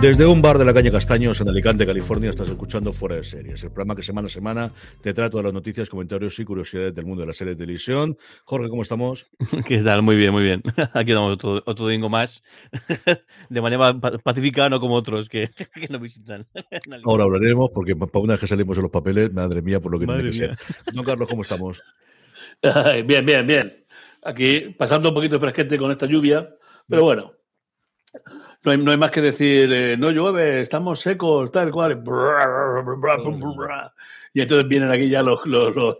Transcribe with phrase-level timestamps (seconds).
[0.00, 3.62] Desde un bar de la calle Castaños en Alicante, California, estás escuchando Fuera de Series,
[3.64, 4.70] el programa que semana a semana
[5.00, 8.18] te trae todas las noticias, comentarios y curiosidades del mundo de la serie de televisión.
[8.44, 9.26] Jorge, ¿cómo estamos?
[9.66, 10.02] ¿Qué tal?
[10.02, 10.62] Muy bien, muy bien.
[10.92, 12.42] Aquí estamos otro, otro domingo más,
[13.48, 16.46] de manera pacífica, no como otros que, que nos visitan.
[17.06, 19.98] Ahora hablaremos, porque para una vez que salimos en los papeles, madre mía, por lo
[19.98, 20.56] que Madre tiene que mía.
[20.56, 20.94] ser.
[20.94, 21.82] Don Carlos, ¿cómo estamos?
[22.62, 23.72] Ay, Bien, bien, bien.
[24.22, 26.54] Aquí pasando un poquito de fresquete con esta lluvia,
[26.88, 27.32] pero bueno.
[28.64, 32.02] No hay, no hay más que decir, eh, no llueve, estamos secos, tal cual.
[34.32, 35.98] Y entonces vienen aquí ya los, los, los,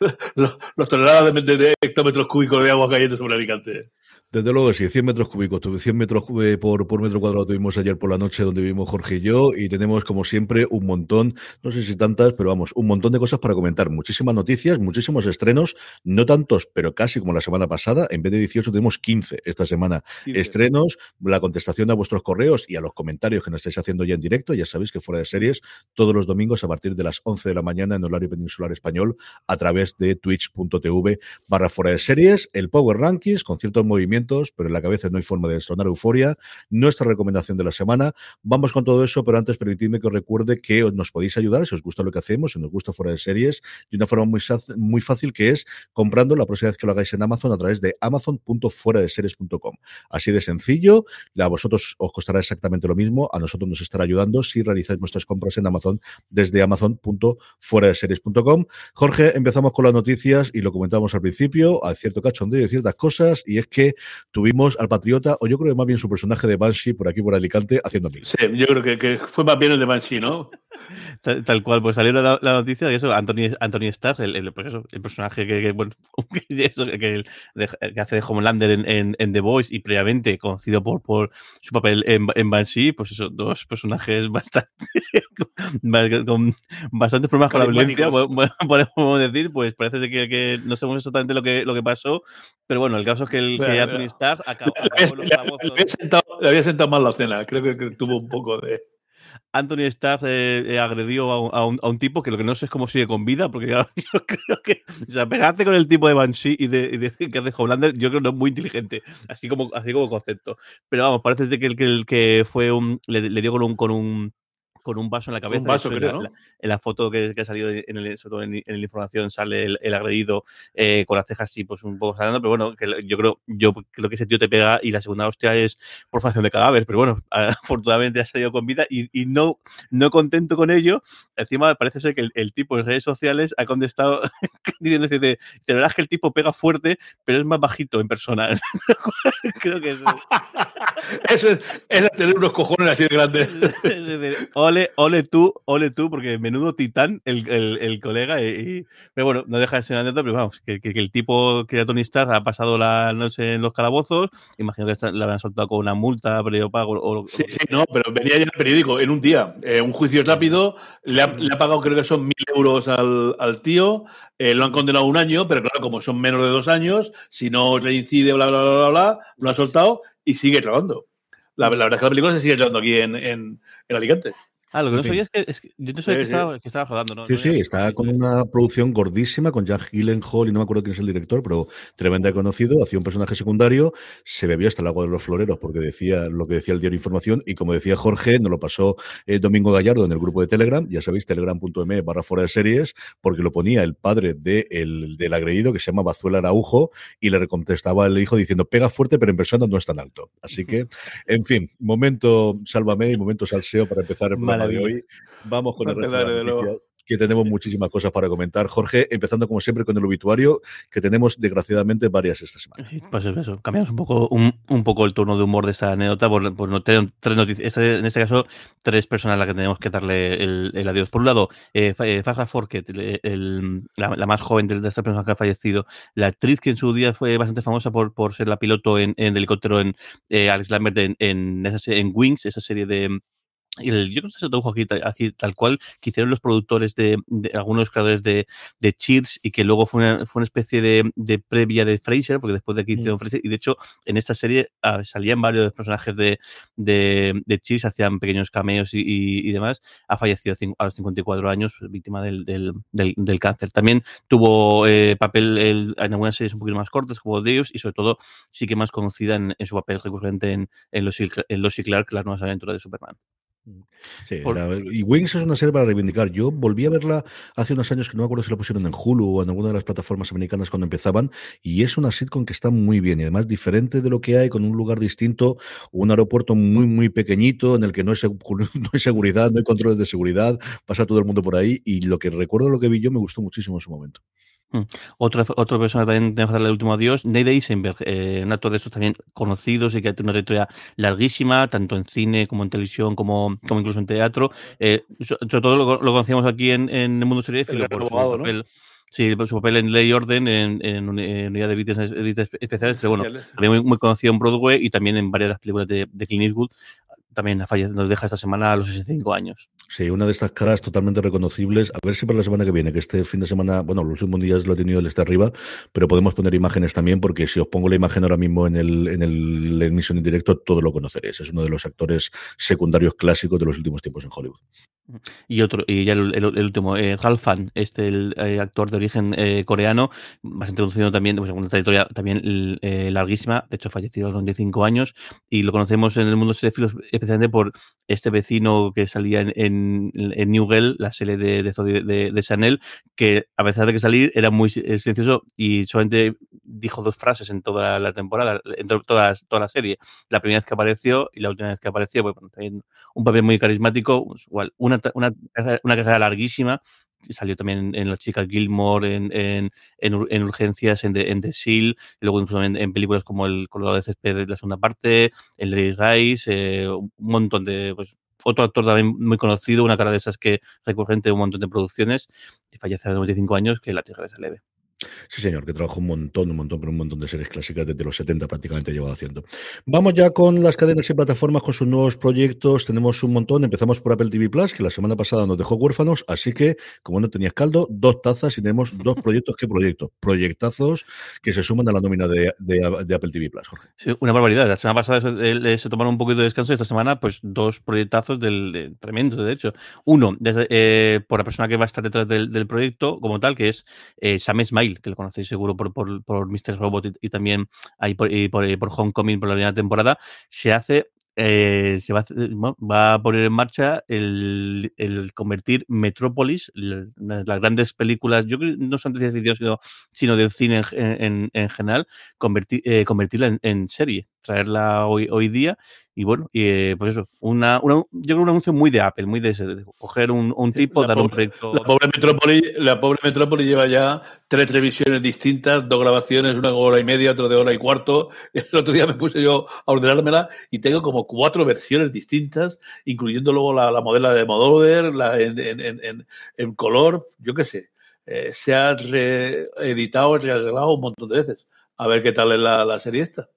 [0.36, 3.90] los, los toneladas de, de- hectómetros cúbicos de agua cayendo sobre Alicante.
[4.32, 7.76] Desde luego sí, 100 metros cúbicos, tuve 100 metros eh, por, por metro cuadrado tuvimos
[7.76, 11.34] ayer por la noche donde vivimos Jorge y yo y tenemos como siempre un montón,
[11.62, 15.26] no sé si tantas, pero vamos, un montón de cosas para comentar, muchísimas noticias, muchísimos
[15.26, 19.40] estrenos, no tantos, pero casi como la semana pasada, en vez de 18 tenemos 15
[19.44, 23.76] esta semana estrenos, la contestación a vuestros correos y a los comentarios que nos estáis
[23.76, 25.60] haciendo ya en directo, ya sabéis que fuera de series,
[25.92, 29.14] todos los domingos a partir de las 11 de la mañana en horario peninsular español
[29.46, 34.68] a través de twitch.tv barra fuera de series, el Power Rankings con ciertos movimientos, pero
[34.68, 36.36] en la cabeza no hay forma de sonar euforia,
[36.70, 38.12] nuestra recomendación de la semana.
[38.42, 41.74] Vamos con todo eso, pero antes permitidme que os recuerde que nos podéis ayudar si
[41.74, 44.40] os gusta lo que hacemos, si nos gusta fuera de series, de una forma muy,
[44.76, 47.80] muy fácil que es comprando la próxima vez que lo hagáis en Amazon a través
[47.80, 49.74] de amazon.fueradeseries.com.
[50.10, 51.04] Así de sencillo,
[51.38, 55.26] a vosotros os costará exactamente lo mismo, a nosotros nos estará ayudando si realizáis vuestras
[55.26, 56.00] compras en Amazon
[56.30, 58.64] desde amazon.fueradeseries.com.
[58.94, 62.94] Jorge, empezamos con las noticias y lo comentábamos al principio, hay cierto cachondeo y ciertas
[62.94, 63.94] cosas, y es que
[64.30, 67.22] tuvimos al Patriota, o yo creo que más bien su personaje de Banshee por aquí
[67.22, 68.24] por Alicante, haciendo mil.
[68.24, 70.50] Sí, yo creo que, que fue más bien el de Banshee, ¿no?
[71.20, 74.52] Tal, tal cual, pues salió la, la noticia de eso, Anthony, Anthony Starr, el, el,
[74.52, 75.92] pues eso, el personaje que, que, bueno,
[76.48, 79.80] que, eso, que, el- de- que hace de Homelander en, en, en The Voice y
[79.80, 81.30] previamente conocido por, por
[81.60, 84.70] su papel en, en Banshee, pues eso, dos personajes bastante
[85.36, 86.54] con, con
[86.90, 91.42] bastantes problemas con la violencia, podemos decir, pues parece que, que no sabemos exactamente lo
[91.42, 92.22] que, lo que pasó,
[92.66, 93.72] pero bueno, el caso es que, el, que Bueno,
[94.04, 95.34] Starr acabó, acabó los le-
[95.72, 97.44] había sentado, le había sentado mal la cena.
[97.46, 98.80] Creo que, que tuvo un poco de.
[99.52, 102.44] Anthony Starr eh, eh, agredió a un, a, un, a un tipo que lo que
[102.44, 105.64] no sé es cómo sigue con vida, porque claro, yo creo que, o sea, pegarse
[105.64, 108.30] con el tipo de Banshee y de, y de que hace yo creo que no
[108.30, 110.56] es muy inteligente, así como, así como concepto.
[110.88, 113.76] Pero vamos, parece que el que, el que fue un, le, le dio con un,
[113.76, 114.32] con un
[114.82, 115.60] con un vaso en la cabeza.
[115.60, 116.22] Un vaso, creo, en, la, ¿no?
[116.22, 119.30] la, en, la, foto que, que, ha salido en, el, sobre en, en, la información
[119.30, 120.44] sale el, el agredido
[120.74, 123.72] eh, con las cejas así, pues un poco saliendo, pero bueno, que yo creo, yo
[123.72, 125.78] creo que ese tío te pega y la segunda hostia es
[126.10, 129.58] por facción de cadáver, pero bueno, afortunadamente ha salido con vida y, y, no,
[129.90, 131.02] no contento con ello,
[131.36, 134.22] encima parece ser que el, el tipo en redes sociales ha contestado
[134.80, 135.38] diciendo, dice, de
[135.68, 138.48] verdad es que el tipo pega fuerte, pero es más bajito en persona.
[139.60, 141.30] creo que eso es.
[141.30, 143.48] eso es, es tener unos cojones así de grandes.
[144.72, 148.42] Ole, ole tú, ole tú, porque menudo titán el, el, el colega.
[148.42, 151.00] Y, y, pero bueno, no deja de ser una anécdota, pero vamos, que, que, que,
[151.00, 155.12] el tipo que era Tony Stark ha pasado la noche en los calabozos, imagino que
[155.12, 156.98] le habrán soltado con una multa, perdido pago.
[157.00, 159.92] O, sí, o, sí, no, pero venía ya el periódico en un día, eh, un
[159.92, 164.04] juicio rápido, le ha, le ha, pagado creo que son mil euros al, al tío,
[164.38, 167.50] eh, lo han condenado un año, pero claro, como son menos de dos años, si
[167.50, 171.06] no reincide, bla, bla, bla, bla, bla, lo ha soltado y sigue trabajando.
[171.56, 174.32] La, la, verdad es que la película se sigue llevando aquí en, en, en Alicante.
[174.72, 176.58] Ah, lo que no sabía es que, es que yo no sabía sí, que, estaba,
[176.58, 177.26] que estaba rodando, ¿no?
[177.26, 180.82] Sí, no sí, está con una producción gordísima con Jack Gyllenhaal y no me acuerdo
[180.82, 183.92] quién es el director, pero tremenda conocido, hacía un personaje secundario,
[184.24, 186.96] se bebió hasta el agua de los floreros porque decía lo que decía el diario
[186.96, 188.96] Información y como decía Jorge, nos lo pasó
[189.26, 192.94] eh, Domingo Gallardo en el grupo de Telegram, ya sabéis, telegram.me barra fuera de series,
[193.20, 196.90] porque lo ponía el padre de el, del agredido que se llama Bazuela Araujo
[197.20, 200.30] y le contestaba el hijo diciendo pega fuerte pero en persona no es tan alto.
[200.40, 200.86] Así que,
[201.26, 205.04] en fin, momento sálvame y momento salseo para empezar el programa de hoy.
[205.44, 208.66] Vamos con el resto de, de que tenemos muchísimas cosas para comentar.
[208.66, 210.60] Jorge, empezando como siempre con el obituario,
[210.90, 212.88] que tenemos desgraciadamente varias esta semana.
[213.10, 216.28] pues eso, cambiamos un poco, un, un, poco el turno de humor de esta anécdota
[216.28, 217.66] por, por no tener tres noticias.
[217.66, 218.46] Este, en este caso,
[218.82, 221.10] tres personas a las que tenemos que darle el, el adiós.
[221.10, 225.24] Por un lado, eh, eh Farha Forket, el, la, la, más joven de, estas personas
[225.24, 228.48] que ha fallecido, la actriz que en su día fue bastante famosa por, por ser
[228.48, 229.94] la piloto en, en helicóptero en
[230.28, 233.20] eh, Alex Lambert en, en, esa, en Wings, esa serie de
[233.78, 237.16] el, yo creo que se tradujo aquí, aquí tal cual que hicieron los productores de,
[237.26, 238.46] de algunos creadores de,
[238.80, 242.38] de, Cheers y que luego fue una, fue una especie de, de, previa de Fraser,
[242.38, 243.18] porque después de aquí hicieron mm.
[243.18, 246.38] Fraser, y de hecho en esta serie uh, salían varios personajes de,
[246.76, 251.48] de, de Cheers, hacían pequeños cameos y, y, y, demás, ha fallecido a los 54
[251.48, 253.70] años, víctima del, del, del, del cáncer.
[253.70, 257.78] También tuvo eh, papel el, en algunas series un poquito más cortas, como Deus, y
[257.78, 258.18] sobre todo
[258.50, 261.84] sí que más conocida en, en su papel recurrente en, en, los, en Los y
[261.84, 263.16] Clark, las nuevas aventuras de Superman.
[264.28, 264.56] Sí, Por...
[264.56, 266.30] la, y Wings es una serie para reivindicar.
[266.30, 267.24] Yo volví a verla
[267.54, 269.68] hace unos años que no me acuerdo si la pusieron en Hulu o en alguna
[269.68, 271.30] de las plataformas americanas cuando empezaban,
[271.62, 274.48] y es una sitcom que está muy bien y además diferente de lo que hay,
[274.48, 275.58] con un lugar distinto,
[275.92, 278.18] un aeropuerto muy, muy pequeñito en el que no hay,
[278.74, 282.00] no hay seguridad, no hay controles de seguridad, pasa todo el mundo por ahí, y
[282.02, 284.20] lo que recuerdo lo que vi yo me gustó muchísimo en su momento.
[284.72, 284.82] Mm.
[285.18, 288.70] Otra, otra persona también tenemos que darle el último adiós, Neide Eisenberg, eh, un actor
[288.70, 292.70] de estos también conocidos y que tiene una trayectoria larguísima, tanto en cine como en
[292.70, 294.50] televisión, como, como incluso en teatro.
[294.78, 298.58] Eh, sobre todo lo, lo, conocíamos aquí en, en el mundo seriéfilo por su papel.
[298.58, 298.64] ¿no?
[299.10, 303.24] Sí, su papel en Ley y Orden, en, en, unidad de ediciones especiales, pero bueno,
[303.54, 306.26] también muy, muy, conocido en Broadway y también en varias de las películas de, de
[306.26, 306.70] Clint Eastwood
[307.32, 309.70] también nos deja esta semana a los 65 años.
[309.94, 311.92] Sí, una de estas caras totalmente reconocibles.
[311.92, 314.22] A ver si para la semana que viene, que este fin de semana, bueno, los
[314.22, 315.52] últimos días lo he tenido el este arriba,
[315.92, 319.08] pero podemos poner imágenes también, porque si os pongo la imagen ahora mismo en el,
[319.08, 321.40] en el emisión en directo, todo lo conoceréis.
[321.40, 324.60] Es uno de los actores secundarios clásicos de los últimos tiempos en Hollywood.
[325.48, 328.90] Y otro, y ya el, el, el último, eh, Hal Fan, este el eh, actor
[328.90, 330.10] de origen eh, coreano,
[330.42, 334.84] bastante conocido también, pues, una trayectoria también eh, larguísima, de hecho fallecido a los 95
[334.84, 335.14] años,
[335.50, 337.72] y lo conocemos en el mundo cinéfilo especialmente por
[338.08, 342.42] este vecino que salía en, en, en New Girl, la serie de, de, de, de,
[342.42, 342.80] Chanel,
[343.16, 347.62] que a pesar de que salir era muy silencioso y solamente dijo dos frases en
[347.62, 349.98] toda la temporada, en toda, toda la serie.
[350.28, 352.82] La primera vez que apareció y la última vez que apareció, pues, bueno, también
[353.14, 355.32] un papel muy carismático, pues, igual, una, una,
[355.96, 356.82] carrera larguísima,
[357.30, 361.96] salió también en La chica Gilmore, en, en, en, en Urgencias, en The, en Seal,
[362.20, 365.94] luego incluso en, películas como El Colorado de Césped de la segunda parte, El Lady
[365.94, 370.36] Guys, eh, un montón de, pues, otro actor también muy conocido, una cara de esas
[370.36, 372.28] que recurrente de un montón de producciones,
[372.70, 374.62] y fallece a los 95 años, que la tierra se leve.
[375.28, 378.04] Sí, señor, que trabajó un montón, un montón, pero un montón de series clásicas desde
[378.04, 379.44] los 70 prácticamente llevado haciendo.
[379.86, 382.86] Vamos ya con las cadenas y plataformas, con sus nuevos proyectos.
[382.86, 383.64] Tenemos un montón.
[383.64, 387.20] Empezamos por Apple TV Plus, que la semana pasada nos dejó huérfanos, así que, como
[387.20, 389.56] no tenías caldo, dos tazas y tenemos dos proyectos.
[389.56, 390.10] ¿Qué proyectos?
[390.20, 391.04] Proyectazos
[391.42, 393.88] que se suman a la nómina de, de, de Apple TV Plus, Jorge.
[393.96, 394.68] Sí, una barbaridad.
[394.68, 397.80] La semana pasada se, se, tomaron un poquito de descanso y esta semana, pues dos
[397.80, 399.72] proyectazos del, de, tremendos, de hecho.
[400.04, 403.40] Uno, desde, eh, por la persona que va a estar detrás del, del proyecto como
[403.40, 403.86] tal, que es
[404.20, 406.78] eh, Sam Smile, que lo conocéis seguro por, por, por Mr.
[406.78, 407.68] Robot y, también
[407.98, 410.18] ahí por, y por, por Homecoming por la primera temporada,
[410.48, 412.24] se hace eh, se va a,
[412.84, 418.98] va a, poner en marcha el, el convertir Metrópolis, las, grandes películas, yo creo no
[418.98, 419.78] son de ficción, sino,
[420.12, 422.06] sino del cine en, en, en general,
[422.36, 425.78] convertir, eh, convertirla en, en, serie, traerla hoy, hoy día
[426.14, 429.24] y bueno, y, eh, pues eso, una, una, yo creo un anuncio muy de Apple,
[429.24, 431.74] muy de, de coger un, un tipo, la dar pobre, un proyecto.
[431.74, 436.74] La pobre, Metrópoli, la pobre Metrópoli lleva ya tres televisiones distintas, dos grabaciones, una de
[436.74, 438.28] hora y media, otra de hora y cuarto.
[438.52, 443.50] El otro día me puse yo a ordenármela y tengo como cuatro versiones distintas, incluyendo
[443.50, 446.26] luego la, la modela de Modover, la en, en, en,
[446.58, 447.90] en, color, yo qué sé.
[448.26, 451.66] Eh, se ha reeditado, rearreglado un montón de veces.
[451.96, 453.48] A ver qué tal es la, la serie esta.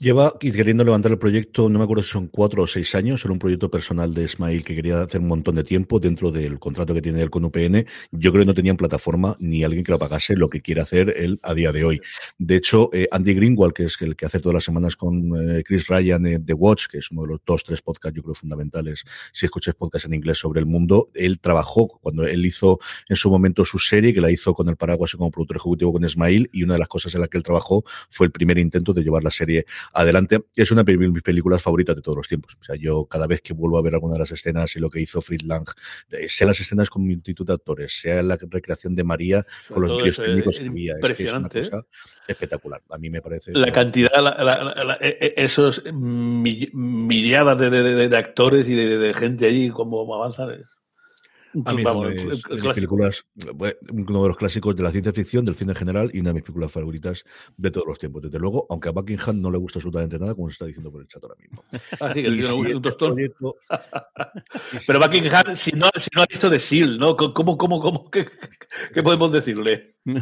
[0.00, 3.32] Lleva queriendo levantar el proyecto, no me acuerdo si son cuatro o seis años, era
[3.32, 6.92] un proyecto personal de Ismail que quería hacer un montón de tiempo dentro del contrato
[6.94, 7.86] que tiene él con UPN.
[8.10, 11.14] Yo creo que no tenían plataforma ni alguien que lo pagase lo que quiere hacer
[11.16, 12.00] él a día de hoy.
[12.38, 15.62] De hecho, eh, Andy Greenwald, que es el que hace todas las semanas con eh,
[15.62, 18.34] Chris Ryan eh, The Watch, que es uno de los dos, tres podcasts, yo creo,
[18.34, 23.14] fundamentales, si escuchas podcasts en inglés sobre el mundo, él trabajó cuando él hizo en
[23.14, 26.50] su momento su serie, que la hizo con el paraguas como productor ejecutivo con Ismail,
[26.52, 29.04] y una de las cosas en las que él trabajó fue el primer intento de
[29.04, 30.44] llevar la serie adelante.
[30.54, 32.56] Es una de mis películas favoritas de todos los tiempos.
[32.60, 34.90] O sea, yo cada vez que vuelvo a ver alguna de las escenas y lo
[34.90, 35.68] que hizo Fritz Lang,
[36.10, 40.02] eh, sea las escenas con multitud de actores, sea la recreación de María con los
[40.02, 41.82] tíos técnicos que había, es, que es una cosa ¿eh?
[42.28, 42.82] espectacular.
[42.90, 43.52] A mí me parece.
[43.52, 49.70] La cantidad, la, la, la, esos miriadas de, de, de, actores y de, gente allí,
[49.70, 50.50] como avanzan.
[50.52, 50.76] Es...
[51.64, 52.74] A mí Vamos, es el- una el de mis clásico.
[52.74, 53.24] películas,
[53.64, 56.30] eh, uno de los clásicos de la ciencia ficción, del cine en general y una
[56.30, 57.24] de mis películas favoritas
[57.56, 58.22] de todos los tiempos.
[58.22, 61.02] Desde luego, aunque a Buckingham no le gusta absolutamente nada, como se está diciendo por
[61.02, 61.62] el chat ahora mismo.
[62.00, 63.14] Así que tío no si un este tostón.
[63.14, 63.56] proyecto-
[64.86, 67.16] Pero Buckingham, si no, si no ha visto de SEAL, ¿no?
[67.16, 68.26] ¿Cómo, cómo, cómo, qué,
[68.92, 69.94] qué podemos decirle?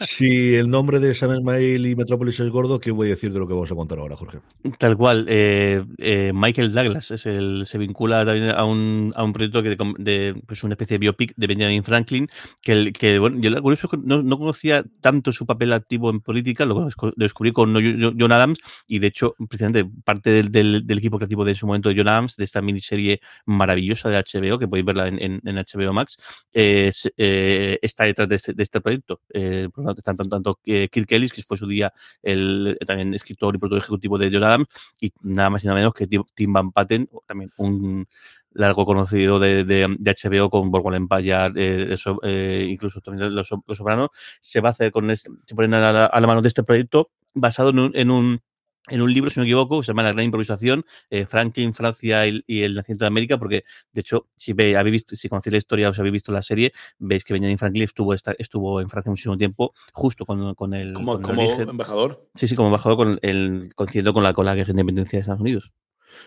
[0.00, 3.38] Si el nombre de Sam Esmail y Metrópolis es gordo, ¿qué voy a decir de
[3.38, 4.38] lo que vamos a contar ahora, Jorge?
[4.78, 5.26] Tal cual.
[5.28, 9.70] eh, eh, Michael Douglas es el, se vincula también a un, a un proyecto que
[9.70, 12.28] de, com- de, pues una especie de biopic de Benjamin Franklin,
[12.62, 16.20] que, bueno, yo lo curioso es que no, no conocía tanto su papel activo en
[16.20, 20.50] política, lo descu- lo descubrí con Jo- John Adams y de hecho, precisamente parte del,
[20.86, 24.58] del, equipo creativo de su momento de John Adams, de esta miniserie maravillosa de HBO,
[24.58, 26.18] que podéis verla en, HBO Max,
[26.52, 29.20] eh, eh, está detrás de este, de este proyecto.
[29.32, 32.76] Eh, por lo tanto, están tanto, tanto eh, Kirk Ellis, que fue su día el
[32.86, 34.66] también escritor y productor ejecutivo de John Adams,
[35.00, 38.06] y nada más y nada menos que Tim Van Patten, también un
[38.54, 43.50] largo conocido de, de, de HBO con Boardwalk Empire, eh, eso, eh, incluso también Los,
[43.66, 46.42] Los Sopranos, se va a hacer con este, se ponen a la, a la mano
[46.42, 48.40] de este proyecto basado en un, en un
[48.88, 51.72] en un libro, si no me equivoco, que se llama La Gran Improvisación, eh, Franklin,
[51.72, 55.28] Francia y, y, el nacimiento de América, porque de hecho, si ve, habéis visto, si
[55.28, 58.34] conocéis la historia o si habéis visto la serie, veis que Benjamin Franklin estuvo, esta,
[58.38, 60.94] estuvo en Francia muchísimo tiempo, justo con, con el.
[60.94, 62.28] Como, con embajador.
[62.34, 65.20] Sí, sí, como embajador con el, coincidiendo con la, con la guerra de independencia de
[65.20, 65.72] Estados Unidos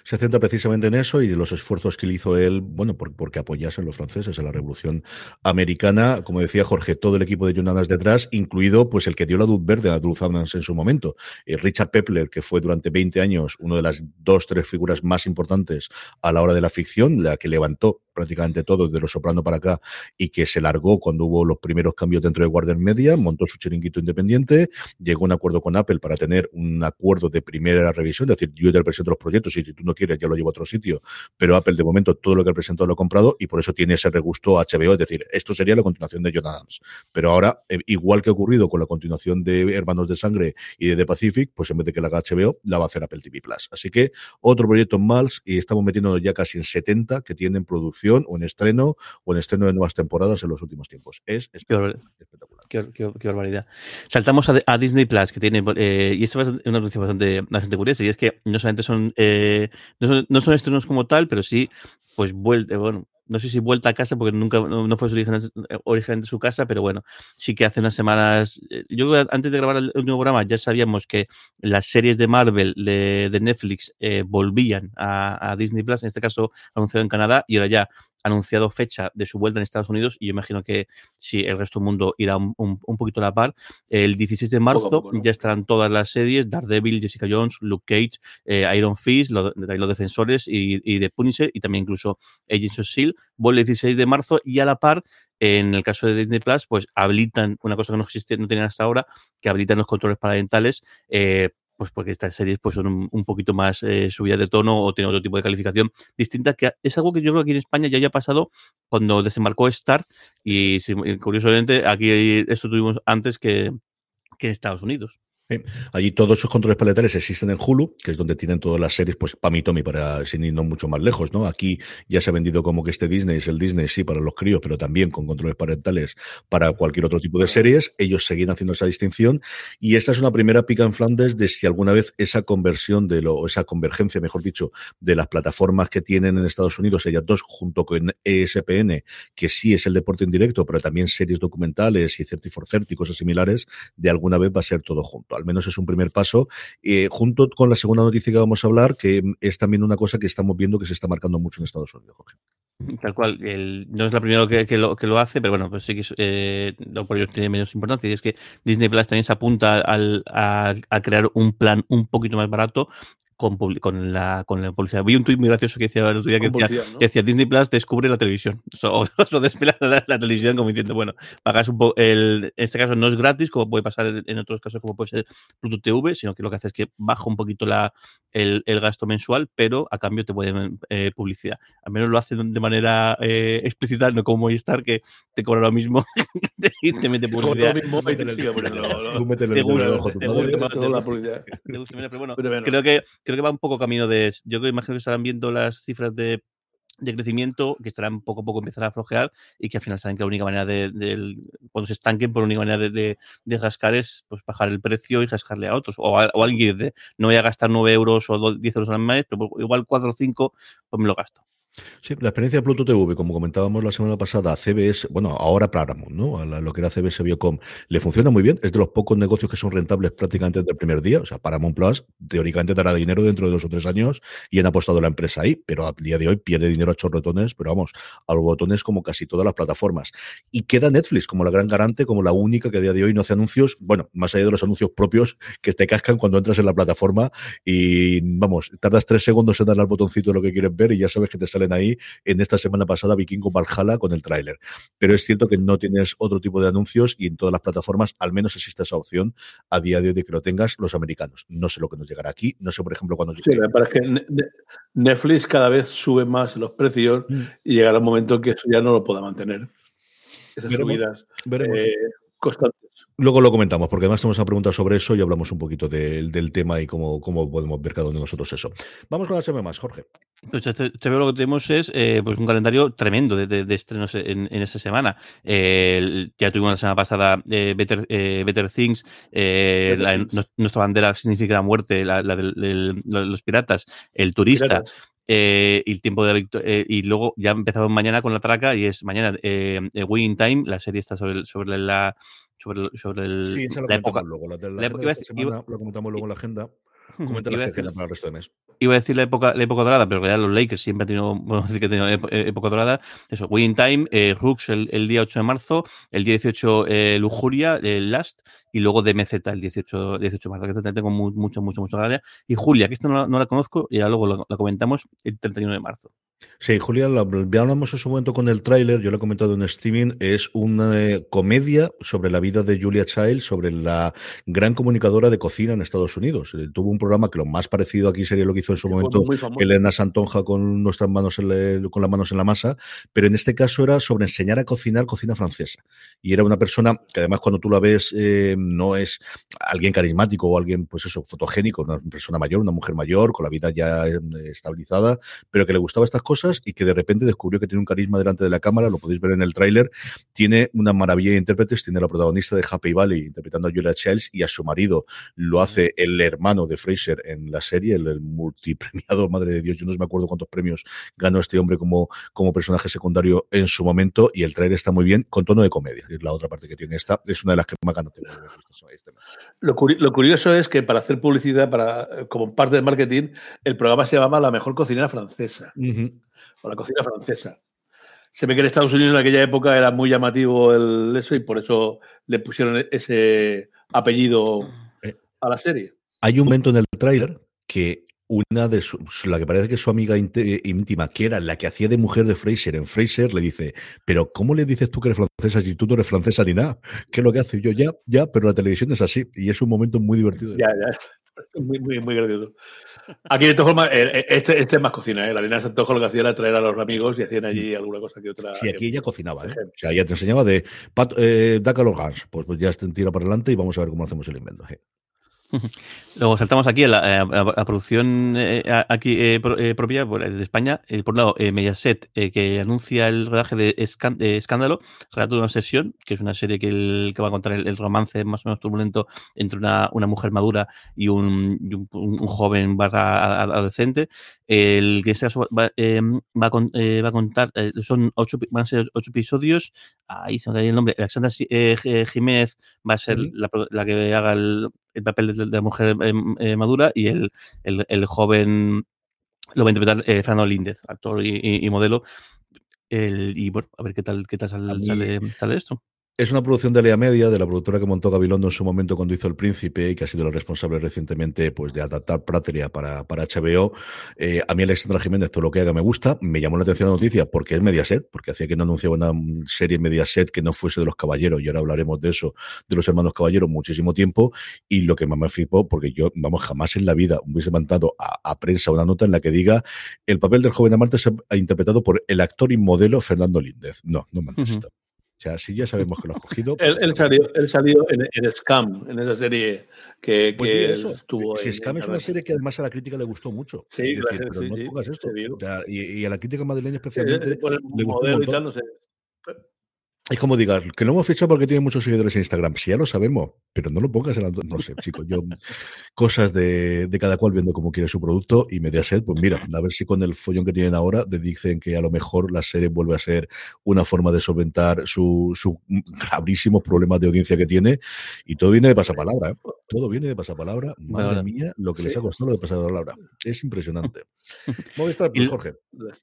[0.04, 3.40] se centra precisamente en eso y los esfuerzos que le hizo él, bueno, por, porque
[3.40, 5.04] apoyasen los franceses en la Revolución
[5.44, 6.22] Americana.
[6.24, 9.38] Como decía Jorge, todo el equipo de John Adams detrás, incluido pues el que dio
[9.38, 11.16] la luz verde a Duluth Adams en su momento,
[11.46, 15.26] eh, Richard Pepler, que fue durante 20 años una de las dos, tres figuras más
[15.26, 15.90] importantes
[16.22, 19.58] a la hora de la ficción, la que levantó prácticamente todo desde Los Soprano para
[19.58, 19.80] acá
[20.18, 23.58] y que se largó cuando hubo los primeros cambios dentro de Warner Media, montó su
[23.58, 24.70] chiringuito independiente,
[25.00, 28.54] llegó a un acuerdo con Apple para tener un acuerdo de primera revisión, es decir,
[28.56, 30.66] yo te presento los proyectos y si tú no quieres ya lo llevo a otro
[30.66, 31.02] sitio,
[31.38, 33.74] pero Apple de momento todo lo que ha presentado lo ha comprado y por eso
[33.74, 36.80] tiene ese regusto HBO, es decir, esto sería la continuación de John Adams,
[37.12, 40.88] pero ahora, eh, igual que ha ocurrido con la continuación de Hermanos de Sangre y
[40.88, 43.04] de The Pacific, pues en vez de que la haga HBO, la va a hacer
[43.04, 43.68] Apple TV Plus.
[43.72, 48.05] Así que otro proyecto más y estamos metiéndonos ya casi en 70 que tienen producción
[48.28, 51.22] o en estreno o en estreno de nuevas temporadas en los últimos tiempos.
[51.26, 51.98] Es espectacular.
[52.70, 53.68] Qué, qué, qué, barbaridad.
[54.08, 57.78] Saltamos a, a, Disney Plus, que tiene, eh, y esto es una noticia bastante, bastante
[57.78, 59.70] curiosa, y es que no solamente son, eh,
[60.00, 61.70] no son, no son estrenos como tal, pero sí,
[62.16, 65.50] pues vuelta, bueno, no sé si vuelta a casa, porque nunca no, no fue originalmente,
[65.84, 67.04] originalmente su casa, pero bueno,
[67.36, 68.62] sí que hace unas semanas.
[68.70, 71.28] eh, Yo antes de grabar el, nuevo programa ya sabíamos que
[71.60, 76.22] las series de Marvel de, de Netflix eh, volvían a, a, Disney Plus, en este
[76.22, 77.90] caso anunciado en Canadá, y ahora ya
[78.26, 81.80] anunciado fecha de su vuelta en Estados Unidos, y yo imagino que si el resto
[81.80, 83.54] del mundo irá un, un, un poquito a la par.
[83.88, 85.24] El 16 de marzo poco poco, ¿no?
[85.24, 89.90] ya estarán todas las series: Daredevil, Jessica Jones, Luke Cage, eh, Iron Fist, los, los
[89.90, 92.18] Defensores y, y de Punisher, y también incluso
[92.50, 95.04] Agents of Shield vuelve el 16 de marzo y a la par,
[95.40, 98.66] en el caso de Disney Plus, pues habilitan una cosa que no existe, no tenían
[98.68, 99.06] hasta ahora,
[99.40, 103.54] que habilitan los controles parentales, eh, pues porque estas series pues son un, un poquito
[103.54, 107.14] más eh, subidas de tono o tienen otro tipo de calificación distinta, que es algo
[107.14, 108.52] que yo creo que aquí en España ya haya pasado
[108.90, 110.06] cuando desembarcó Star
[110.44, 110.80] y,
[111.20, 113.72] curiosamente aquí esto tuvimos antes que,
[114.38, 115.20] que en Estados Unidos.
[115.94, 119.16] Allí todos esos controles paletales existen en Hulu, que es donde tienen todas las series,
[119.16, 121.46] pues para mí, Tommy, para sin ir no mucho más lejos, ¿no?
[121.46, 121.78] Aquí
[122.10, 124.60] ya se ha vendido como que este Disney es el Disney, sí, para los críos,
[124.64, 126.16] pero también con controles parentales
[126.50, 127.94] para cualquier otro tipo de series.
[128.00, 129.40] Ellos seguían haciendo esa distinción
[129.80, 133.22] y esta es una primera pica en Flandes de si alguna vez esa conversión de
[133.22, 137.44] lo, esa convergencia, mejor dicho, de las plataformas que tienen en Estados Unidos, ellas dos,
[137.44, 139.04] junto con ESPN,
[139.36, 142.96] que sí es el deporte en directo, pero también series documentales y 30 for 30
[142.96, 145.86] y cosas similares, de alguna vez va a ser todo junto al menos es un
[145.86, 146.48] primer paso,
[146.82, 150.18] eh, junto con la segunda noticia que vamos a hablar, que es también una cosa
[150.18, 152.38] que estamos viendo que se está marcando mucho en Estados Unidos, Jorge.
[153.02, 153.40] Tal cual,
[153.90, 157.18] no es la primera que, que, lo, hace, pero bueno, pues sí que lo por
[157.18, 158.10] ello tiene menos importancia.
[158.10, 162.50] Y es que Disney Plus también se apunta a crear un plan un poquito más
[162.50, 162.90] barato
[163.38, 165.04] con, con, la, con la publicidad.
[165.04, 167.00] Vi un tuit muy gracioso que decía el otro día que decía, ¿no?
[167.00, 168.62] que decía, Disney Plus descubre la televisión.
[168.86, 171.14] O, o despela la, la, televisión como diciendo, bueno,
[171.44, 174.62] pagas un poco, el, en este caso no es gratis, como puede pasar en otros
[174.62, 175.26] casos, como puede ser
[175.60, 177.94] Pluto TV, sino que lo que hace es que baja un poquito la,
[178.32, 181.58] el, el gasto mensual, pero a cambio te pueden eh, publicidad.
[181.84, 185.02] Al menos lo hacen de manera eh, explícita, no como Movistar, que
[185.34, 186.06] te cobra lo mismo
[186.82, 187.74] y te mete publicidad.
[187.74, 191.46] Te gusta la publicidad.
[191.64, 194.34] Pero bueno, creo que creo que va un poco camino de.
[194.46, 196.44] Yo creo, imagino que estarán viendo las cifras de,
[197.04, 200.24] crecimiento que estarán poco a poco empezar a flojear y que al final saben que
[200.24, 201.38] la única manera de, de
[201.72, 205.22] cuando se estanquen, por la única manera de, de, de, es pues bajar el precio
[205.24, 205.96] y rascarle a otros.
[206.00, 208.90] O, a, o alguien que dice, no voy a gastar 9 euros o 10 euros
[208.90, 210.54] al mes, pero igual 4 o 5,
[210.90, 211.42] pues me lo gasto.
[212.02, 216.12] Sí, la experiencia de Pluto TV, como comentábamos la semana pasada, CBS, bueno, ahora Paramount,
[216.12, 216.40] ¿no?
[216.40, 218.60] A lo que era CBS Biocom, le funciona muy bien.
[218.64, 221.20] Es de los pocos negocios que son rentables prácticamente desde el primer día.
[221.20, 224.66] O sea, Paramount Plus teóricamente dará dinero dentro de dos o tres años y han
[224.66, 227.92] apostado la empresa ahí, pero a día de hoy pierde dinero a chorretones, pero vamos,
[228.28, 230.12] a los botones como casi todas las plataformas.
[230.52, 233.14] Y queda Netflix como la gran garante, como la única que a día de hoy
[233.14, 236.60] no hace anuncios, bueno, más allá de los anuncios propios que te cascan cuando entras
[236.60, 237.32] en la plataforma
[237.64, 240.98] y, vamos, tardas tres segundos en darle al botoncito de lo que quieres ver y
[240.98, 244.60] ya sabes que te ahí en esta semana pasada Vikingo Valhalla con el tráiler.
[244.98, 248.16] Pero es cierto que no tienes otro tipo de anuncios y en todas las plataformas
[248.20, 249.36] al menos existe esa opción
[249.70, 251.46] a día de hoy de que lo tengas los americanos.
[251.50, 253.36] No sé lo que nos llegará aquí, no sé por ejemplo cuando...
[253.36, 254.26] Sí, me parece que
[254.94, 257.42] Netflix cada vez sube más los precios mm.
[257.64, 259.68] y llegará un momento que eso ya no lo pueda mantener.
[260.56, 261.94] Esas subidas eh,
[262.38, 262.86] constantes.
[263.18, 266.52] Luego lo comentamos, porque además tenemos una pregunta sobre eso y hablamos un poquito del
[266.52, 268.72] tema y cómo, cómo podemos ver cada uno de nosotros eso.
[269.10, 270.06] Vamos con la semana más, Jorge.
[270.52, 274.48] Pues este, este lo que tenemos es eh, pues un calendario tremendo de, estrenos en,
[274.52, 275.18] esta semana.
[275.44, 279.06] ya tuvimos la semana pasada eh, Better, eh, Better, Things,
[280.58, 284.84] nuestra bandera significa la muerte, la, de los piratas, el turista.
[285.28, 289.82] el tiempo de y luego ya empezamos mañana con la traca y es mañana eh,
[290.08, 292.16] Win Time, la serie está sobre, sobre la
[292.58, 294.22] sobre, sobre el, sí, la época.
[294.24, 296.70] Luego, la, la, la, la semana, lo comentamos luego en la agenda.
[297.18, 298.52] Comenta la decir, para el resto de mes.
[298.80, 301.36] Iba a decir la época, la época dorada, pero ya los Lakers siempre han tenido,
[301.36, 303.02] bueno, decir que han tenido eh, época dorada.
[303.30, 307.18] Eso, Winning Time, eh, Rooks el, el, día 8 de marzo, el día 18 eh,
[307.20, 311.82] Lujuria, el Last, y luego DMZ el 18, 18 de marzo, que tengo mucho, mucho,
[311.82, 312.22] mucho gracia.
[312.48, 315.40] Y Julia, que esta no, no, la conozco, y ya luego la, la comentamos el
[315.40, 316.12] 31 de marzo.
[316.60, 319.62] Sí, Julia, ya hablamos en su momento con el tráiler, yo lo he comentado en
[319.62, 324.14] streaming, es una eh, comedia sobre la vida de Julia Child, sobre la
[324.48, 326.56] gran comunicadora de cocina en Estados Unidos.
[326.56, 328.90] Eh, tuvo un programa que lo más parecido aquí sería lo que hizo en su
[328.90, 329.24] momento
[329.60, 332.78] Elena Santonja con nuestras manos con las manos en la masa,
[333.14, 335.84] pero en este caso era sobre enseñar a cocinar cocina francesa.
[336.22, 339.20] Y era una persona que además cuando tú la ves eh, no es
[339.60, 343.50] alguien carismático o alguien, pues eso, fotogénico, una persona mayor, una mujer mayor, con la
[343.50, 344.06] vida ya
[344.52, 345.20] estabilizada,
[345.52, 348.18] pero que le gustaba estas cosas y que de repente descubrió que tiene un carisma
[348.18, 349.90] delante de la cámara, lo podéis ver en el tráiler,
[350.34, 354.30] tiene una maravilla de intérpretes, tiene la protagonista de Happy Valley interpretando a Julia Childs
[354.34, 359.30] y a su marido lo hace el hermano de Fraser en la serie, el, multipremiado,
[359.30, 360.84] madre de Dios, yo no me acuerdo cuántos premios
[361.16, 365.06] ganó este hombre como, como personaje secundario en su momento y el tráiler está muy
[365.06, 367.58] bien con tono de comedia, es la otra parte que tiene esta, es una de
[367.58, 368.12] las que más gana.
[369.62, 373.30] Lo, lo curioso es que para hacer publicidad, para como parte del marketing,
[373.64, 375.74] el programa se llama La mejor cocinera francesa
[376.62, 377.60] o la cocina francesa.
[378.32, 381.40] Se ve que en Estados Unidos en aquella época era muy llamativo el eso y
[381.40, 384.70] por eso le pusieron ese apellido
[385.02, 385.94] eh, a la serie.
[386.22, 389.82] Hay un momento en el tráiler que una de su, la que parece que es
[389.82, 393.42] su amiga íntima, que era la que hacía de mujer de Fraser en Fraser, le
[393.42, 396.54] dice, pero ¿cómo le dices tú que eres francesa si tú no eres francesa ni
[396.54, 396.80] nada?
[397.12, 397.62] ¿Qué es lo que hace?
[397.62, 400.58] yo, ya, ya, pero la televisión es así y es un momento muy divertido.
[400.58, 400.98] Ya, ya.
[401.56, 402.54] Muy, muy, muy gracioso.
[403.30, 405.34] Aquí de todas formas, eh, eh, este, este es más cocina, ¿eh?
[405.34, 407.78] La Lina Santojo lo que hacía era traer a los amigos y hacían allí mm.
[407.78, 408.56] alguna cosa que otra.
[408.56, 409.50] Sí, aquí ella cocinaba, ¿eh?
[409.50, 412.28] O sea, ella te enseñaba de Pat, eh, Daca los Gans.
[412.30, 414.64] Pues, pues ya tira para adelante y vamos a ver cómo hacemos el invento.
[414.70, 414.80] ¿eh?
[416.18, 420.82] Luego saltamos aquí a la producción eh, aquí eh, eh, propia de España.
[421.04, 424.80] por un lado, Mediaset, que anuncia el rodaje de Escándalo,
[425.12, 428.24] relato de una sesión, que es una serie que, que va a contar el, romance
[428.24, 434.08] más o menos turbulento entre una, una mujer madura y un, un, joven barra adolescente.
[434.48, 439.12] El que este va, va, a, va a contar, son ocho, van a ser ocho
[439.12, 439.74] episodios.
[440.08, 440.96] Ahí se me cae el nombre.
[440.98, 442.58] Alexandra Jiménez
[442.90, 446.56] va a ser la, la, que haga el, el papel de, la mujer eh, eh,
[446.56, 447.32] madura y el,
[447.64, 448.86] el, el, joven
[449.54, 452.04] lo va a interpretar eh, Fernando Líndez, actor y, y, y modelo.
[452.90, 455.84] El, y bueno, a ver qué tal, qué tal sale, sale, sale esto.
[456.18, 458.96] Es una producción de Lea Media, de la productora que montó Gabilondo en su momento
[458.96, 462.70] cuando hizo El Príncipe y que ha sido la responsable recientemente pues, de adaptar Prateria
[462.70, 463.74] para, para HBO.
[464.16, 466.18] Eh, a mí Alexandra Jiménez, todo lo que haga me gusta.
[466.22, 469.12] Me llamó la atención la noticia porque es Mediaset, porque hacía que no anunciaba una
[469.46, 472.34] serie Mediaset que no fuese de los caballeros, y ahora hablaremos de eso,
[472.70, 474.32] de los hermanos caballeros, muchísimo tiempo.
[474.70, 477.94] Y lo que más me flipó, porque yo, vamos, jamás en la vida hubiese mandado
[478.00, 479.66] a, a prensa una nota en la que diga
[480.06, 483.82] el papel del joven amante se ha interpretado por el actor y modelo Fernando Líndez.
[483.84, 484.85] No, no me han uh -huh.
[485.18, 486.58] O sea, sí ya sabemos que lo has cogido.
[486.60, 489.68] él, él, salió, él salió en, en, Scam, en esa serie
[490.02, 491.38] que, que eso, estuvo.
[491.38, 493.66] Si Scam es una serie que además a la crítica le gustó mucho.
[493.70, 495.10] Sí, decir, gracias, pero sí, no sí, pongas esto.
[495.16, 497.32] sí, o sea, y, y, a la crítica madrileña especialmente.
[497.32, 498.62] Eh, por el le modelo y tal, no sé.
[500.08, 502.56] Es como digas, que no hemos fichado porque tiene muchos seguidores en Instagram.
[502.58, 504.30] Si ya lo sabemos, pero no lo pongas en la...
[504.30, 505.24] No sé, chicos, yo...
[505.96, 509.62] Cosas de, de cada cual viendo cómo quiere su producto y Mediaset, pues mira, a
[509.62, 512.44] ver si con el follón que tienen ahora te dicen que a lo mejor la
[512.44, 513.28] serie vuelve a ser
[513.64, 517.80] una forma de solventar su, su gravísimos problemas de audiencia que tiene
[518.26, 519.36] y todo viene de pasapalabra, ¿eh?
[519.68, 520.76] Todo viene de pasapalabra.
[520.78, 521.98] Madre Ahora, mía, lo que les sí.
[521.98, 522.94] ha costado lo de pasapalabra.
[523.24, 524.02] Es impresionante.
[524.78, 525.54] Movistar, Y- Jorge.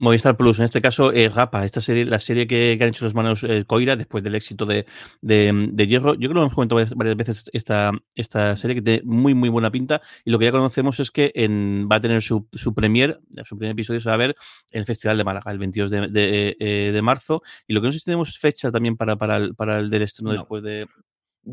[0.00, 3.04] Movistar Plus, en este caso, eh, Gapa, esta serie, la serie que, que han hecho
[3.04, 4.86] los manos eh, Coira después del éxito de,
[5.20, 6.14] de, de Hierro.
[6.14, 9.34] Yo creo que lo hemos comentado varias, varias veces esta, esta serie que tiene muy,
[9.34, 10.00] muy buena pinta.
[10.24, 13.56] Y lo que ya conocemos es que en, va a tener su, su premier, su
[13.56, 14.36] primer episodio se va a ver
[14.70, 17.42] en el Festival de Málaga, el 22 de, de, eh, de marzo.
[17.66, 20.02] Y lo que no sé si tenemos fecha también para, para, el, para el del
[20.02, 20.38] estreno No.
[20.38, 20.86] después de.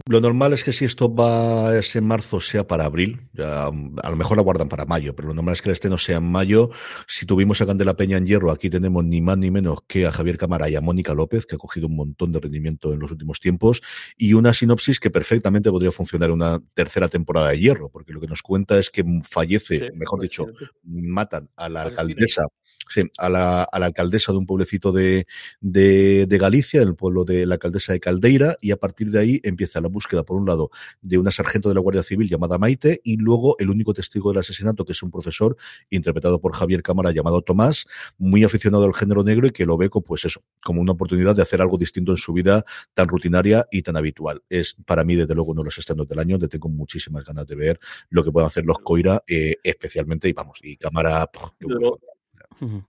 [0.05, 3.27] Lo normal es que si esto va ser en marzo, sea para abril.
[3.33, 5.97] Ya, a lo mejor la guardan para mayo, pero lo normal es que el estreno
[5.97, 6.69] sea en mayo.
[7.07, 10.11] Si tuvimos a Candela Peña en hierro, aquí tenemos ni más ni menos que a
[10.11, 13.11] Javier Cámara y a Mónica López, que ha cogido un montón de rendimiento en los
[13.11, 13.81] últimos tiempos,
[14.15, 18.27] y una sinopsis que perfectamente podría funcionar una tercera temporada de hierro, porque lo que
[18.27, 20.73] nos cuenta es que fallece, Sí, mejor dicho, imagínate.
[20.83, 22.43] matan a la alcaldesa.
[22.91, 25.27] Sí, a la, a la alcaldesa de un pueblecito de,
[25.61, 29.39] de, de Galicia, el pueblo de la alcaldesa de Caldeira, y a partir de ahí
[29.43, 30.71] empieza la búsqueda, por un lado,
[31.01, 34.39] de una sargento de la Guardia Civil llamada Maite, y luego el único testigo del
[34.39, 35.55] asesinato, que es un profesor
[35.91, 37.85] interpretado por Javier Cámara llamado Tomás,
[38.17, 41.35] muy aficionado al género negro y que lo ve, co- pues eso, como una oportunidad
[41.35, 44.41] de hacer algo distinto en su vida tan rutinaria y tan habitual.
[44.49, 47.45] Es para mí, desde luego, uno de los estrenos del año, donde tengo muchísimas ganas
[47.45, 51.29] de ver lo que pueden hacer los Coira, eh, especialmente, y vamos, y Cámara,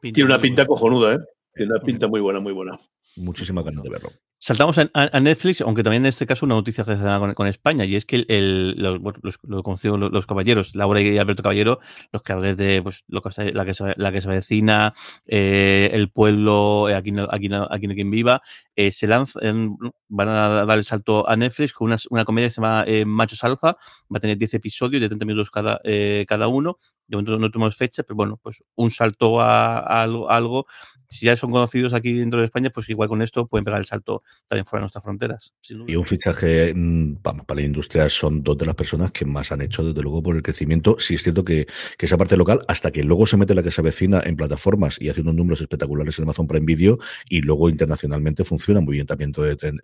[0.01, 1.19] Tiene una pinta cojonuda, ¿eh?
[1.55, 2.79] Tiene una pinta muy buena, muy buena.
[3.17, 4.11] muchísimas ganas de verlo.
[4.43, 8.07] Saltamos a, Netflix, aunque también en este caso una noticia relacionada con, España, y es
[8.07, 11.79] que el, el- los, los, los, los caballeros, Laura y Alberto Caballero,
[12.11, 14.95] los creadores de pues, lo que la, que se, la que se avecina,
[15.27, 18.41] eh, El pueblo, eh, aquí, no, aquí, no, aquí no quien viva,
[18.77, 19.77] eh, se lanzan,
[20.09, 23.05] van a dar el salto a Netflix con una, una comedia que se llama eh,
[23.05, 27.17] Machos Alfa, va a tener 10 episodios de 30 minutos cada, eh, cada uno, de
[27.19, 30.67] momento no tenemos fecha, pero bueno, pues un salto a, a a algo,
[31.11, 33.87] si ya son conocidos aquí dentro de España, pues igual con esto pueden pegar el
[33.87, 35.53] salto también fuera de nuestras fronteras.
[35.87, 39.51] Y un fichaje, mm, vamos, para la industria son dos de las personas que más
[39.51, 40.97] han hecho, desde luego, por el crecimiento.
[41.01, 41.67] Sí es cierto que,
[41.99, 45.01] que esa parte local, hasta que luego se mete la que se avecina en plataformas
[45.01, 49.07] y hace unos números espectaculares en Amazon Prime Video y luego internacionalmente funciona muy bien
[49.07, 49.33] también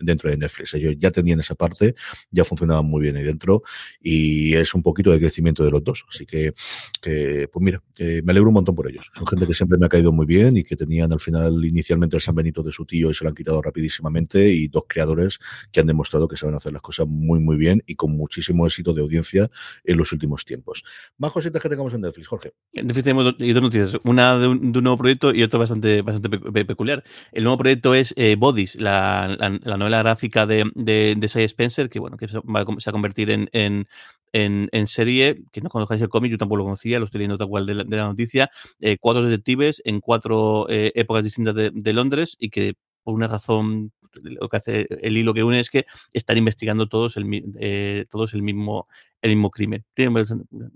[0.01, 0.75] dentro de, Netflix.
[0.75, 1.97] Ellos ya tenían esa parte,
[2.31, 3.62] ya funcionaban muy bien ahí dentro
[4.01, 6.05] y es un poquito de crecimiento de los dos.
[6.09, 6.55] Así que,
[7.01, 9.11] que pues mira, eh, me alegro un montón por ellos.
[9.15, 12.16] Son gente que siempre me ha caído muy bien y que tenían al final inicialmente
[12.16, 15.38] el San Benito de su tío y se lo han quitado rapidísimamente y dos creadores
[15.72, 18.92] que han demostrado que saben hacer las cosas muy muy bien y con muchísimo éxito
[18.92, 19.50] de audiencia
[19.85, 20.85] en los últimos tiempos.
[21.18, 22.52] Más cositas que tengamos en Netflix, Jorge.
[22.74, 25.42] En Netflix tenemos do- y dos noticias, una de un, de un nuevo proyecto y
[25.42, 27.02] otra bastante, bastante pe- pe- peculiar.
[27.33, 31.42] El nuevo proyecto es eh, Bodies, la, la- la novela gráfica de, de, de Cy
[31.42, 33.87] Spencer, que bueno, que se va a, se va a convertir en, en,
[34.33, 37.38] en, en serie, que no conozcáis el cómic, yo tampoco lo conocía, lo estoy leyendo
[37.38, 38.50] tal cual de la, de la noticia,
[38.81, 43.29] eh, cuatro detectives en cuatro eh, épocas distintas de, de Londres y que por una
[43.29, 43.92] razón
[44.23, 48.35] lo que hace el hilo que une es que están investigando todos el, eh, todos
[48.35, 48.88] el mismo
[49.23, 49.85] el mismo crimen.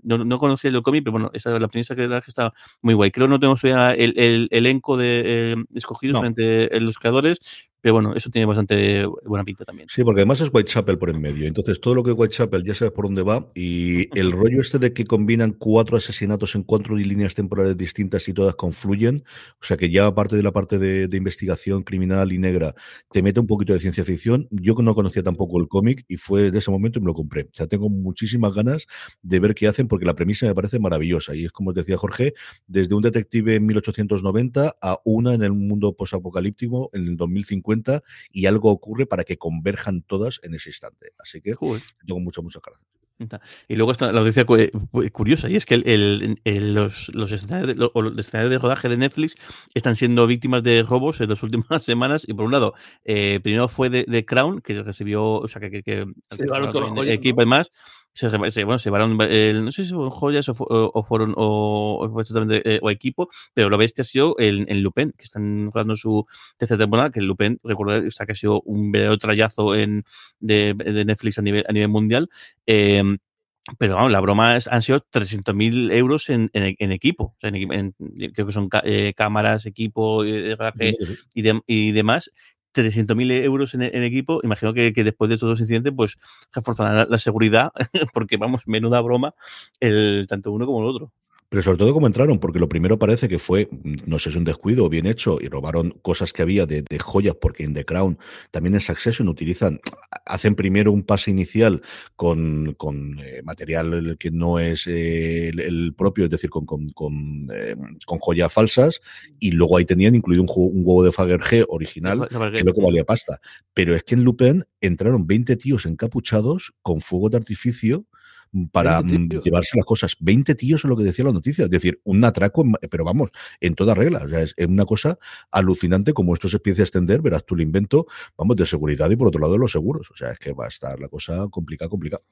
[0.03, 2.93] No, no conocía el cómic, pero bueno, esa es la premisa que, que está muy
[2.93, 3.11] guay.
[3.11, 6.27] Creo que no tenemos el, el elenco de eh, escogidos No.
[6.27, 7.39] entre los creadores,
[7.81, 9.87] pero bueno, eso tiene bastante buena pinta también.
[9.89, 11.47] Sí, porque además es Whitechapel por en medio.
[11.47, 13.51] Entonces, todo lo que es Whitechapel ya sabes por dónde va.
[13.55, 18.33] Y el rollo este de que combinan cuatro asesinatos en cuatro líneas temporales distintas y
[18.33, 19.23] todas confluyen.
[19.59, 22.75] O sea que ya aparte de la parte de, de investigación criminal y negra,
[23.11, 24.47] te mete un poquito de ciencia ficción.
[24.51, 27.43] Yo no conocía tampoco el cómic y fue de ese momento y me lo compré.
[27.43, 28.85] O sea, tengo muchísimas ganas
[29.23, 31.35] de ver qué hacen porque la premisa me parece maravillosa.
[31.35, 32.35] Y es como os decía Jorge,
[32.67, 37.70] desde un detective en 1890 a una en el mundo posapocalíptico en el 2050
[38.31, 41.13] y algo ocurre para que converjan todas en ese instante.
[41.19, 41.81] Así que Joder.
[42.05, 42.81] tengo muchas, muchas ganas.
[43.67, 44.57] Y luego está la noticia cu-
[45.11, 48.89] curiosa, y es que el- el- el- los, los, escenarios de, los escenarios de rodaje
[48.89, 49.35] de Netflix
[49.75, 52.25] están siendo víctimas de robos en las últimas semanas.
[52.27, 52.73] Y por un lado,
[53.05, 56.05] eh, primero fue de, de Crown, que recibió, o sea, que, que,
[57.13, 57.41] equipo ¿no?
[57.43, 57.71] y demás.
[58.13, 62.05] Se, bueno, se llevaron, el- no sé si fueron joyas o, o- o fueron o,
[62.51, 66.25] eh, o equipo, pero lo bestia ha sido el, en Lupin, que están rodando su
[66.57, 70.03] tercera temporada, que Lupin, recordad, o sea, que ha sido un verdadero trayazo en,
[70.39, 72.29] de, de Netflix a nivel, a nivel mundial.
[72.65, 73.01] Eh,
[73.77, 77.25] pero vamos, la broma es- han sido 300.000 euros en, en, en equipo.
[77.25, 77.93] O sea, en
[78.33, 80.55] creo que son ca- eh, cámaras, equipo eh,
[81.33, 82.31] y, de- y demás.
[82.73, 84.39] 300.000 euros en, equipo.
[84.43, 86.17] Imagino que, que después de estos dos incidentes, pues
[86.53, 87.71] reforzarán la, la seguridad,
[88.13, 89.33] porque vamos, menuda broma,
[89.79, 91.11] el, tanto uno como el otro.
[91.51, 93.67] Pero sobre todo cómo entraron, porque lo primero parece que fue,
[94.05, 96.97] no sé si un descuido o bien hecho, y robaron cosas que había de, de
[96.97, 98.17] joyas, porque en The Crown,
[98.51, 99.81] también en Succession utilizan,
[100.25, 101.81] hacen primero un pase inicial
[102.15, 106.87] con, con eh, material que no es eh, el, el, propio, es decir, con, con,
[106.95, 109.01] con, eh, con, joyas falsas,
[109.37, 113.03] y luego ahí tenían incluido un, un huevo de Fabergé original, que lo que valía
[113.03, 113.41] pasta.
[113.73, 118.05] Pero es que en Lupin entraron 20 tíos encapuchados con fuego de artificio
[118.71, 120.15] para llevarse las cosas.
[120.19, 121.65] 20 tíos es lo que decía la noticia.
[121.65, 124.23] Es decir, un atraco, pero vamos, en toda regla.
[124.25, 125.17] O sea, es, una cosa
[125.51, 129.15] alucinante como esto se empieza a extender, verás tú el invento, vamos, de seguridad y
[129.15, 130.11] por otro lado de los seguros.
[130.11, 132.23] O sea, es que va a estar la cosa complicada, complicada.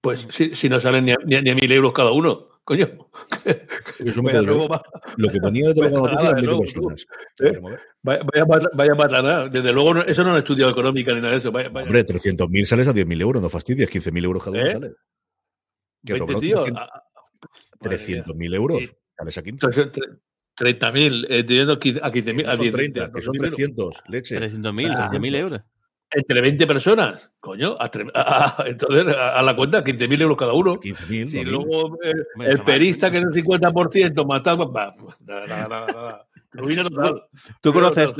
[0.00, 2.48] Pues si, si no salen ni a, ni, a, ni a, mil euros cada uno,
[2.64, 3.10] coño.
[4.22, 4.68] vaya, luego,
[5.16, 7.06] lo que ponía luego la noticia luego, personas.
[7.40, 7.60] ¿Eh?
[8.02, 9.48] Vaya, vaya, vaya matana.
[9.48, 11.50] Desde luego, no, eso no es estudiado económica ni nada de eso.
[11.50, 11.86] Vaya, vaya.
[11.86, 14.72] Hombre, 300.000 sales a 10.000 euros, no fastidies, 15.000 euros cada uno ¿Eh?
[14.72, 14.94] sale.
[16.04, 16.70] Que 20 tíos.
[17.80, 18.78] 300.000 euros.
[18.78, 18.90] Sí.
[19.16, 19.66] Sales a 15.
[20.58, 22.44] 30.000, eh, teniendo a 15.000.
[22.44, 24.40] No son 30, que son 300, leche.
[24.40, 25.60] 300.000, 300.000 euros.
[26.10, 30.76] Entre 20 personas, coño, a, a, entonces a, la cuenta 15.000 euros cada uno.
[30.76, 31.26] 15.000.
[31.26, 36.28] Si luego el, el perista que es el 50% mataba, pues, nada, nada, nada.
[36.52, 37.24] Ruina total.
[37.60, 38.14] ¿Tú conoces,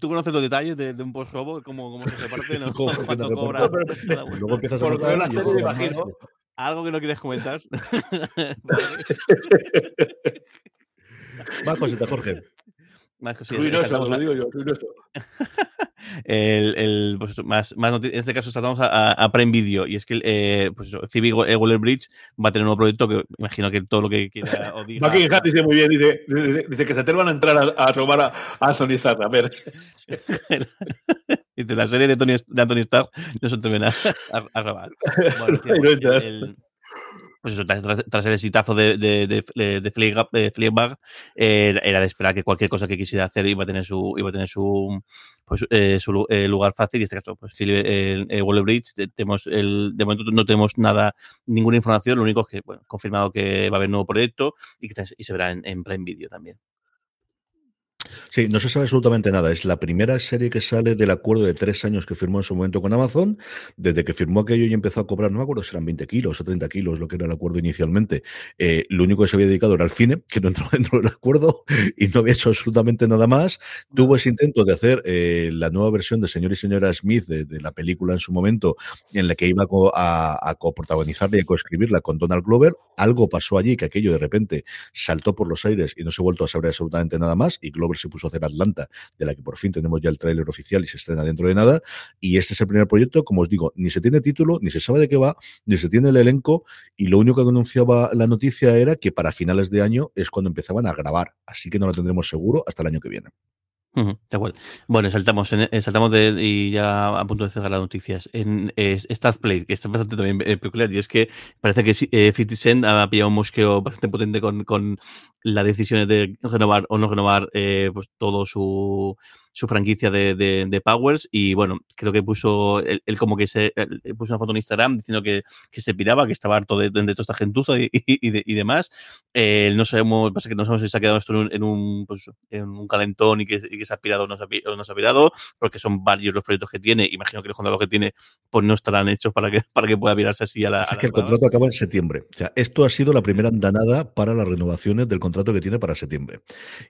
[0.00, 1.62] ¿Tú conoces los detalles de, de un post-robo?
[1.62, 2.58] ¿Cómo, ¿Cómo se reparte?
[2.58, 2.72] ¿no?
[2.74, 3.68] ¿Cómo, ¿Cuánto cobra?
[3.68, 6.06] Luego empiezas a Por la serie, imagino.
[6.58, 7.62] ¿Algo que no quieres comentar?
[11.64, 12.42] Más cositas, Jorge.
[13.20, 13.58] Más cositas.
[13.60, 14.86] Ruinoso, lo digo yo, ruinoso.
[16.24, 19.96] el, el, pues eso, más, más en este caso tratamos a, a, Prime Video y
[19.96, 22.08] es que eh, pues eso, Phoebe Waller Bridge
[22.42, 25.08] va a tener un nuevo proyecto que imagino que todo lo que quiera o diga
[25.08, 28.20] Buckingham dice muy bien, dice, dice, dice que se atrevan a entrar a, a robar
[28.20, 29.20] a, a Sony Stark.
[29.22, 29.50] A ver,
[31.56, 33.10] Dice, la serie de, Tony, de Anthony Stark
[33.42, 34.90] no se atreven a, a, a grabar.
[35.40, 36.56] Bueno, tío, el- el-
[37.40, 39.80] pues eso, tras, el exitazo de, de, de, de,
[41.36, 44.28] eh, era de esperar que cualquier cosa que quisiera hacer iba a tener su, iba
[44.30, 45.00] a tener su,
[45.44, 47.00] pues, eh, su eh, lugar fácil.
[47.00, 47.84] Y en este caso, pues Philip
[48.42, 51.14] Waller-Bridge, te- tenemos el, de momento no tenemos nada,
[51.46, 52.16] ninguna información.
[52.18, 55.24] Lo único es que, bueno, confirmado que va a haber nuevo proyecto y que y
[55.24, 56.58] se verá en, en Prime Video también.
[58.30, 59.50] Sí, no se sabe absolutamente nada.
[59.50, 62.54] Es la primera serie que sale del acuerdo de tres años que firmó en su
[62.54, 63.38] momento con Amazon.
[63.76, 66.40] Desde que firmó aquello y empezó a cobrar, no me acuerdo si eran 20 kilos
[66.40, 68.22] o 30 kilos, lo que era el acuerdo inicialmente.
[68.58, 71.08] Eh, lo único que se había dedicado era al cine, que no entraba dentro del
[71.10, 71.64] acuerdo
[71.96, 73.58] y no había hecho absolutamente nada más.
[73.94, 77.44] Tuvo ese intento de hacer eh, la nueva versión de Señor y Señora Smith de,
[77.44, 78.76] de la película en su momento,
[79.12, 82.74] en la que iba a, a coprotagonizarla y a coescribirla con Donald Glover.
[82.96, 86.24] Algo pasó allí que aquello de repente saltó por los aires y no se ha
[86.24, 87.58] vuelto a saber absolutamente nada más.
[87.60, 90.18] Y Glover se puso a hacer Atlanta, de la que por fin tenemos ya el
[90.18, 91.80] tráiler oficial y se estrena dentro de nada.
[92.20, 94.80] Y este es el primer proyecto, como os digo, ni se tiene título, ni se
[94.80, 96.64] sabe de qué va, ni se tiene el elenco.
[96.96, 100.48] Y lo único que anunciaba la noticia era que para finales de año es cuando
[100.48, 101.34] empezaban a grabar.
[101.46, 103.30] Así que no lo tendremos seguro hasta el año que viene.
[103.94, 104.56] Ujú, De acuerdo.
[104.86, 108.28] Bueno, saltamos, en, eh, saltamos de, y ya a punto de cerrar las noticias.
[108.32, 108.96] En eh,
[109.66, 111.28] que está bastante también eh, peculiar, y es que
[111.60, 114.98] parece que eh, 50 Cent ha pillado un mosqueo bastante potente con, con
[115.42, 119.16] las decisiones de renovar o no renovar eh, pues todo su,
[119.58, 121.28] su franquicia de, de, de Powers.
[121.32, 124.58] Y bueno, creo que puso él, él como que se él puso una foto en
[124.58, 125.42] Instagram diciendo que,
[125.72, 128.54] que se piraba, que estaba harto de, de, toda esta gentuza y, y, de, y
[128.54, 128.90] demás.
[129.34, 131.62] Eh, no sabemos, pasa que no sabemos si se ha quedado esto en un, en
[131.64, 134.44] un, pues, en un calentón y que, y que se ha pirado o no se
[134.44, 137.08] ha, no se ha pirado, porque son varios los proyectos que tiene.
[137.10, 138.14] Imagino que los contratos que tiene
[138.50, 140.82] pues no estarán hechos para que, para que pueda virarse así a la.
[140.82, 142.26] O sea, a que el contrato acaba en septiembre.
[142.32, 145.80] O sea, esto ha sido la primera andanada para las renovaciones del contrato que tiene
[145.80, 146.42] para septiembre.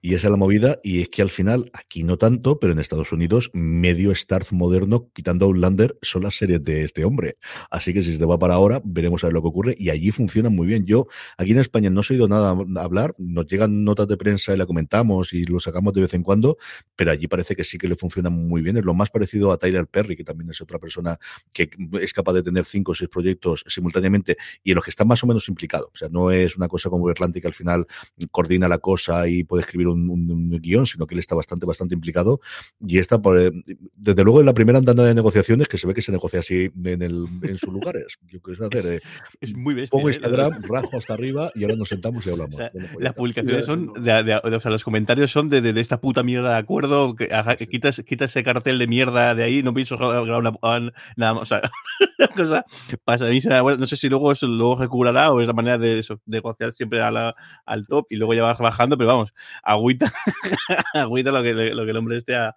[0.02, 2.78] Y esa es la movida, y es que al final, aquí no tanto, pero en
[2.78, 7.36] Estados Unidos, medio Starz moderno, quitando a Outlander, son las series de este hombre.
[7.70, 9.74] Así que si se va para ahora, veremos a ver lo que ocurre.
[9.78, 10.86] Y allí funcionan muy bien.
[10.86, 14.56] Yo, aquí en España no he oído nada hablar, nos llegan notas de prensa y
[14.56, 16.56] la comentamos y lo sacamos de vez en cuando,
[16.96, 18.76] pero allí parece que sí que le funciona muy bien.
[18.76, 21.18] Es lo más parecido a Tyler Perry, que también es otra persona
[21.52, 25.04] que es capaz de tener cinco o seis proyectos simultáneamente y en los que está
[25.04, 25.90] más o menos implicado.
[25.92, 27.86] O sea, no es una cosa como Berlanti que al final
[28.30, 31.66] coordina la cosa y puede escribir un, un, un guion, sino que él está bastante,
[31.66, 32.37] bastante implicado.
[32.86, 33.50] Y está, por, eh,
[33.96, 36.70] desde luego, en la primera andada de negociaciones, que se ve que se negocia así
[36.84, 38.18] en, el, en sus lugares.
[38.26, 38.94] Yo qué sé hacer.
[38.94, 39.00] Eh,
[39.40, 39.96] Es muy bestia.
[39.96, 40.12] pongo ¿eh?
[40.12, 42.54] Instagram, rajo hasta arriba y ahora nos sentamos y hablamos.
[42.54, 45.48] O sea, Bueno, pues Las publicaciones son, de, de- de- o sea, los comentarios son
[45.48, 48.86] de, de- de esta puta mierda de acuerdo, que, que quitas, quitas ese cartel de
[48.86, 51.62] mierda de ahí, no pienso grabar una, una- nada más, o sea,
[52.18, 52.64] una cosa
[53.04, 56.20] pasa a no sé si luego eso luego recuperará o es la manera de eso,
[56.26, 57.34] negociar siempre a la-
[57.66, 60.12] al top y luego ya vas bajando, pero vamos, agüita,
[60.94, 62.54] agüita lo que, lo que el hombre este esté a,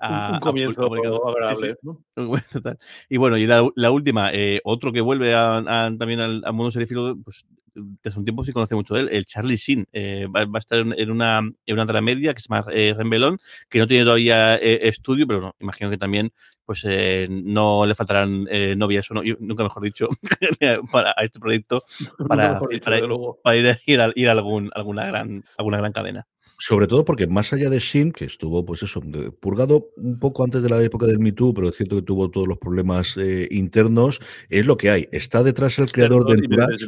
[0.00, 0.82] a- un, comienzo
[1.28, 1.76] agradable.
[3.08, 6.70] Y bueno, y la, la última, eh, otro que vuelve a, a- también al, mundo
[6.70, 9.86] serifilo, pues desde un tiempo sí conoce mucho de él, el Charlie Sin.
[9.92, 13.38] eh, va, va a estar en, una, en una dramedia que se llama eh, Rembelón,
[13.70, 16.32] que no tiene todavía eh, estudio, pero no, imagino que también
[16.64, 20.08] pues eh, no le faltarán eh, novias, o no, yo- nunca mejor dicho,
[20.92, 21.82] para a este proyecto,
[22.28, 22.90] para, dicho,
[23.86, 26.26] ir, a, ir a algún, alguna, gran, alguna gran cadena.
[26.58, 29.00] Sobre todo porque más allá de Shin, que estuvo, pues eso,
[29.40, 32.30] purgado un poco antes de la época del Me Too, pero es cierto que tuvo
[32.30, 35.08] todos los problemas eh, internos, es lo que hay.
[35.12, 36.86] Está detrás el creador de Entourage.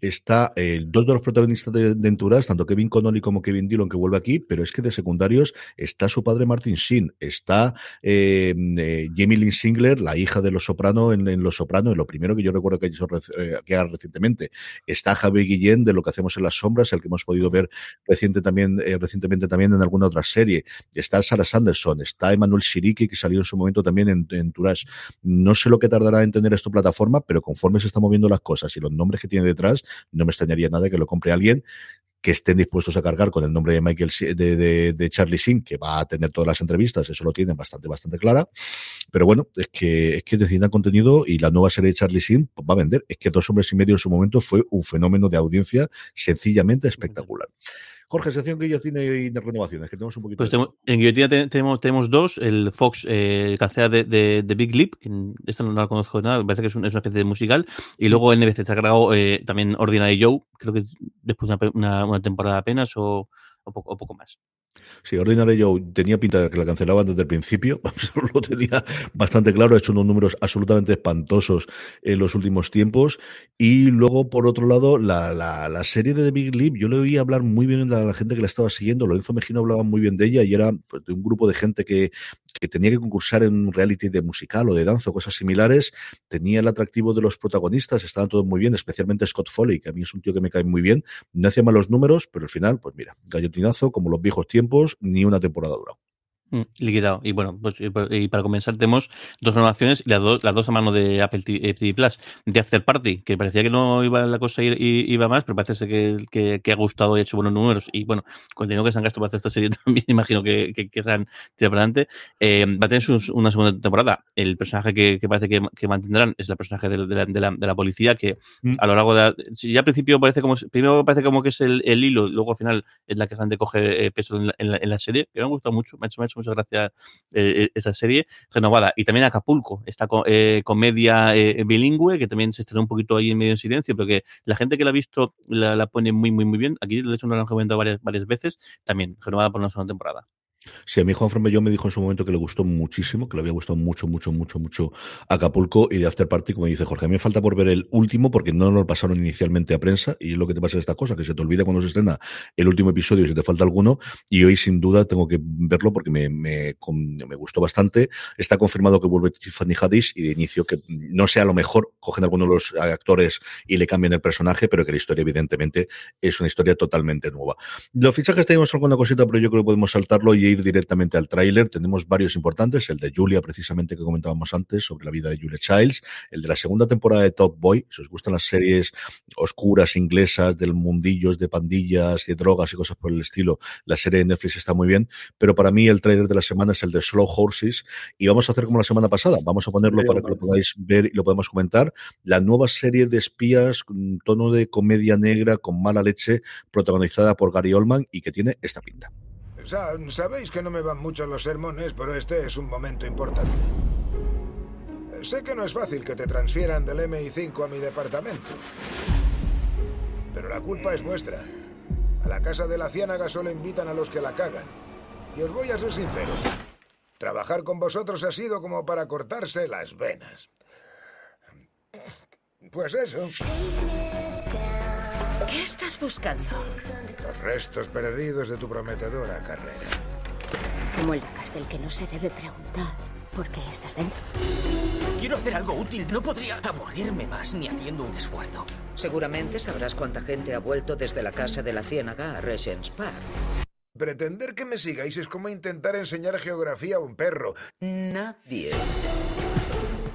[0.00, 3.96] Está eh, dos de los protagonistas de, de tanto Kevin Connolly como Kevin Dillon, que
[3.96, 9.08] vuelve aquí, pero es que de secundarios está su padre Martin Sheen, está eh, eh,
[9.16, 12.42] Jamie Lynn Singler, la hija de Los Soprano en, Los Soprano, en lo primero que
[12.42, 13.06] yo recuerdo que hizo
[13.38, 14.50] eh, que haga recientemente.
[14.86, 17.68] Está Javier Guillén, de lo que hacemos en las sombras, el que hemos podido ver
[18.06, 20.64] reciente también, eh, recientemente también en alguna otra serie.
[20.94, 24.86] Está Sarah Sanderson, está Emmanuel Shiriki, que salió en su momento también en, en Entourage.
[25.22, 28.40] No sé lo que tardará en tener esto plataforma, pero conforme se están moviendo las
[28.40, 29.82] cosas y los nombres que tiene detrás,
[30.12, 31.64] no me extrañaría nada que lo compre alguien
[32.26, 35.62] que estén dispuestos a cargar con el nombre de Michael de, de, de Charlie Sin,
[35.62, 38.48] que va a tener todas las entrevistas, eso lo tienen bastante, bastante clara.
[39.12, 42.48] Pero bueno, es que, es que necesitan contenido y la nueva serie de Charlie Sin
[42.48, 43.04] pues, va a vender.
[43.06, 46.88] Es que dos hombres y medio en su momento fue un fenómeno de audiencia sencillamente
[46.88, 47.48] espectacular.
[48.08, 51.80] Jorge, sección guillocina y renovaciones, que tenemos un poquito Pues tenemos- en Guillotina te- tenemos,
[51.80, 55.10] tenemos dos, el Fox eh, Cacea de, de, de Big Lip, que
[55.46, 57.24] esta no la conozco de nada, me parece que es, un- es una especie de
[57.24, 57.66] musical,
[57.98, 60.84] y luego NBC se ha cargado eh, también Ordinary Joe, creo que
[61.22, 63.28] después de una, una, una temporada apenas o,
[63.66, 64.38] o, poco, más.
[65.02, 65.60] Sí, Ordinary
[65.92, 67.80] tenía pinta de que la cancelaban desde el principio,
[68.34, 71.66] lo tenía bastante claro, ha hecho unos números absolutamente espantosos
[72.02, 73.18] en los últimos tiempos.
[73.58, 76.98] Y luego, por otro lado, la, la, la serie de The Big Leap, yo le
[76.98, 80.00] oí hablar muy bien a la gente que la estaba siguiendo, Lorenzo Mejino hablaba muy
[80.00, 82.12] bien de ella y era pues, de un grupo de gente que,
[82.60, 85.92] que tenía que concursar en un reality de musical o de danza o cosas similares,
[86.28, 89.92] tenía el atractivo de los protagonistas, estaban todos muy bien, especialmente Scott Foley, que a
[89.92, 92.50] mí es un tío que me cae muy bien, no hacía malos números, pero al
[92.50, 96.05] final, pues mira, gallotinazo, como los viejos tiempos, ni una temporada dura.
[96.50, 97.20] Mm, liquidado.
[97.24, 100.54] Y bueno, pues, y pa- y para comenzar tenemos dos renovaciones y las, dos las
[100.54, 102.20] dos a mano de Apple T- eh, TV Plus.
[102.44, 105.88] De After Party, que parecía que no iba la cosa iba más, pero parece ser
[105.88, 107.88] que, que, que ha gustado y ha hecho buenos números.
[107.92, 110.88] Y bueno, contenido que se han gastado para hacer esta serie también, imagino que, que
[110.88, 112.08] querrán tirar para adelante.
[112.38, 114.24] Eh, va a tener sus- una segunda temporada.
[114.36, 117.40] El personaje que, que parece que, que mantendrán es el personaje de, de la, de,
[117.40, 118.74] la, de la policía, que Mm.
[118.78, 121.48] a lo largo de la- si ya al principio parece como primero parece como que
[121.50, 124.46] es el, el hilo, luego al final es la que realmente coge eh, peso en
[124.48, 126.24] la, en la- en la serie, que me ha gustado mucho, me ha hecho, me
[126.24, 126.92] ha hecho mucha gracia
[127.32, 128.92] eh, esa serie renovada.
[128.96, 133.16] Y también Acapulco, esta co- eh, comedia eh, bilingüe que también se estrenó un poquito
[133.16, 135.86] ahí en medio en silencio, pero que la gente que la ha visto la, la
[135.86, 136.76] pone muy, muy, muy bien.
[136.80, 139.92] Aquí, de hecho, nos lo han comentado varias, varias veces, también renovada por una segunda
[139.92, 140.26] temporada.
[140.84, 143.36] Sí, a mí Juan Frambellón me dijo en su momento que le gustó muchísimo, que
[143.36, 144.92] le había gustado mucho, mucho, mucho, mucho
[145.28, 147.06] Acapulco y de After Party, como dice Jorge.
[147.06, 150.16] A mí me falta por ver el último porque no lo pasaron inicialmente a prensa
[150.20, 151.88] y es lo que te pasa en estas cosas, que se te olvida cuando se
[151.88, 152.18] estrena
[152.56, 153.98] el último episodio se te falta alguno
[154.30, 156.76] y hoy sin duda tengo que verlo porque me, me,
[157.28, 158.08] me gustó bastante.
[158.36, 162.24] Está confirmado que vuelve Tiffany Haddish y de inicio que no sea lo mejor, cogen
[162.24, 165.88] algunos de los actores y le cambian el personaje, pero que la historia evidentemente
[166.20, 167.56] es una historia totalmente nueva.
[167.92, 171.28] Los fichajes tenemos alguna cosita, pero yo creo que podemos saltarlo y ir directamente al
[171.28, 171.68] tráiler.
[171.68, 175.58] Tenemos varios importantes, el de Julia, precisamente que comentábamos antes, sobre la vida de Julia
[175.58, 178.92] Childs, el de la segunda temporada de Top Boy, si os gustan las series
[179.36, 184.20] oscuras inglesas del mundillos de pandillas y drogas y cosas por el estilo, la serie
[184.20, 186.90] de Netflix está muy bien, pero para mí el tráiler de la semana es el
[186.90, 187.84] de Slow Horses
[188.18, 190.74] y vamos a hacer como la semana pasada, vamos a ponerlo para que lo podáis
[190.76, 191.92] ver y lo podemos comentar,
[192.24, 197.52] la nueva serie de espías con tono de comedia negra con mala leche protagonizada por
[197.52, 199.10] Gary Oldman y que tiene esta pinta.
[199.66, 203.50] Sa- Sabéis que no me van mucho los sermones, pero este es un momento importante.
[205.22, 208.50] Sé que no es fácil que te transfieran del MI5 a mi departamento.
[210.32, 211.42] Pero la culpa es vuestra.
[212.22, 214.64] A la casa de la ciénaga solo invitan a los que la cagan.
[215.36, 216.30] Y os voy a ser sincero.
[217.18, 220.50] Trabajar con vosotros ha sido como para cortarse las venas.
[222.70, 223.26] Pues eso,
[225.44, 226.44] ¿Qué estás buscando?
[227.22, 229.88] los restos perdidos de tu prometedora carrera.
[230.96, 232.86] Como en la cárcel que no se debe preguntar
[233.34, 234.18] por qué estás dentro.
[235.20, 236.06] Quiero hacer algo útil.
[236.10, 238.64] No podría aburrirme más ni haciendo un esfuerzo.
[238.94, 243.12] Seguramente sabrás cuánta gente ha vuelto desde la casa de la ciénaga a Regent's Park.
[243.98, 247.54] Pretender que me sigáis es como intentar enseñar geografía a un perro.
[247.80, 248.70] Nadie.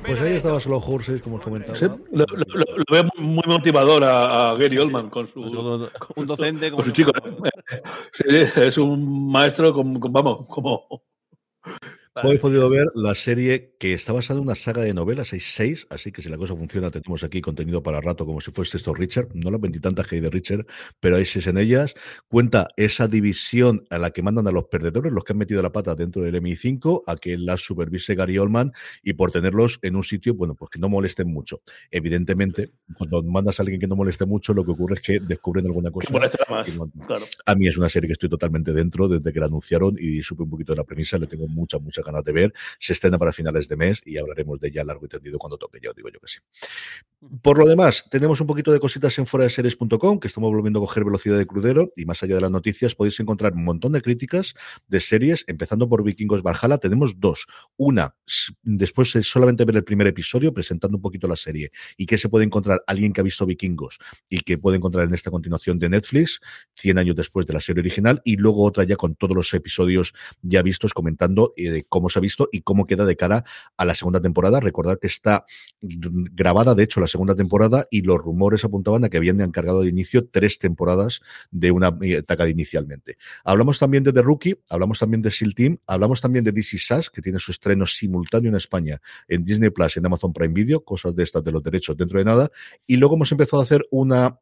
[0.06, 1.76] Pues ahí estaba Slow Horses, como os comentaba.
[1.76, 5.42] Sí, lo, lo- lo- lo veo muy motivador a, a Gary Oldman con su,
[6.16, 7.12] Un docente con su chico.
[8.14, 10.84] Sí, es un maestro, como, vamos, como
[12.14, 15.88] Hemos podido ver la serie que está basada en una saga de novelas, hay seis,
[15.90, 18.94] así que si la cosa funciona, tenemos aquí contenido para rato, como si fuese esto
[18.94, 19.30] Richard.
[19.34, 20.66] No las veintitantas que hay de Richard,
[21.00, 21.96] pero hay seis en ellas.
[22.28, 25.72] Cuenta esa división a la que mandan a los perdedores, los que han metido la
[25.72, 30.04] pata dentro del MI5, a que la supervise Gary Oldman y por tenerlos en un
[30.04, 31.62] sitio, bueno, pues que no molesten mucho.
[31.92, 35.66] Evidentemente, cuando mandas a alguien que no moleste mucho, lo que ocurre es que descubren
[35.66, 36.12] alguna cosa.
[36.12, 36.30] Más,
[37.08, 37.26] claro.
[37.46, 40.44] A mí es una serie que estoy totalmente dentro desde que la anunciaron y supe
[40.44, 42.54] un poquito de la premisa, le tengo mucha, mucha ganas de ver.
[42.80, 45.80] Se estrena para finales de mes y hablaremos de ella largo y tendido cuando toque,
[45.82, 46.40] ya digo yo que sí.
[47.44, 50.80] Por lo demás, tenemos un poquito de cositas en fuera de series.com, que estamos volviendo
[50.80, 53.92] a coger velocidad de crudero y más allá de las noticias podéis encontrar un montón
[53.92, 54.56] de críticas
[54.88, 56.80] de series, empezando por Vikingos Valhalla.
[56.80, 57.46] Tenemos dos.
[57.78, 58.16] Una,
[58.64, 62.28] después de solamente ver el primer episodio, presentando un poquito la serie y que se
[62.28, 65.90] puede encontrar alguien que ha visto Vikingos y que puede encontrar en esta continuación de
[65.90, 66.40] Netflix,
[66.76, 70.14] 100 años después de la serie original, y luego otra ya con todos los episodios
[70.42, 73.44] ya vistos comentando eh, cómo se ha visto y cómo queda de cara
[73.76, 74.62] a la segunda temporada.
[74.62, 75.46] Recordad que está
[75.82, 79.90] grabada, de hecho, la segunda temporada y los rumores apuntaban a que habían encargado de
[79.90, 81.20] inicio tres temporadas
[81.52, 83.18] de una etapa inicialmente.
[83.44, 87.10] Hablamos también de The Rookie, hablamos también de SEAL Team, hablamos también de DC Sass,
[87.10, 91.14] que tiene su estreno simultáneo en España en Disney Plus, en Amazon Prime Video, cosas
[91.14, 92.50] de estas de los derechos dentro de nada.
[92.88, 94.40] Y luego hemos empezado a hacer una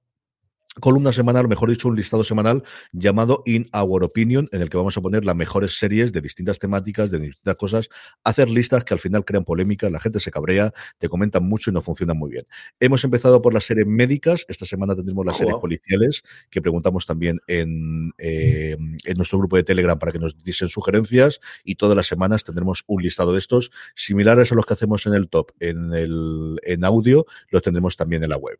[0.80, 4.78] columna semanal, o mejor dicho, un listado semanal llamado In Our Opinion, en el que
[4.78, 7.90] vamos a poner las mejores series de distintas temáticas, de distintas cosas,
[8.24, 11.74] hacer listas que al final crean polémica, la gente se cabrea, te comentan mucho y
[11.74, 12.46] no funcionan muy bien.
[12.80, 17.40] Hemos empezado por las series médicas, esta semana tendremos las series policiales, que preguntamos también
[17.48, 22.08] en, eh, en nuestro grupo de Telegram para que nos dicen sugerencias, y todas las
[22.08, 25.94] semanas tendremos un listado de estos, similares a los que hacemos en el top, en,
[25.94, 28.60] el, en audio, los tendremos también en la web.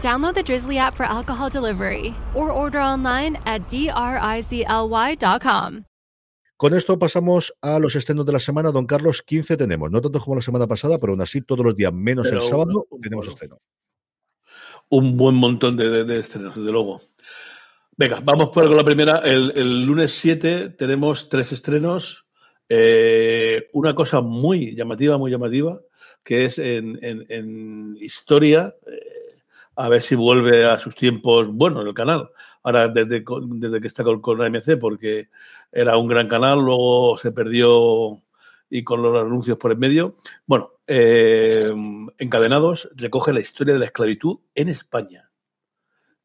[0.00, 4.76] Download the Drizzly app for alcohol delivery or order online at drizly.com.
[6.58, 8.72] Con esto pasamos a los estrenos de la semana.
[8.72, 9.90] Don Carlos, 15 tenemos.
[9.90, 12.86] No tanto como la semana pasada, pero aún así todos los días, menos el sábado,
[13.02, 13.60] tenemos estreno.
[14.88, 17.02] Un buen montón de, estrenos, desde luego.
[17.94, 19.18] Venga, vamos por con la primera.
[19.18, 22.26] El, lunes 7 tenemos tres estrenos.
[22.70, 25.78] Eh, una cosa muy llamativa, muy llamativa,
[26.24, 28.74] que es en, historia.
[28.86, 29.15] Eh,
[29.76, 32.30] a ver si vuelve a sus tiempos buenos el canal.
[32.62, 35.28] Ahora, desde, desde que está con, con AMC, porque
[35.70, 38.22] era un gran canal, luego se perdió
[38.68, 40.16] y con los anuncios por en medio.
[40.46, 41.72] Bueno, eh,
[42.18, 45.30] Encadenados recoge la historia de la esclavitud en España.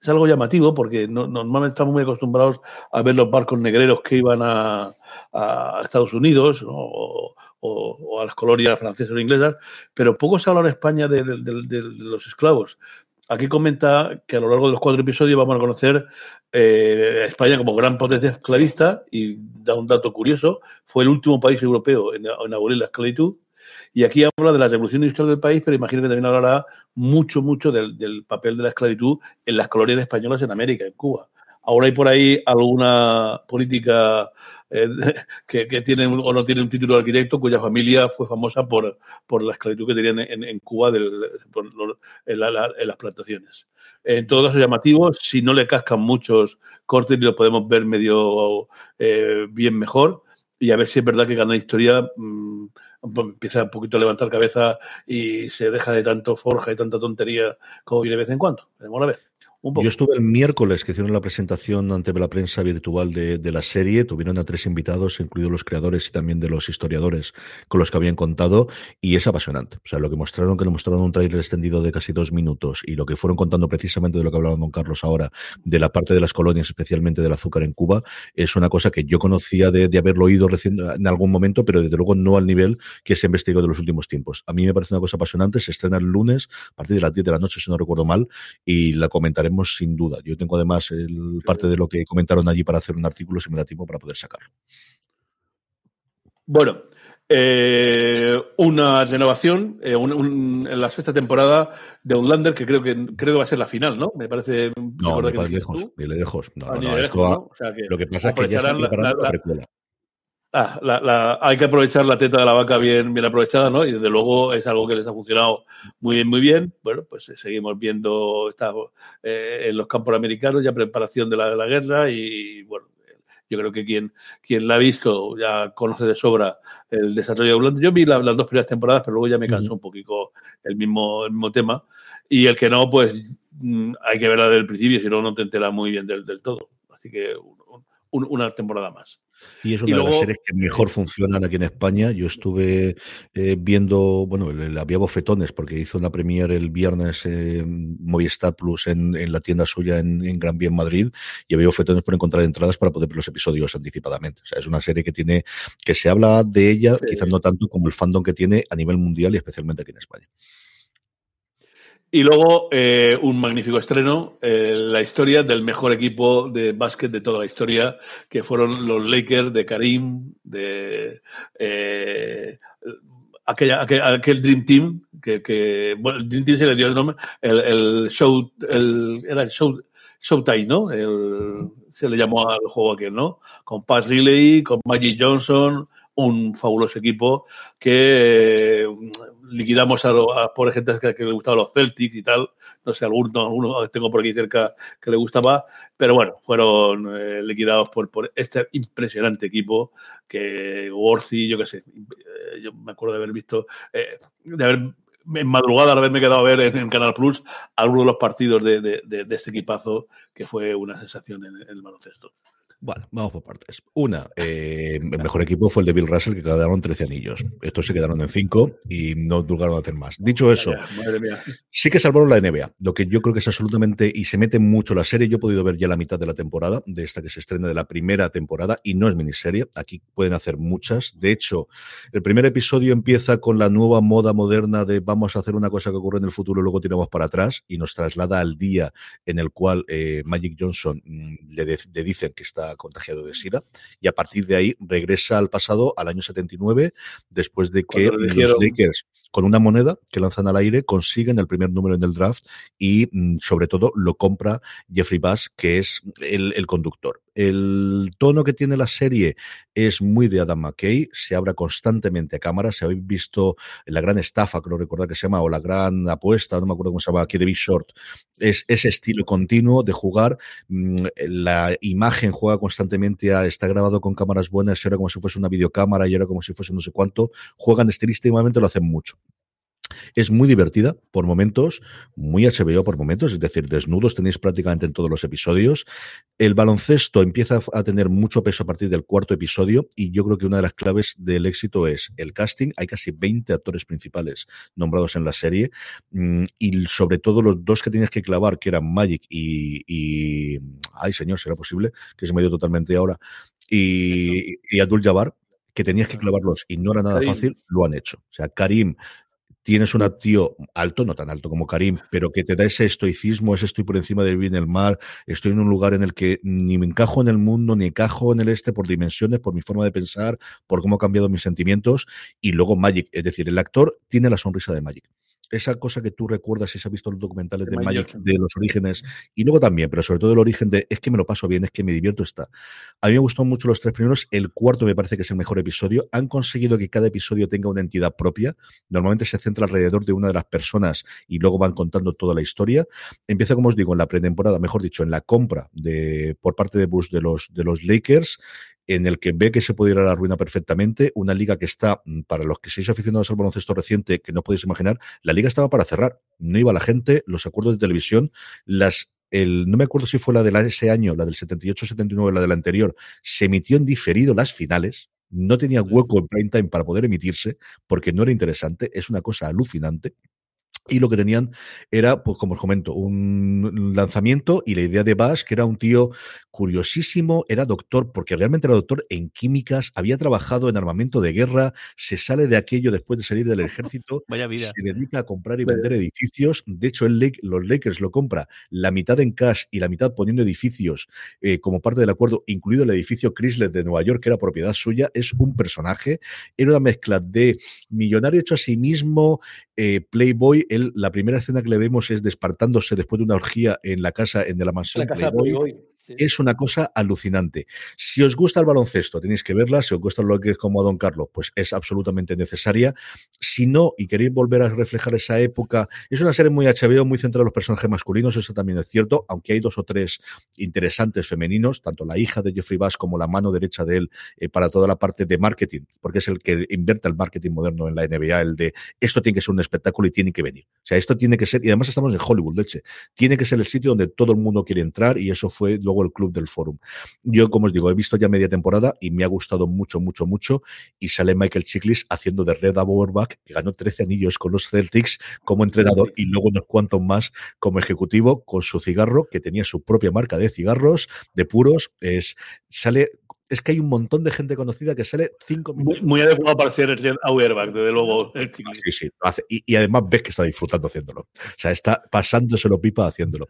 [0.01, 2.59] Es algo llamativo porque normalmente estamos muy acostumbrados
[2.91, 4.95] a ver los barcos negreros que iban a,
[5.83, 7.35] Estados Unidos o,
[8.19, 9.55] a las colonias francesas o inglesas,
[9.93, 12.79] pero poco se habla en España de los esclavos.
[13.31, 16.05] Aquí comenta que a lo largo de los cuatro episodios vamos a conocer
[16.51, 21.63] eh, España como gran potencia esclavista y da un dato curioso, fue el último país
[21.63, 23.37] europeo en, abolir la esclavitud.
[23.93, 27.41] Y aquí habla de la revolución industrial del país, pero imagino que también hablará mucho,
[27.41, 31.29] mucho del papel de la esclavitud en las colonias españolas en América, en Cuba.
[31.63, 34.29] Ahora hay por ahí alguna política
[34.71, 34.87] eh,
[35.47, 38.97] que, que tiene o no tiene un título de arquitecto cuya familia fue famosa por,
[39.27, 41.11] por la esclavitud que tenían en, Cuba del,
[42.25, 43.67] en, las plantaciones.
[44.03, 48.67] En todo caso, llamativo, si no le cascan muchos cortes y lo podemos ver medio
[48.97, 50.23] eh, bien mejor.
[50.57, 52.67] Y a ver si es verdad que Canal Historia mm,
[53.17, 57.57] empieza un poquito a levantar cabeza y se deja de tanto forja y tanta tontería
[57.83, 58.69] como viene de vez en cuando.
[58.77, 59.30] Veremos a ver.
[59.63, 64.05] Yo estuve el miércoles que hicieron la presentación ante la prensa virtual de, la serie.
[64.05, 67.33] Tuvieron a tres invitados, incluidos los creadores y también de los historiadores
[67.67, 68.69] con los que habían contado.
[69.01, 69.77] Y es apasionante.
[69.77, 72.81] O sea, lo que mostraron, que nos mostraron un tráiler extendido de casi dos minutos
[72.87, 75.29] y lo que fueron contando precisamente de lo que hablaba don Carlos ahora,
[75.63, 78.01] de la parte de las colonias, especialmente del azúcar en Cuba,
[78.33, 81.97] es una cosa que yo conocía de, haberlo oído recién, en algún momento, pero desde
[81.97, 84.43] luego no al nivel que se investigó de los últimos tiempos.
[84.47, 85.59] A mí me parece una cosa apasionante.
[85.59, 88.05] Se estrena el lunes a partir de las 10 de la noche, si no recuerdo
[88.05, 88.27] mal,
[88.65, 90.19] y la comentaremos sin duda.
[90.23, 93.49] Yo tengo además el, parte de lo que comentaron allí para hacer un artículo, si
[93.49, 94.49] me da tiempo para poder sacarlo.
[96.45, 96.83] Bueno,
[97.33, 101.69] eh, una renovación eh, en la sexta temporada
[102.03, 104.11] de Outlander, que creo que creo que va a ser la final, ¿no?
[104.15, 104.73] Me parece.
[104.75, 106.51] No, ni lejos, ni lejos.
[106.55, 107.39] No, no,
[107.89, 109.65] lo que pasa es que ya la, la, precuela.
[110.53, 113.85] Ah, la, hay que aprovechar la teta de la vaca bien, bien aprovechada, ¿no?
[113.85, 115.63] Y desde luego es algo que les ha funcionado
[116.01, 116.73] muy bien, muy bien.
[116.83, 118.73] Bueno, pues eh, seguimos viendo está,
[119.23, 122.87] en los campos americanos ya preparación de la, de la guerra y, bueno,
[123.49, 126.57] yo creo que quien, quien la ha visto ya conoce de sobra
[126.89, 127.83] el desarrollo de Outlander.
[127.83, 130.31] Yo vi las dos primeras temporadas, pero luego ya me cansó un poquito
[130.63, 131.83] el mismo, el mismo tema.
[132.27, 135.33] Y el que no, pues mm, hay que verla desde el principio, si no, no
[135.33, 136.69] te enteras muy bien del, del todo.
[136.89, 137.35] Así que
[138.11, 139.21] una temporada más.
[139.63, 142.11] Y es una de las series que mejor funcionan aquí en España.
[142.11, 142.95] Yo estuve
[143.33, 149.31] eh, viendo, bueno, había bofetones porque hizo la premier el viernes en Movistar Plus en,
[149.31, 151.09] la tienda suya en, Gran Vía en Madrid
[151.47, 154.41] y había bofetones por encontrar entradas para poder ver los episodios anticipadamente.
[154.43, 155.43] O sea, es una serie que tiene,
[155.83, 158.97] que se habla de ella, quizás no tanto como el fandom que tiene a nivel
[158.97, 160.29] mundial y especialmente aquí en España.
[162.13, 167.21] Y luego eh, un magnífico estreno, eh, la historia del mejor equipo de básquet de
[167.21, 167.97] toda la historia,
[168.27, 171.21] que fueron los Lakers de Karim, de
[171.57, 172.59] eh,
[173.45, 177.15] aquella, aquel, Dream Team, que, que, bueno, el Dream Team se le dio el nombre,
[177.41, 179.79] el, el show, el, era el show,
[180.21, 180.91] Showtime, ¿no?
[180.91, 183.39] El, se le llamó al juego aquel, ¿no?
[183.63, 187.45] Con Pat Riley, con Magic Johnson, un fabuloso equipo
[187.79, 188.87] que
[189.51, 192.49] liquidamos a, a por gente que, le gustaban los Celtics y tal.
[192.85, 195.65] No sé, alguno, alguno tengo por aquí cerca que le gustaba,
[195.97, 199.91] pero bueno, fueron eh, liquidados por, por este impresionante equipo
[200.27, 204.93] que Worthy, yo qué sé, eh, yo me acuerdo de haber visto, eh, de haber
[205.35, 207.43] en madrugada, haberme quedado a ver en, Canal Plus
[207.75, 211.81] algunos de los partidos de, de, de, este equipazo, que fue una sensación en el
[211.83, 212.33] baloncesto.
[212.83, 213.83] Bueno, vamos por partes.
[213.93, 217.45] Una, eh, el mejor equipo fue el de Bill Russell, que quedaron 13 anillos.
[217.61, 220.15] Estos se quedaron en 5 y no duraron a hacer más.
[220.17, 220.73] Dicho eso,
[221.69, 224.57] sí que salvaron la NBA, lo que yo creo que es absolutamente, y se mete
[224.57, 225.27] mucho la serie.
[225.27, 227.67] Yo he podido ver ya la mitad de la temporada, de esta que se estrena
[227.67, 229.69] de la primera temporada, y no es miniserie.
[229.75, 231.19] Aquí pueden hacer muchas.
[231.19, 231.67] De hecho,
[232.11, 235.91] el primer episodio empieza con la nueva moda moderna de vamos a hacer una cosa
[235.91, 238.91] que ocurre en el futuro y luego tiramos para atrás, y nos traslada al día
[239.27, 243.63] en el cual eh, Magic Johnson mm, le, le dicen que está contagiado de SIDA
[243.99, 246.93] y a partir de ahí regresa al pasado, al año 79,
[247.29, 251.69] después de que los Lakers, con una moneda que lanzan al aire, consiguen el primer
[251.69, 252.45] número en el draft
[252.77, 254.61] y mm, sobre todo lo compra
[254.93, 257.21] Jeffrey Bass, que es el, el conductor.
[257.33, 259.35] El tono que tiene la serie
[259.73, 262.71] es muy de Adam McKay, se abra constantemente a cámara.
[262.71, 263.55] Si habéis visto
[263.85, 266.91] la gran estafa, creo recordar que se llama, o la gran apuesta, no me acuerdo
[266.91, 267.89] cómo se llama, aquí de Big Short,
[268.39, 270.37] es ese estilo continuo de jugar.
[270.67, 270.95] Mm,
[271.27, 275.39] la imagen juega constantemente a, está grabado con cámaras buenas, y ahora como si fuese
[275.39, 277.31] una videocámara y ahora como si fuese no sé cuánto.
[277.57, 279.17] Juegan estilísticamente, lo hacen mucho.
[280.15, 281.81] Es muy divertida por momentos,
[282.15, 285.85] muy HBO por momentos, es decir, desnudos tenéis prácticamente en todos los episodios.
[286.37, 290.37] El baloncesto empieza a tener mucho peso a partir del cuarto episodio y yo creo
[290.37, 292.71] que una de las claves del éxito es el casting.
[292.77, 295.71] Hay casi 20 actores principales nombrados en la serie
[296.11, 300.59] mm, y sobre todo los dos que tienes que clavar, que eran Magic y, y
[300.93, 303.17] ay señor, será posible que se me dio totalmente ahora
[303.71, 305.33] y, y Abdul Jabbar,
[305.73, 308.17] que tenías que clavarlos y no era nada fácil, lo han hecho.
[308.17, 308.95] O sea, Karim
[309.63, 313.55] tienes un tío alto, no tan alto como Karim, pero que te da ese estoicismo,
[313.55, 316.13] ese estoy por encima del bien y el mal, estoy en un lugar en el
[316.13, 319.53] que ni me encajo en el mundo, ni encajo en el este por dimensiones, por
[319.53, 320.37] mi forma de pensar,
[320.67, 322.07] por cómo ha cambiado mis sentimientos,
[322.39, 325.09] y luego Magic, es decir, el actor tiene la sonrisa de Magic
[325.51, 328.55] esa cosa que tú recuerdas si se ha visto los documentales de, Magic, de los
[328.57, 329.03] orígenes,
[329.35, 331.65] y luego también, pero sobre todo el origen de es que me lo paso bien,
[331.65, 332.49] es que me divierto, está.
[333.01, 335.37] A mí me gustó mucho los tres primeros, el cuarto me parece que es el
[335.37, 336.07] mejor episodio.
[336.11, 338.55] Han conseguido que cada episodio tenga una entidad propia.
[338.89, 342.41] Normalmente se centra alrededor de una de las personas y luego van contando toda la
[342.41, 342.85] historia.
[343.27, 346.77] Empieza, como os digo, en la pretemporada, mejor dicho, en la compra de por parte
[346.77, 348.39] de Bush de los, de los Lakers
[348.95, 351.65] en el que ve que se puede ir a la ruina perfectamente, una liga que
[351.65, 355.33] está, mm, para los que seáis aficionados al baloncesto reciente, que no podéis imaginar, la
[355.33, 358.31] liga estaba para cerrar, no iba la gente, los acuerdos de televisión,
[358.65, 362.41] las el, no me acuerdo si fue la de ese año, la del 78-79, la
[362.41, 366.83] del anterior, se emitió en diferido las finales, no tenía hueco en prime time para
[366.83, 370.15] poder emitirse, porque no era interesante, es una cosa alucinante.
[370.87, 371.51] Y lo que tenían
[371.91, 375.77] era, pues como os comento, un lanzamiento y la idea de Bash, que era un
[375.77, 376.09] tío
[376.49, 381.73] curiosísimo, era doctor, porque realmente era doctor en químicas, había trabajado en armamento de guerra,
[381.95, 383.59] se sale de aquello después de salir del
[383.95, 384.71] ejército, Vaya vida.
[384.75, 386.63] se dedica a comprar y vender edificios.
[386.65, 390.13] De hecho, el Lake, los Lakers lo compra la mitad en cash y la mitad
[390.13, 391.07] poniendo edificios
[391.41, 394.73] eh, como parte del acuerdo, incluido el edificio Chrysler de Nueva York, que era propiedad
[394.73, 395.09] suya.
[395.13, 396.19] Es un personaje,
[396.57, 397.57] era una mezcla de
[397.89, 399.39] millonario hecho a sí mismo,
[399.77, 400.65] eh, Playboy.
[400.71, 404.11] Él, la primera escena que le vemos es despertándose después de una orgía en la
[404.11, 405.71] casa, en de la mansión La casa de Playboy.
[405.71, 405.90] Playboy.
[406.07, 407.67] Es una cosa alucinante.
[407.97, 409.81] Si os gusta el baloncesto, tenéis que verla.
[409.81, 412.93] Si os gusta lo que es como a Don Carlos, pues es absolutamente necesaria.
[413.39, 417.17] Si no, y queréis volver a reflejar esa época, es una serie muy HBO, muy
[417.17, 420.19] centrada en los personajes masculinos, eso también es cierto, aunque hay dos o tres
[420.57, 424.49] interesantes femeninos, tanto la hija de Jeffrey Bass como la mano derecha de él eh,
[424.49, 427.95] para toda la parte de marketing, porque es el que invierte el marketing moderno en
[427.95, 430.65] la NBA, el de esto tiene que ser un espectáculo y tiene que venir.
[430.69, 432.83] O sea, esto tiene que ser, y además estamos en Hollywood, leche,
[433.13, 436.03] tiene que ser el sitio donde todo el mundo quiere entrar y eso fue luego
[436.03, 436.77] el club del Forum.
[437.23, 440.25] Yo, como os digo, he visto ya media temporada y me ha gustado mucho, mucho,
[440.25, 440.63] mucho
[440.99, 445.19] y sale Michael Chiklis haciendo de Red Auerbach, que ganó 13 anillos con los Celtics
[445.43, 449.83] como entrenador y luego unos cuantos más como ejecutivo con su cigarro, que tenía su
[449.83, 452.35] propia marca de cigarros, de puros, es,
[452.69, 453.11] sale
[453.51, 456.03] es que hay un montón de gente conocida que sale cinco Muy, minutos.
[456.03, 458.31] muy adecuado para ser el Auerbach, desde luego.
[458.33, 458.51] El.
[458.53, 459.43] Sí, sí, lo hace.
[459.49, 461.21] Y, y además ves que está disfrutando haciéndolo.
[461.21, 461.27] O
[461.57, 463.47] sea, está pasándoselo pipa haciéndolo.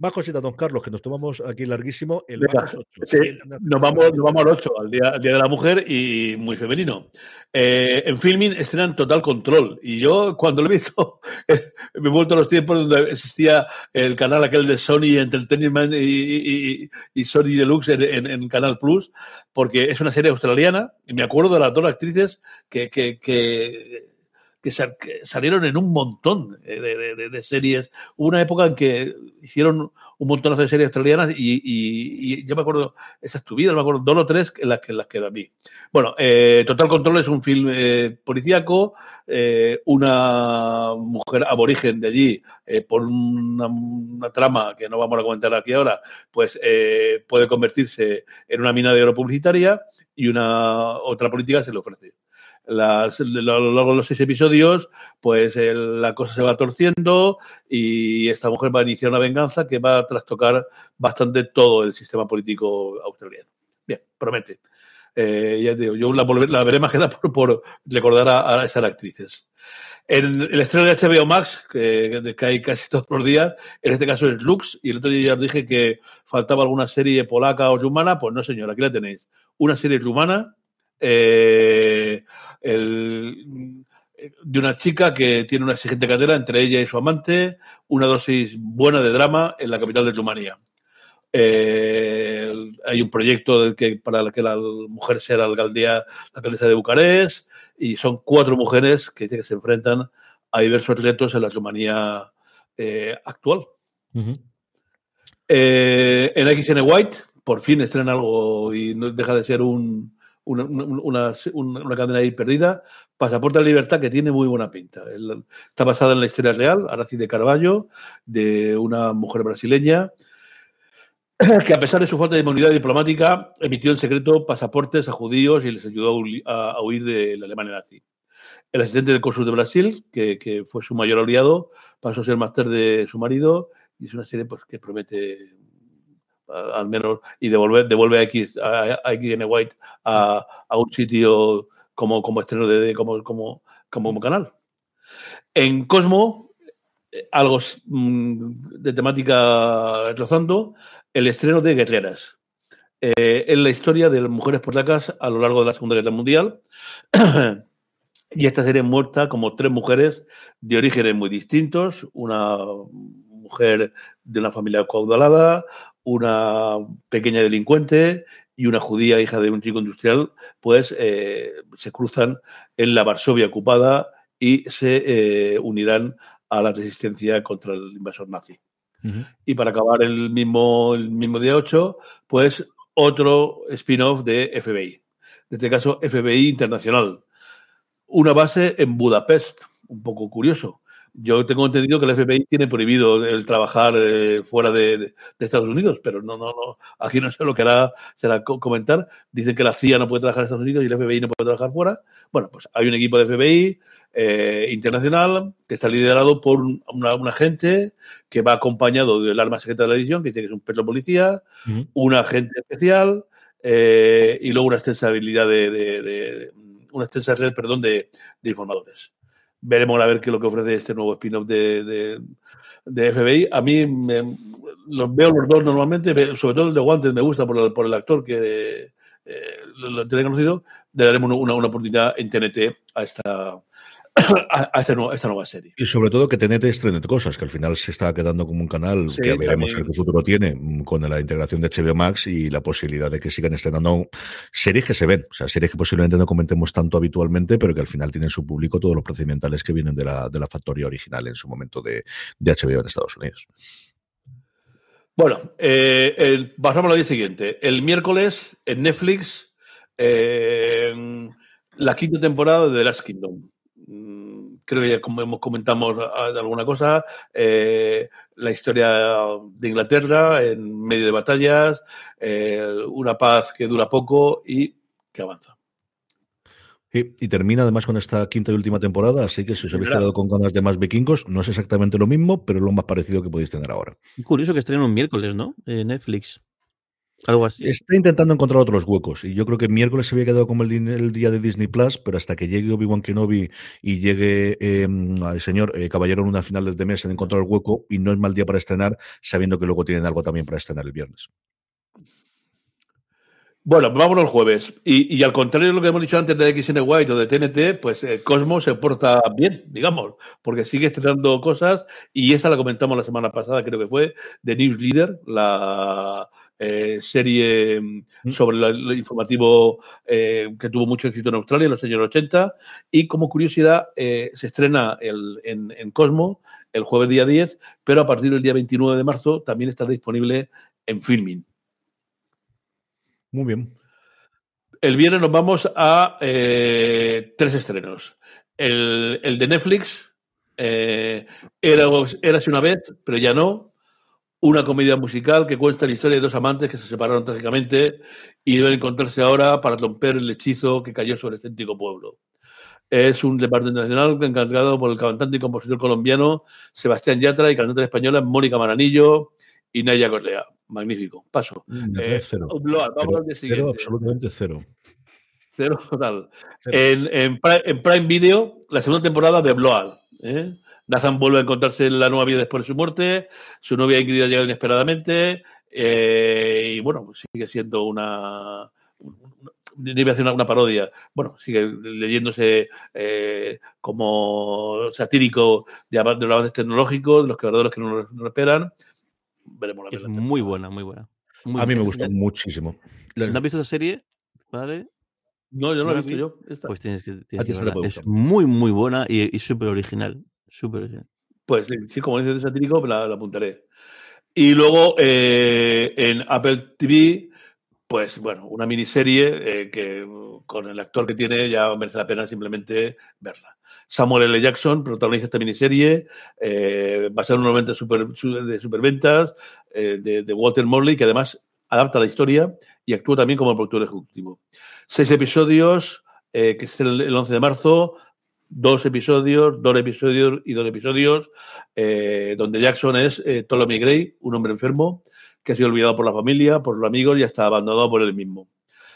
[0.00, 2.22] Más cositas, don Carlos, que nos tomamos aquí larguísimo.
[2.28, 3.02] El Venga, Marcos 8.
[3.06, 6.36] sí, nos, vamos, nos vamos al 8, al día, al día de la Mujer y
[6.38, 7.08] muy femenino.
[7.52, 9.80] Eh, en filming estrenan Total Control.
[9.82, 11.20] Y yo, cuando lo he visto,
[11.94, 15.96] me he vuelto a los tiempos donde existía el canal aquel de Sony Entertainment y,
[15.96, 19.10] y- y- y Sony Deluxe en, en- en Canal Plus,
[19.52, 20.92] porque es una serie australiana.
[21.06, 24.08] Y me acuerdo de las dos actrices que, que, que,
[24.60, 27.90] que sal- que salieron en un montón eh, de, series.
[28.16, 32.62] Hubo una época en que hicieron un montonazo de series australianas y, y- yo me
[32.62, 35.20] acuerdo, esa es tu vida, me acuerdo, dos o tres en las que, las que
[35.30, 35.50] vi.
[35.92, 38.94] Bueno, eh, Total Control es un film eh, policíaco,
[39.26, 45.22] eh, una mujer aborigen de allí, eh, por una, una trama que no vamos a
[45.22, 46.00] comentar aquí ahora,
[46.30, 46.58] pues
[47.26, 49.80] puede convertirse en una mina de oro publicitaria
[50.14, 52.12] y una otra política se le ofrece.
[52.68, 54.88] Las- a lo largo de los seis episodios,
[55.20, 57.38] pues la cosa se va torciendo
[57.68, 60.66] y esta mujer va a iniciar una venganza que va a trastocar
[60.98, 63.48] bastante todo el sistema político australiano.
[63.86, 64.60] Bien, promete.
[65.16, 68.84] Eh, ya digo, yo la, la veré más que nada por, recordar a, a esas
[68.84, 69.48] actrices.
[70.06, 74.06] En el estreno de HBO Max, que, que hay casi todos los días, en este
[74.06, 77.70] caso es Lux, y el otro día ya os dije que faltaba alguna serie polaca
[77.70, 79.26] o rumana, pues no señor, aquí la tenéis.
[79.56, 80.54] Una serie rumana
[81.00, 82.24] eh,
[82.60, 83.84] el-
[84.42, 88.56] de una chica que tiene una exigente carrera entre ella y su amante, una dosis
[88.58, 90.58] buena de drama en la capital de Rumanía.
[91.32, 92.52] Eh,
[92.86, 96.04] hay un proyecto del que, para el que la mujer sea la alcaldía, la
[96.34, 97.46] alcaldesa de Bucarest,
[97.78, 100.10] y son cuatro mujeres que, que se enfrentan
[100.50, 102.32] a diversos retos en la Rumanía
[102.76, 103.66] eh, actual.
[105.46, 110.17] Eh, en XN White, por fin estrena algo y no deja de ser un,
[110.48, 112.82] una, una, cadena ahí perdida.
[113.16, 115.02] Pasaporte a libertad que tiene muy buena pinta.
[115.68, 117.88] Está basada en la historia real, Aracide Carballo,
[118.26, 120.12] de una mujer brasileña
[121.66, 125.64] que a pesar de su falta de inmunidad diplomática emitió en secreto pasaportes a judíos
[125.64, 128.02] y les ayudó a hu- a, a huir de la Alemania nazi.
[128.72, 131.70] El asistente del cónsul de Brasil, que, que fue su mayor aliado,
[132.00, 135.57] pasó a ser máster de su marido y es una serie pues, que promete
[136.48, 139.72] al menos y devolver, devuelve a X a, a XN White
[140.04, 144.52] a, a un sitio como, como estreno de, como, como, como canal.
[145.54, 146.52] En Cosmo,
[147.10, 150.74] eh, algo mm, de temática rozando,
[151.12, 152.38] el estreno de Guerreras.
[153.00, 156.10] Eh, es la historia de las mujeres polacas a lo largo de la Segunda Guerra
[156.10, 156.60] Mundial.
[158.30, 160.26] y esta serie muestra como tres mujeres
[160.60, 162.06] de orígenes muy distintos.
[162.12, 162.58] Una
[163.48, 163.92] mujer
[164.24, 165.64] de una familia caudalada,
[166.10, 166.78] una
[167.10, 168.24] pequeña delincuente
[168.56, 172.38] y una judía hija de un chico industrial, pues eh, se cruzan
[172.78, 176.16] en la Varsovia ocupada y se eh, unirán
[176.48, 178.58] a la resistencia contra el invasor nazi.
[179.44, 184.94] Y para acabar el mismo, el mismo día 8, pues otro spin-off de FBI.
[185.50, 187.22] En este caso, FBI Internacional.
[188.06, 190.80] Una base en Budapest, un poco curioso.
[191.20, 195.44] Yo tengo entendido que el FBI tiene prohibido el trabajar eh, fuera de, de- de
[195.44, 196.78] Estados Unidos, pero no, no, no.
[197.00, 199.08] Aquí no sé lo que hará, será co- comentar.
[199.32, 201.46] Dicen que la CIA no puede trabajar en Estados Unidos y el FBI no puede
[201.46, 202.00] trabajar fuera.
[202.30, 203.78] Bueno, pues hay un equipo de FBI
[204.12, 207.94] eh, internacional que está liderado por un, una- un agente
[208.28, 210.84] que va acompañado del arma secreta de la división, que dice que es un perro
[210.86, 211.42] policía,
[211.94, 213.24] un agente especial
[213.62, 216.50] eh, y luego una extensa habilidad de, de- de-
[216.92, 218.08] una extensa red, perdón, de
[218.44, 219.12] informadores.
[219.60, 222.20] Veremos a ver qué es lo que ofrece este nuevo spin-off de, de-
[222.84, 223.48] de FBI.
[223.52, 224.36] A mí me-
[224.86, 227.84] los veo los dos normalmente, sobre todo el de Guantes me gusta por el, por
[227.86, 228.92] el actor que
[229.24, 230.64] eh, lo, lo tiene conocido.
[230.94, 233.60] Le daremos una, una oportunidad en TNT a esta,
[234.50, 235.72] a, a esta, nueva, a esta nueva serie.
[235.76, 238.68] Y sobre todo que TNT estrene cosas, que al final se está quedando como un
[238.68, 242.50] canal Sí, que veremos qué futuro tiene mm, con la integración de HBO Max y
[242.50, 244.08] la posibilidad de que sigan estrenando
[244.52, 247.80] series que se ven, o sea, series que posiblemente no comentemos tanto habitualmente, pero que
[247.80, 250.86] al final tienen su público todos los procedimentales que vienen de la, de la factoría
[250.86, 252.04] original en su momento de,
[252.38, 253.46] de HBO en Estados Unidos.
[255.16, 257.58] Bueno, eh, el- pasamos al día siguiente.
[257.66, 259.52] El miércoles en Netflix,
[259.96, 260.92] eh,
[261.76, 263.48] la quinta temporada de The Last Kingdom.
[263.88, 268.90] Mm, Creo que ya como hemos comentamos alguna cosa, eh, la historia
[269.50, 271.82] de Inglaterra en medio de batallas,
[272.20, 274.76] eh, una paz que dura poco y
[275.10, 275.56] que avanza.
[276.92, 279.88] Y, y termina además con esta quinta y última temporada, así que si os habéis
[279.90, 282.84] quedado con ganas de más vikingos, no es exactamente lo mismo, pero es lo más
[282.84, 283.96] parecido que podéis tener ahora.
[284.22, 285.54] Curioso que estrenen un miércoles, ¿no?
[285.64, 286.42] Eh, Netflix.
[287.26, 287.68] Algo así.
[287.68, 290.72] Está intentando encontrar otros huecos y yo creo que miércoles se había quedado como el,
[290.88, 293.50] el día de Disney Plus, pero hasta que llegue Obi-Wan Kenobi
[293.82, 294.88] y llegue eh,
[295.22, 298.12] al señor eh, Caballero en una final de mes han encontrado el hueco y no
[298.12, 301.28] es mal día para estrenar, sabiendo que luego tienen algo también para estrenar el viernes.
[303.64, 304.80] Bueno, vámonos el jueves.
[304.82, 307.26] Y, y al contrario de lo que hemos dicho antes de XN White o de
[307.26, 312.56] TNT, pues eh, Cosmo se porta bien, digamos, porque sigue estrenando cosas y esta la
[312.56, 318.56] comentamos la semana pasada, creo que fue, de News Leader, la eh, serie mm, sobre
[318.56, 322.54] la- el informativo eh, que tuvo mucho éxito en Australia en los años 80.
[322.90, 326.40] Y como curiosidad, eh, se estrena el- en, en Cosmo
[326.72, 330.50] el jueves día 10, pero a partir del día 29 de marzo también estará disponible
[330.86, 331.44] en Filming.
[333.30, 333.72] Muy bien.
[334.80, 338.16] El viernes nos vamos a tres estrenos.
[338.56, 340.14] El, el de Netflix,
[340.56, 341.06] era,
[342.22, 343.67] Érase una vez, pero ya no.
[344.40, 347.98] Una comedia musical que cuenta la historia de dos amantes que se separaron trágicamente
[348.44, 352.18] y deben encontrarse ahora para romper el hechizo que cayó sobre el céntrico pueblo.
[352.88, 357.82] Es un departamento nacional encargado por el cantante y compositor colombiano Sebastián Yatra y cantante
[357.82, 359.32] española Mónica Maranillo
[359.72, 360.44] y Naya Corlea.
[360.68, 361.24] Magnífico.
[361.30, 361.64] Paso.
[362.00, 362.46] Eh, cero.
[362.48, 364.64] Vamos Cero, al cero, absolutamente cero.
[365.50, 366.30] Cero total.
[366.60, 366.78] Cero.
[367.12, 369.90] En, en Prime Video, la segunda temporada de Blood.
[370.22, 370.52] ¿eh?
[370.88, 373.28] Nathan vuelve a encontrarse en la nueva vida después de su muerte.
[373.60, 375.42] Su novia Ingrid llega inesperadamente.
[375.70, 378.62] eh, y bueno, sigue siendo una.
[378.62, 378.70] a
[380.10, 380.90] hacer una, una parodia.
[381.14, 387.80] Bueno, sigue leyéndose eh, como satírico de, de los avances tecnológicos, de los creadores que
[387.80, 388.72] no lo, no lo esperan.
[389.44, 390.20] Veremos la Es verdad.
[390.20, 391.08] muy buena, muy buena.
[391.44, 392.76] Muy A mí me gustó muchísimo.
[393.14, 394.04] La- ¿No has visto esa serie?
[394.50, 394.88] ¿Vale?
[395.50, 396.18] No, yo no la he visto vi?
[396.18, 396.34] yo.
[396.48, 396.66] esta.
[396.68, 397.86] Pues tienes que, tienes verla.
[397.86, 400.22] Es muy, muy buena y, y súper original.
[400.48, 401.06] Súper original.
[401.46, 403.64] Pues sí, como dices de satírico, la, la apuntaré.
[404.34, 407.30] Y luego eh, en Apple TV,
[407.86, 412.06] pues bueno, una miniserie eh, que uh, con el actor que tiene ya merece la
[412.06, 413.56] pena simplemente verla.
[413.88, 414.40] Samuel L.
[414.40, 416.06] Jackson protagoniza esta miniserie,
[416.40, 419.34] eh, basada en un momento super, su- de superventas
[419.72, 421.40] eh, de, de Walter Morley, que además
[421.70, 422.54] adapta la historia
[422.86, 424.40] y actúa también como productor ejecutivo.
[424.86, 427.96] Seis episodios, que es el, el 11 de marzo,
[428.48, 431.30] dos episodios, dos episodios y dos episodios,
[431.76, 435.02] eh, donde Jackson es eh, Ptolemy Gray, un hombre enfermo
[435.42, 438.14] que ha sido olvidado por la familia, por los amigos y hasta abandonado por él
[438.14, 438.48] mismo.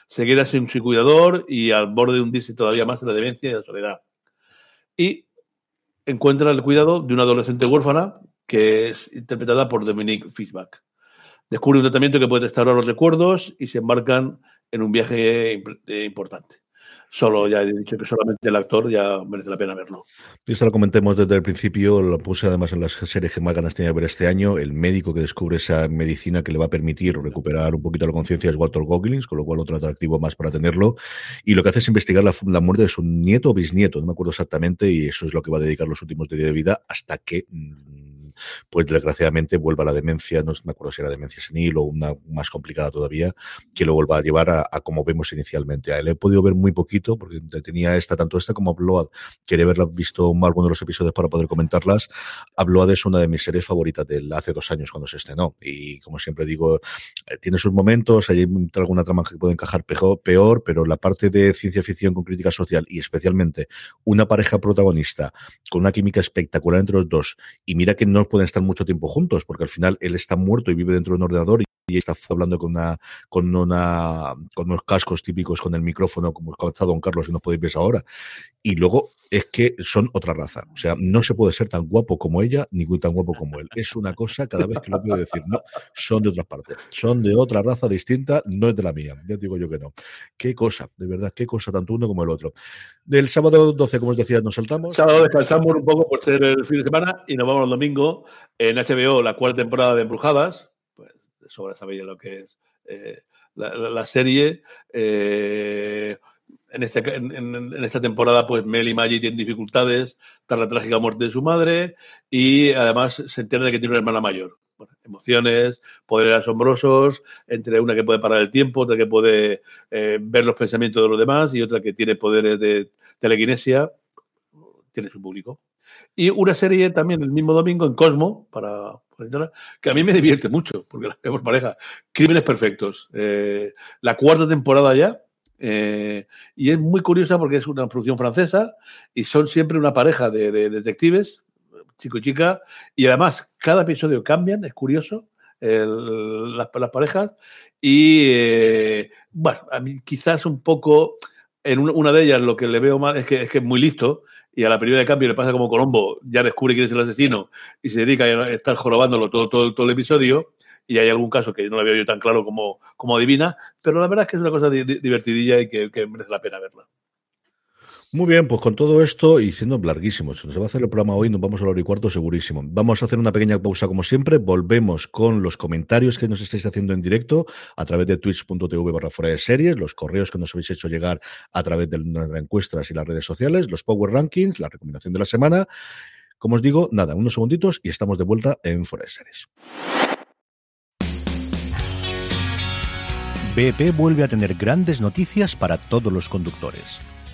[0.06, 3.50] Se queda sin su cuidador y al borde de hundirse todavía más en la demencia
[3.50, 4.02] y la soledad.
[4.96, 5.26] Y
[6.04, 10.82] encuentra el cuidado de una adolescente huérfana que es interpretada por Dominique Fishback.
[11.48, 14.40] Descubre un tratamiento que puede restaurar los recuerdos y se embarcan
[14.70, 16.61] en un viaje eh, importante.
[17.14, 20.04] Solo, ya he dicho que solamente el actor ya merece la pena verlo.
[20.46, 23.54] Y esto lo comentemos desde el principio, lo puse además en las series que más
[23.54, 24.56] ganas tenía de ver este año.
[24.56, 28.12] El médico que descubre esa medicina que le va a permitir recuperar un poquito la
[28.12, 30.96] conciencia es Walter Goggins, con lo cual otro atractivo más para tenerlo.
[31.44, 34.06] Y lo que hace es investigar la, la muerte de su nieto o bisnieto, no
[34.06, 36.52] me acuerdo exactamente, y eso es lo que va a dedicar los últimos días de
[36.52, 38.01] vida hasta que mm,
[38.70, 42.50] pues desgraciadamente vuelva la demencia, no me acuerdo si era demencia senil o una más
[42.50, 43.32] complicada todavía,
[43.74, 45.92] que lo vuelva a llevar a, como vemos inicialmente.
[45.92, 49.08] A él he podido ver muy poquito, porque tenía esta, tanto esta como Upload,
[49.46, 52.08] quería haberla visto alguno de los episodios para poder comentarlas.
[52.56, 56.00] Upload es una de mis series favoritas de hace dos años cuando se estrenó, y
[56.00, 56.76] como siempre digo,
[57.26, 61.52] eh, tiene sus momentos, hay alguna trama que puede encajar peor, pero la parte de
[61.54, 63.68] ciencia ficción con crítica social y especialmente
[64.04, 65.32] una pareja protagonista
[65.70, 69.08] con una química espectacular entre los dos, y mira que no pueden estar mucho tiempo
[69.08, 72.14] juntos, porque al final él está muerto y vive dentro de un ordenador y está
[72.28, 72.96] hablando con una,
[73.28, 77.40] con una, con unos cascos típicos con el micrófono, como está Don Carlos, y no
[77.40, 78.04] podéis ver ahora.
[78.62, 80.62] Y luego es que son otra raza.
[80.72, 83.68] O sea, no se puede ser tan guapo como ella, ni tan guapo como él.
[83.74, 85.62] Es una cosa, cada vez que lo puedo decir, no,
[85.94, 86.74] son de otra parte.
[86.90, 89.16] Son de otra raza distinta, no es de la mía.
[89.26, 89.94] Ya digo yo que no.
[90.36, 92.52] Qué cosa, de verdad, qué cosa, tanto uno como el otro.
[93.04, 94.94] Del sábado 12, como os decía, nos saltamos.
[94.94, 98.24] Sábado descansamos un poco por ser el fin de semana y nos vamos el domingo
[98.58, 100.71] en HBO, la cuarta temporada de Embrujadas
[101.48, 103.18] sobra sabéis lo que es eh,
[103.54, 104.62] la, serie.
[104.92, 106.16] Eh,
[106.70, 110.16] en, este, en, esta temporada, pues Mel y Maggie tienen dificultades
[110.46, 111.94] tras la trágica muerte de su madre
[112.30, 114.58] y además se entera de que tiene una hermana mayor.
[115.04, 120.44] emociones, poderes asombrosos, entre una que puede parar el tiempo, otra que puede eh, ver
[120.44, 123.92] los pensamientos de los demás y otra que tiene poderes de telequinesia.
[124.92, 125.58] Tiene su público.
[126.14, 129.00] Y una serie también el mismo domingo en Cosmo, para,
[129.80, 131.76] que a mí me divierte mucho, porque la vemos pareja.
[132.12, 133.08] Crímenes Perfectos.
[133.12, 135.22] Eh, la cuarta temporada ya.
[135.58, 138.74] Eh, y es muy curiosa porque es una producción francesa
[139.14, 141.44] y son siempre una pareja de, detectives,
[141.98, 142.60] chico y chica,
[142.96, 145.28] y además cada episodio cambian, es curioso.
[145.60, 147.32] las, parejas
[147.80, 151.18] y eh, bueno, a mí quizás un poco
[151.64, 153.80] en una, de ellas lo que le veo mal es que es, que es muy
[153.80, 156.92] listo y a la primera de cambio le pasa como Colombo, ya descubre quién es
[156.92, 157.50] el asesino
[157.82, 160.54] y se dedica a estar jorobándolo todo, todo, todo el episodio.
[160.86, 164.00] Y hay algún caso que no lo veo yo tan claro como, como adivina, pero
[164.00, 166.88] la verdad es que es una cosa divertidilla y que merece la pena verla.
[168.14, 171.14] Muy bien, pues con todo esto y siendo larguísimo, se va a hacer el programa
[171.14, 172.60] hoy, nos vamos a la hora y cuarto segurísimo.
[172.62, 176.66] Vamos a hacer una pequeña pausa como siempre, volvemos con los comentarios que nos estáis
[176.66, 180.68] haciendo en directo a través de twitch.tv barra de series, los correos que nos habéis
[180.72, 181.22] hecho llegar
[181.54, 185.18] a través de las encuestas y las redes sociales, los Power Rankings, la recomendación de
[185.18, 185.66] la semana.
[186.36, 189.48] Como os digo, nada, unos segunditos y estamos de vuelta en fuera de series.
[193.56, 197.00] BP vuelve a tener grandes noticias para todos los conductores.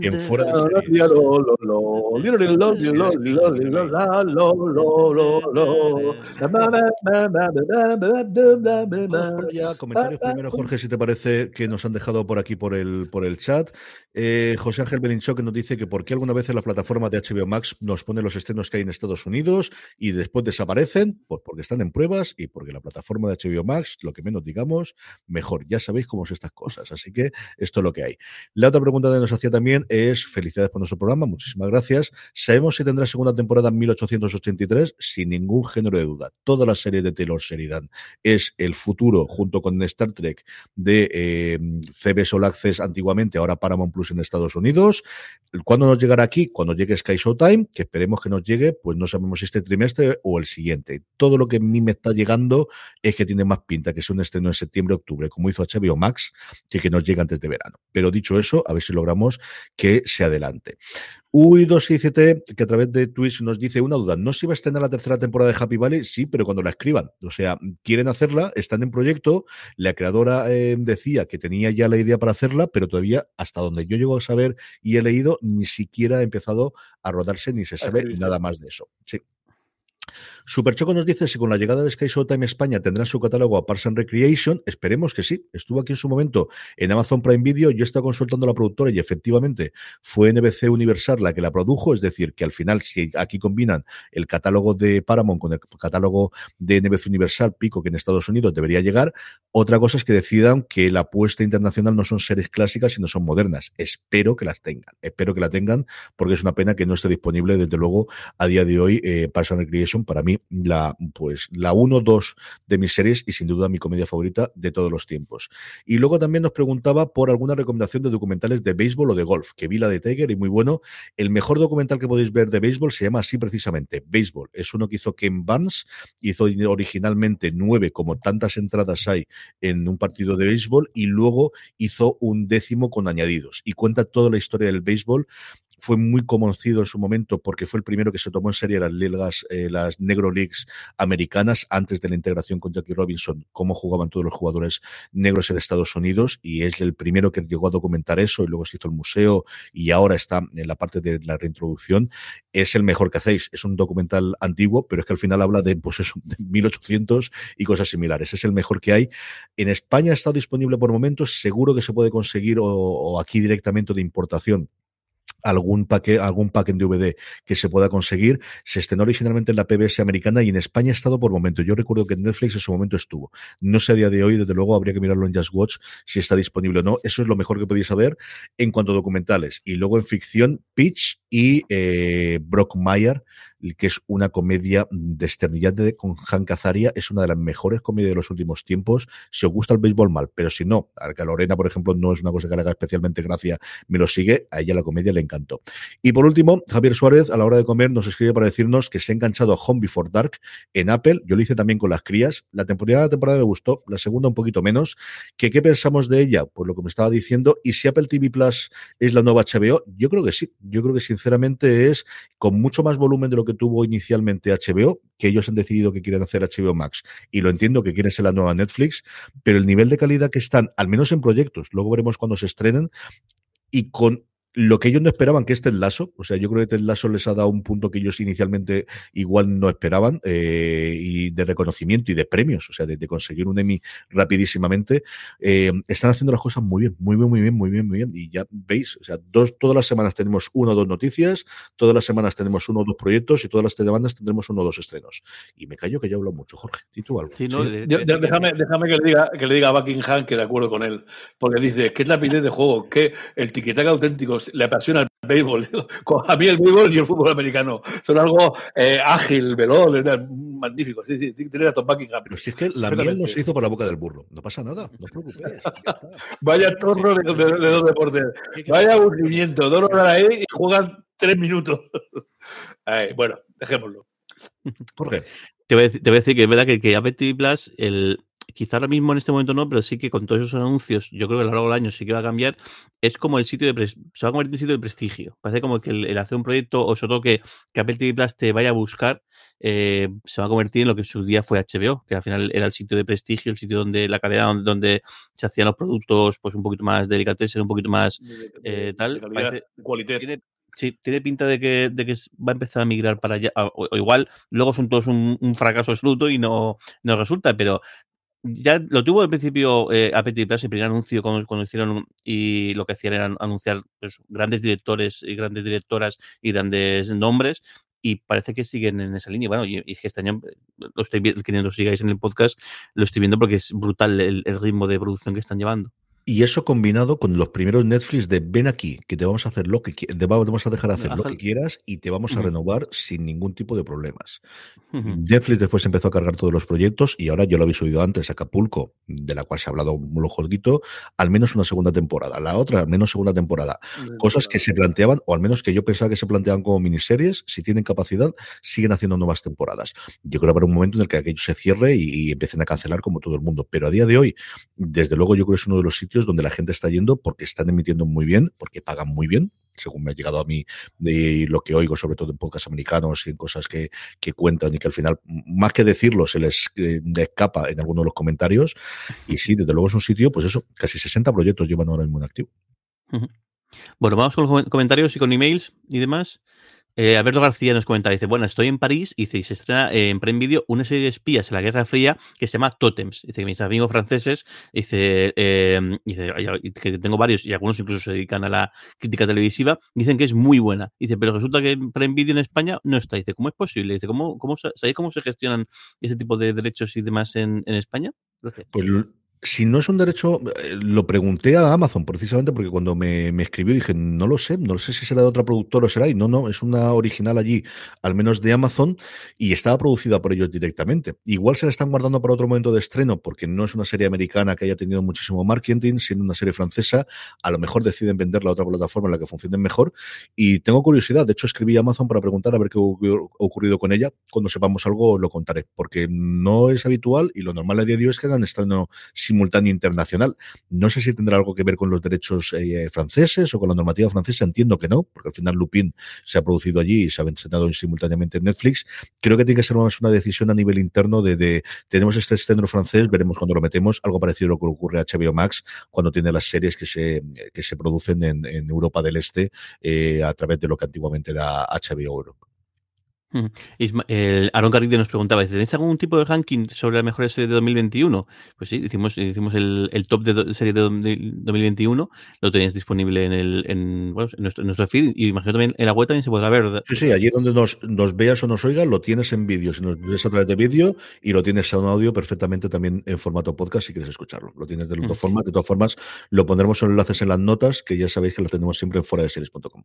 [0.00, 0.52] En fuera de
[9.78, 13.24] Comentarios primero, Jorge, si te parece que nos han dejado por aquí por el, por
[13.24, 13.70] el chat.
[14.14, 17.08] Eh, José Ángel Belinchó que nos dice que por qué alguna vez en la plataforma
[17.08, 21.24] de HBO Max nos pone los estrenos que hay en Estados Unidos y después desaparecen,
[21.26, 24.44] pues porque están en pruebas y porque la plataforma de HBO Max, lo que menos
[24.44, 24.94] digamos,
[25.26, 25.66] mejor.
[25.68, 26.92] Ya sabéis cómo son estas cosas.
[26.92, 28.18] Así que esto es lo que hay.
[28.54, 32.10] La otra pregunta que nos hacía también es, felicidades por nuestro programa, muchísimas gracias.
[32.34, 34.94] ¿Sabemos si tendrá segunda temporada en 1883?
[34.98, 36.30] Sin ningún género de duda.
[36.44, 37.90] Toda la serie de Taylor Sheridan
[38.22, 40.44] es el futuro, junto con Star Trek,
[40.74, 41.58] de eh,
[41.92, 45.02] CBS All Access antiguamente, ahora Paramount Plus en Estados Unidos.
[45.64, 46.48] ¿Cuándo nos llegará aquí?
[46.48, 50.18] Cuando llegue Sky Showtime, que esperemos que nos llegue, pues no sabemos si este trimestre
[50.22, 51.02] o el siguiente.
[51.16, 52.68] Todo lo que a mí me está llegando
[53.02, 56.32] es que tiene más pinta que sea un estreno en septiembre-octubre, como hizo HBO Max,
[56.68, 57.78] que que nos llegue antes de verano.
[57.92, 59.38] Pero dicho eso, a ver si logramos
[59.76, 60.78] que se adelante.
[61.32, 64.82] UI267, que a través de Twitch nos dice una duda, ¿no se iba a estrenar
[64.82, 66.04] la tercera temporada de Happy Valley?
[66.04, 67.10] Sí, pero cuando la escriban.
[67.24, 71.96] O sea, quieren hacerla, están en proyecto, la creadora eh, decía que tenía ya la
[71.96, 75.64] idea para hacerla, pero todavía, hasta donde yo llego a saber y he leído, ni
[75.64, 78.88] siquiera ha empezado a rodarse ni se sabe nada más de eso.
[79.06, 79.20] Sí.
[80.44, 83.64] Superchoco nos dice si con la llegada de Sky Showtime España tendrá su catálogo a
[83.64, 84.62] Parks and Recreation.
[84.66, 85.48] Esperemos que sí.
[85.52, 87.70] Estuvo aquí en su momento en Amazon Prime Video.
[87.70, 89.72] Yo estaba consultando a la productora y efectivamente
[90.02, 91.94] fue NBC Universal la que la produjo.
[91.94, 96.32] Es decir, que al final, si aquí combinan el catálogo de Paramount con el catálogo
[96.58, 99.12] de NBC Universal, pico que en Estados Unidos debería llegar.
[99.52, 103.24] Otra cosa es que decidan que la apuesta internacional no son series clásicas, sino son
[103.24, 103.72] modernas.
[103.76, 104.94] Espero que las tengan.
[105.02, 105.86] Espero que la tengan
[106.16, 109.30] porque es una pena que no esté disponible, desde luego, a día de hoy, eh,
[109.34, 112.34] Recreation para mí la, pues, la 1-2
[112.66, 115.50] de mis series y sin duda mi comedia favorita de todos los tiempos.
[115.84, 119.52] Y luego también nos preguntaba por alguna recomendación de documentales de béisbol o de golf,
[119.54, 120.80] que vi la de Tiger y muy bueno.
[121.16, 124.50] El mejor documental que podéis ver de béisbol se llama así precisamente, Béisbol.
[124.52, 125.86] Es uno que hizo Ken Barnes,
[126.20, 129.26] hizo originalmente nueve, como tantas entradas hay
[129.60, 133.62] en un partido de béisbol, y luego hizo un décimo con añadidos.
[133.64, 135.26] Y cuenta toda la historia del béisbol
[135.82, 138.78] fue muy conocido en su momento porque fue el primero que se tomó en serio
[138.78, 143.74] las ligas, eh, las Negro Leagues americanas antes de la integración con Jackie Robinson, cómo
[143.74, 144.80] jugaban todos los jugadores
[145.10, 148.64] negros en Estados Unidos y es el primero que llegó a documentar eso y luego
[148.64, 152.12] se hizo el museo y ahora está en la parte de la reintroducción.
[152.52, 153.48] Es el mejor que hacéis.
[153.50, 157.32] Es un documental antiguo, pero es que al final habla de, pues eso, de 1800
[157.56, 158.32] y cosas similares.
[158.32, 159.08] Es el mejor que hay.
[159.56, 161.40] En España está disponible por momentos.
[161.40, 164.68] Seguro que se puede conseguir o aquí directamente de importación
[165.42, 167.14] algún paquete, algún pack en DVD
[167.44, 168.40] que se pueda conseguir.
[168.64, 171.62] Se estrenó originalmente en la PBS americana y en España ha estado por momento.
[171.62, 173.30] Yo recuerdo que Netflix en su momento estuvo.
[173.60, 175.76] No sé a día de hoy, desde luego habría que mirarlo en Just Watch
[176.06, 176.98] si está disponible o no.
[177.02, 178.16] Eso es lo mejor que podéis saber
[178.58, 179.62] en cuanto a documentales.
[179.64, 183.24] Y luego en ficción, Pitch y eh, Brock Mayer,
[183.78, 188.16] que es una comedia desternillante con Hank Azaria, es una de las mejores comedias de
[188.16, 189.08] los últimos tiempos.
[189.30, 192.20] Si os gusta el béisbol, mal, pero si no, a Lorena, por ejemplo, no es
[192.20, 193.58] una cosa que le haga especialmente gracia,
[193.88, 195.62] me lo sigue, a ella la comedia le encantó.
[196.02, 199.00] Y por último, Javier Suárez, a la hora de comer, nos escribe para decirnos que
[199.00, 200.32] se ha enganchado a Home Before Dark
[200.74, 201.22] en Apple.
[201.24, 202.44] Yo lo hice también con las crías.
[202.52, 204.98] La temporada, la temporada me gustó, la segunda un poquito menos.
[205.38, 206.44] ¿Que, ¿Qué pensamos de ella?
[206.44, 207.58] Pues lo que me estaba diciendo.
[207.64, 209.84] ¿Y si Apple TV Plus es la nueva HBO?
[209.96, 210.52] Yo creo que sí.
[210.60, 211.21] Yo creo que sinceramente
[211.62, 212.04] es
[212.38, 216.02] con mucho más volumen de lo que tuvo inicialmente HBO, que ellos han decidido que
[216.02, 217.02] quieren hacer HBO Max.
[217.30, 219.02] Y lo entiendo que quieren ser la nueva Netflix,
[219.42, 222.46] pero el nivel de calidad que están, al menos en proyectos, luego veremos cuando se
[222.46, 222.90] estrenen,
[223.70, 226.62] y con lo que ellos no esperaban, que es Ted Lasso, o sea, yo creo
[226.62, 230.96] que Ted Lasso les ha dado un punto que ellos inicialmente igual no esperaban, eh,
[230.98, 233.80] y de reconocimiento y de premios, o sea, de, de conseguir un Emmy
[234.10, 235.02] rapidísimamente,
[235.40, 238.12] eh, están haciendo las cosas muy bien, muy bien, muy bien, muy bien, muy bien,
[238.14, 241.44] y ya veis, o sea, dos, todas las semanas tenemos una o dos noticias,
[241.76, 244.64] todas las semanas tenemos uno o dos proyectos, y todas las semanas tendremos uno o
[244.64, 245.22] dos estrenos.
[245.56, 247.32] Y me callo que ya hablo mucho, Jorge, ¿y tú algo?
[247.36, 247.84] Sí, no, sí.
[247.86, 250.82] Yo, déjame, déjame que, le diga, que le diga a Buckingham que de acuerdo con
[250.82, 251.04] él,
[251.38, 252.88] porque dice, ¿qué es la rapidez de juego?
[252.88, 255.66] ¿Qué el tiquetaca auténtico le apasiona el béisbol.
[256.28, 259.92] A mí el béisbol y el fútbol americano son algo eh, ágil, veloz,
[260.28, 261.04] magnífico.
[261.04, 262.22] Sí, sí, tiene a Tom Buckingham.
[262.24, 264.26] Pero si es que la miel no se hizo por la boca del burro.
[264.30, 265.62] No pasa nada, no os preocupéis.
[266.40, 268.22] Vaya torno de, de, de dos deportes.
[268.68, 269.68] Vaya aburrimiento.
[269.68, 271.80] Dos horas ahí y juegan tres minutos.
[272.84, 274.06] Ay, bueno, dejémoslo.
[274.94, 275.24] ¿Por qué?
[275.66, 277.34] Te voy, a decir, te voy a decir que es verdad que, que Apple TV
[277.34, 278.18] Plus, el,
[278.54, 281.26] quizá ahora mismo en este momento no, pero sí que con todos esos anuncios, yo
[281.26, 282.56] creo que a lo largo del año sí que va a cambiar,
[283.00, 285.38] es como el sitio de, se va a convertir en sitio de prestigio.
[285.40, 287.42] Parece como que el, el hacer un proyecto, o sobre todo que,
[287.72, 289.22] que, Apple TV Plus te vaya a buscar,
[289.60, 292.22] eh, se va a convertir en lo que en su día fue HBO, que al
[292.22, 295.02] final era el sitio de prestigio, el sitio donde la cadena donde, donde
[295.36, 298.20] se hacían los productos pues un poquito más delicatessen, un poquito más
[298.64, 299.20] eh, tal.
[299.32, 299.64] Parece,
[300.18, 300.42] tiene,
[300.74, 303.52] sí, tiene pinta de que, de que va a empezar a migrar para allá.
[303.56, 307.80] O, o igual luego son todos un, un, fracaso absoluto y no, no resulta, pero
[308.42, 312.84] ya lo tuvo al principio eh, Apple Plus, el primer anuncio cuando, hicieron y lo
[312.86, 317.62] que hacían era anunciar pues, grandes directores y grandes directoras y grandes nombres
[318.02, 319.48] y parece que siguen en esa línea.
[319.48, 320.40] Bueno, y, este año
[320.76, 322.58] lo estoy viendo, que lo sigáis en el podcast,
[322.94, 325.90] lo estoy viendo porque es brutal el ritmo de producción que están llevando.
[326.24, 329.66] Y eso combinado con los primeros Netflix de ven aquí, que te vamos a hacer
[329.66, 331.16] lo que te vamos a dejar hacer Ajá.
[331.16, 332.44] lo que quieras y te vamos a uh -huh.
[332.44, 334.40] renovar sin ningún tipo de problemas.
[334.92, 335.16] Uh -huh.
[335.28, 338.30] Netflix después empezó a cargar todos los proyectos y ahora yo lo habéis oído antes,
[338.30, 340.80] Acapulco, de la cual se ha hablado un jolguito,
[341.16, 342.38] al menos una segunda temporada.
[342.38, 343.80] La otra, al menos segunda temporada.
[344.06, 346.78] Uh Cosas que se planteaban, o al menos que yo pensaba que se planteaban como
[346.78, 349.92] miniseries, si tienen capacidad, siguen haciendo nuevas temporadas.
[350.22, 352.62] Yo creo que habrá un momento en el que aquello se cierre y, y empiecen
[352.62, 353.66] a cancelar como todo el mundo.
[353.68, 354.36] Pero a día de hoy,
[354.76, 357.16] desde luego yo creo que es uno de los sitios donde la gente está yendo
[357.16, 360.64] porque están emitiendo muy bien, porque pagan muy bien, según me ha llegado a mí
[360.98, 363.90] de lo que oigo, sobre todo en podcasts americanos y en cosas que,
[364.20, 368.02] que cuentan y que al final, más que decirlo, se les eh, escapa en alguno
[368.02, 368.74] de los comentarios.
[369.26, 372.18] Y sí, desde luego es un sitio, pues eso, casi 60 proyectos llevan ahora mismo
[372.18, 372.48] en activo.
[373.98, 376.42] Bueno, vamos con los comentarios y con emails y demás.
[376.94, 380.20] Eh, Alberto García nos comenta, dice, bueno, estoy en París y, dice, se estrena en
[380.20, 383.22] Prime Video una serie de espías en la Guerra Fría que se llama Totems.
[383.22, 386.32] Dice que mis amigos franceses, dice, eh, dice
[386.80, 390.34] que tengo varios y algunos incluso se dedican a la crítica televisiva, dicen que es
[390.34, 390.90] muy buena.
[390.98, 393.16] Dice, pero resulta que en Prime Video en España no está.
[393.16, 393.94] Dice, ¿cómo es posible?
[393.94, 395.66] Dice, ¿cómo, cómo, ¿sabéis cómo se gestionan
[396.02, 398.10] ese tipo de derechos y demás en, en España?
[398.42, 398.54] Pues
[399.44, 403.42] si no es un derecho, eh, lo pregunté a Amazon precisamente porque cuando me, me,
[403.42, 406.14] escribió dije, no lo sé, no sé si será de otra productora o será, y
[406.14, 407.64] no, no, es una original allí,
[408.02, 408.96] al menos de Amazon,
[409.36, 411.14] y estaba producida por ellos directamente.
[411.24, 414.06] Igual se la están guardando para otro momento de estreno porque no es una serie
[414.06, 417.08] americana que haya tenido muchísimo marketing, siendo una serie francesa,
[417.42, 419.92] a lo mejor deciden venderla a otra plataforma en la que funcione mejor.
[420.36, 422.82] Y tengo curiosidad, de hecho escribí a Amazon para preguntar a ver qué ha
[423.38, 424.10] ocurrido con ella.
[424.30, 428.04] Cuando sepamos algo lo contaré, porque no es habitual y lo normal a día de
[428.04, 428.88] hoy es que hagan estreno
[429.32, 430.36] simultáneo internacional.
[430.70, 433.74] No sé si tendrá algo que ver con los derechos eh, franceses o con la
[433.74, 437.22] normativa francesa, entiendo que no, porque al final Lupin se ha producido allí y se
[437.22, 438.86] ha estrenado simultáneamente en Netflix.
[439.20, 442.34] Creo que tiene que ser más una decisión a nivel interno de, de tenemos este
[442.34, 445.64] estreno francés, veremos cuando lo metemos, algo parecido a lo que ocurre a HBO Max
[445.90, 447.22] cuando tiene las series que se,
[447.52, 451.64] que se producen en, Europa del Este eh, a través de lo que antiguamente era
[451.64, 452.51] HBO Europa.
[454.08, 457.54] El Aaron Garrido nos preguntaba, ¿tenéis algún tipo de ranking sobre las mejores series de
[457.54, 458.26] 2021?
[458.56, 462.10] Pues sí, hicimos, hicimos el, el top de series de 2021,
[462.40, 465.86] lo tenéis disponible en, el, en, bueno, en, nuestro, nuestro, feed y imagino también en
[465.86, 466.62] la web también se podrá ver.
[466.62, 466.84] ¿verdad?
[466.86, 469.82] Sí, sí, allí donde nos, nos veas o nos oigas, lo tienes en vídeo, si
[469.82, 473.56] nos ves a través de vídeo y lo tienes en audio perfectamente también en formato
[473.56, 474.52] podcast si quieres escucharlo.
[474.56, 475.96] Lo tienes de dos formas, de todas formas
[476.30, 479.04] lo pondremos en enlaces en las notas que ya sabéis que lo tenemos siempre en
[479.04, 479.82] fuera de series.com.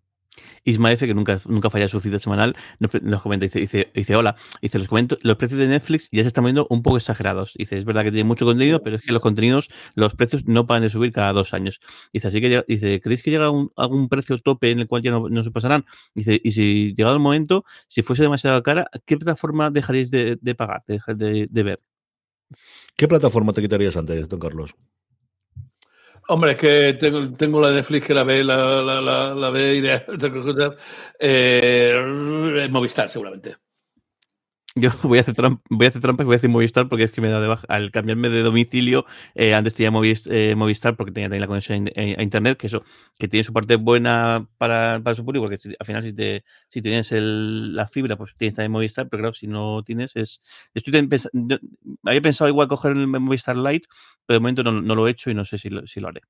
[0.64, 4.36] Isma F, que nunca, nunca falla su cita semanal, nos, comenta, dice, dice, dice, hola,
[4.62, 7.54] dice, los, comento, los precios de Netflix ya se están poniendo un poco exagerados.
[7.58, 10.68] Dice, es verdad que tiene mucho contenido, pero es que los contenidos, los precios no
[10.68, 11.80] paran de subir cada dos años.
[12.14, 15.12] Dice, así que, dice, ¿creéis que llega a algún precio tope en el cual ya
[15.12, 15.86] no, se pasarán?
[16.14, 20.56] Dice, y si llegado el momento, si fuese demasiado cara, ¿qué plataforma dejaríais de, de
[20.56, 21.82] pagar, de, de ver?
[22.96, 24.76] ¿Qué plataforma te quitarías antes, don Carlos?
[26.30, 29.76] Hombre, es que tengo, tengo la Netflix que la ve, la, la, la, la ve
[29.76, 30.76] y de,
[31.20, 33.56] eh, Movistar, seguramente.
[34.82, 37.04] Yo voy a hacer trampa, voy a hacer trampa y voy a decir Movistar porque
[37.04, 37.66] es que me da de baja.
[37.68, 39.92] Al cambiarme de domicilio, eh, antes tenía
[40.30, 42.84] eh, Movistar porque tenía también la conexión a, internet, que eso,
[43.18, 46.82] que tiene su parte buena para, para su público, porque al final si, te, si
[46.82, 50.42] tienes el, la fibra, pues tienes también Movistar, pero claro, si no tienes, es.
[50.74, 51.60] Estoy pensando,
[52.04, 53.88] había pensado igual coger el Movistar Lite,
[54.26, 56.10] pero de momento no, no lo he hecho y no sé si lo, si lo
[56.10, 56.22] haré.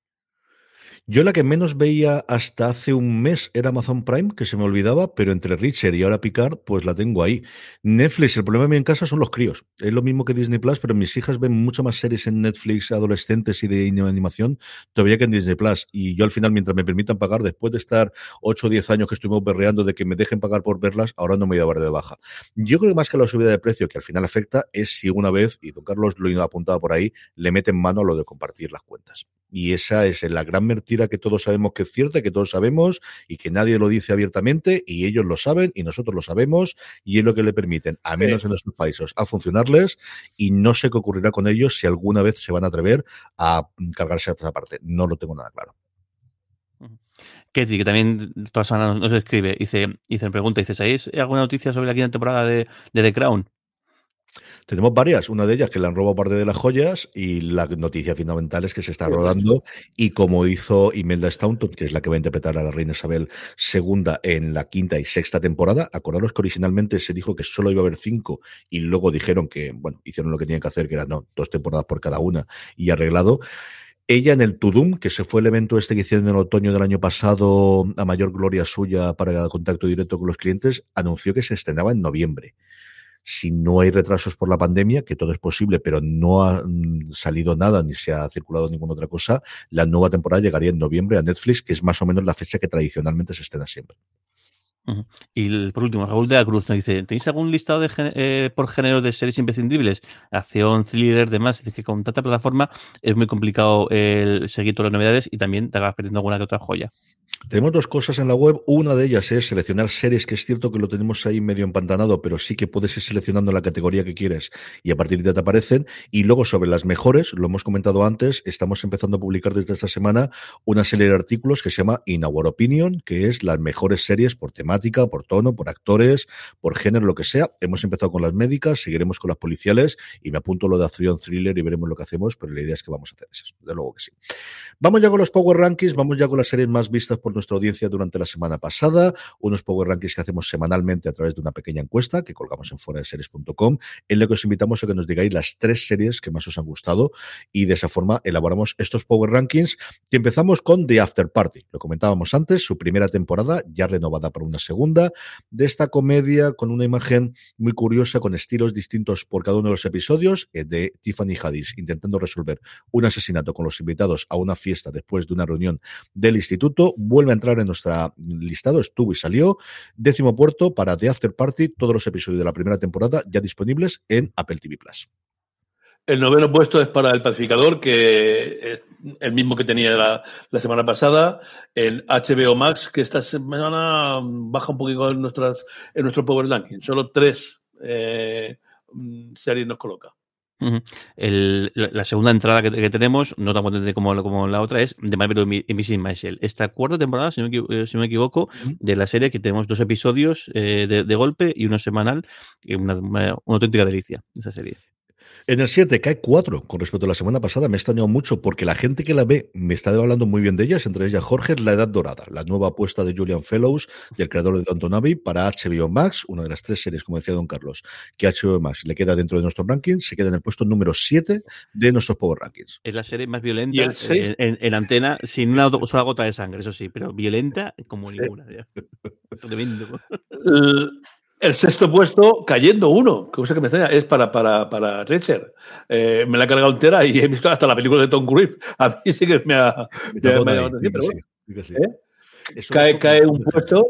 [1.06, 4.64] Yo la que menos veía hasta hace un mes era Amazon Prime, que se me
[4.64, 7.44] olvidaba, pero entre Richard y ahora Picard, pues la tengo ahí.
[7.84, 9.66] Netflix, el problema en casa son los críos.
[9.78, 12.92] Es lo mismo que Disney Plus, pero mis hijas ven mucho más series en Netflix
[12.92, 14.60] adolescentes y de animación
[14.94, 15.88] todavía que en Disney Plus.
[15.92, 19.08] Y yo al final, mientras me permitan pagar, después de estar 8 o 10 años
[19.08, 21.74] que estuvimos berreando de que me dejen pagar por verlas, ahora no me voy a
[21.74, 22.18] dar de baja.
[22.56, 25.10] Yo creo que más que la subida de precio que al final afecta es si
[25.10, 28.16] una vez, y don Carlos lo ha apuntado por ahí, le meten mano a lo
[28.16, 29.28] de compartir las cuentas.
[29.50, 33.00] Y esa es la gran mentira que todos sabemos que es cierta, que todos sabemos
[33.28, 37.20] y que nadie lo dice abiertamente y ellos lo saben y nosotros lo sabemos y
[37.20, 39.98] es lo que le permiten, a menos en nuestros países, a funcionarles
[40.36, 43.06] y no sé qué ocurrirá con ellos si alguna vez se van a atrever
[43.38, 44.80] a cargarse a esa parte.
[44.82, 45.76] No lo tengo nada claro.
[47.52, 51.88] Ketty, que también toda semana nos escribe, dice, dice, pregunta, dice, ¿sabéis alguna noticia sobre
[51.88, 53.50] la quinta temporada de, de The Crown?
[54.66, 57.66] Tenemos varias, una de ellas que le han robado parte de las joyas y la
[57.68, 59.64] noticia fundamental es que se está rodando
[59.96, 62.92] y como hizo Imelda Staunton, que es la que va a interpretar a la reina
[62.92, 63.30] Isabel
[63.74, 67.82] II en la quinta y sexta temporada, acordaros que originalmente se dijo que solo iba
[67.82, 70.96] a haber cinco y luego dijeron que, bueno, hicieron lo que tenían que hacer, que
[70.96, 73.40] eran no, dos temporadas por cada una y arreglado.
[74.10, 76.72] Ella en el Tudum, que se fue el evento este que hicieron en el otoño
[76.72, 81.44] del año pasado, a mayor gloria suya para contacto directo con los clientes, anunció que
[81.44, 82.56] se estrenaba en noviembre
[83.30, 87.12] si no hay retrasos por la pandemia, que todo es posible, pero no ha mm,
[87.12, 91.18] salido nada ni se ha circulado ninguna otra cosa, la nueva temporada llegaría en noviembre
[91.18, 93.98] a Netflix, que es más o menos la fecha que tradicionalmente se estrena siempre.
[95.34, 98.70] Y por último, Raúl de la Cruz nos dice, ¿tenéis algún listado de, eh, por
[98.70, 100.02] género de series imprescindibles?
[100.32, 101.58] Acción, thriller, demás.
[101.58, 102.70] Dice que con tanta plataforma
[103.02, 106.44] es muy complicado el seguir todas las novedades y también te acabas perdiendo alguna que
[106.44, 106.94] otra joya.
[107.50, 108.60] Tenemos dos cosas en la web.
[108.68, 112.22] Una de ellas es seleccionar series, que es cierto que lo tenemos ahí medio empantanado,
[112.22, 114.52] pero sí que puedes ir seleccionando la categoría que quieres
[114.84, 115.88] y a partir de ahí te aparecen.
[116.12, 119.88] Y luego sobre las mejores, lo hemos comentado antes, estamos empezando a publicar desde esta
[119.88, 120.30] semana
[120.66, 124.36] una serie de artículos que se llama In Our Opinion, que es las mejores series
[124.36, 126.28] por temática, por tono, por actores,
[126.60, 127.52] por género, lo que sea.
[127.62, 131.18] Hemos empezado con las médicas, seguiremos con las policiales y me apunto lo de acción
[131.18, 133.56] thriller y veremos lo que hacemos, pero la idea es que vamos a hacer eso.
[133.62, 134.12] De luego que sí.
[134.80, 137.56] Vamos ya con los Power Rankings, vamos ya con las series más vistas por nuestra
[137.56, 141.52] audiencia durante la semana pasada, unos Power Rankings que hacemos semanalmente a través de una
[141.52, 143.78] pequeña encuesta que colgamos en fuera de series.com,
[144.08, 146.58] en la que os invitamos a que nos digáis las tres series que más os
[146.58, 147.12] han gustado
[147.52, 149.78] y de esa forma elaboramos estos Power Rankings.
[150.10, 151.66] Que empezamos con The After Party.
[151.72, 155.12] Lo comentábamos antes, su primera temporada ya renovada por una segunda,
[155.50, 159.74] de esta comedia con una imagen muy curiosa, con estilos distintos por cada uno de
[159.74, 162.60] los episodios, eh, de Tiffany Haddish intentando resolver
[162.92, 165.82] un asesinato con los invitados a una fiesta después de una reunión
[166.14, 169.58] del instituto, vuelve a entrar en nuestra listado, estuvo y salió.
[169.96, 174.02] Décimo puerto para The After Party, todos los episodios de la primera temporada ya disponibles
[174.08, 175.10] en Apple TV Plus.
[176.08, 178.84] El noveno puesto es para El Pacificador, que es
[179.20, 181.42] el mismo que tenía la, semana pasada.
[181.76, 186.80] El HBO Max, que esta semana baja un poquito en, nuestras, en nuestro Power Ranking.
[186.80, 188.58] Solo tres eh,
[189.36, 190.17] series nos coloca.
[190.60, 190.84] Uh -huh.
[191.16, 194.82] El, la, la, segunda entrada que, que, tenemos, no tan potente como, como la otra,
[194.82, 196.40] es de Marvel y Missing Michelle.
[196.42, 198.78] Esta cuarta temporada, si no, me, si no me equivoco, uh -huh.
[198.80, 202.26] de la serie que tenemos dos episodios eh, de, de, golpe y uno semanal,
[202.68, 204.78] una, una auténtica delicia esa serie.
[205.48, 207.70] En el 7 cae 4 con respecto a la semana pasada.
[207.70, 210.58] Me ha extrañado mucho porque la gente que la ve me está hablando muy bien
[210.58, 213.88] de ellas, entre ellas Jorge, La Edad Dorada, la nueva apuesta de Julian Fellows
[214.18, 217.18] y el creador de Downton Abbey para HBO Max, una de las tres series, como
[217.18, 217.84] decía Don Carlos,
[218.18, 220.94] que HBO Max le queda dentro de nuestro ranking, se queda en el puesto número
[220.94, 221.44] 7
[221.74, 222.82] de nuestros Power Rankings.
[222.84, 226.60] Es la serie más violenta en, en, en, antena, sin una sola gota de sangre,
[226.60, 228.18] eso sí, pero violenta como sí.
[228.20, 228.46] ninguna.
[229.42, 230.00] Tremendo.
[231.40, 235.54] El sexto puesto, cayendo uno, cosa que me extraña, es para, para, para Treacher.
[235.88, 238.58] Eh, me la he cargado entera y he visto hasta la película de Tom Cruise.
[238.80, 242.00] A mí sí que me ha, llamado ¿eh?
[242.70, 243.86] Cae, cae un puesto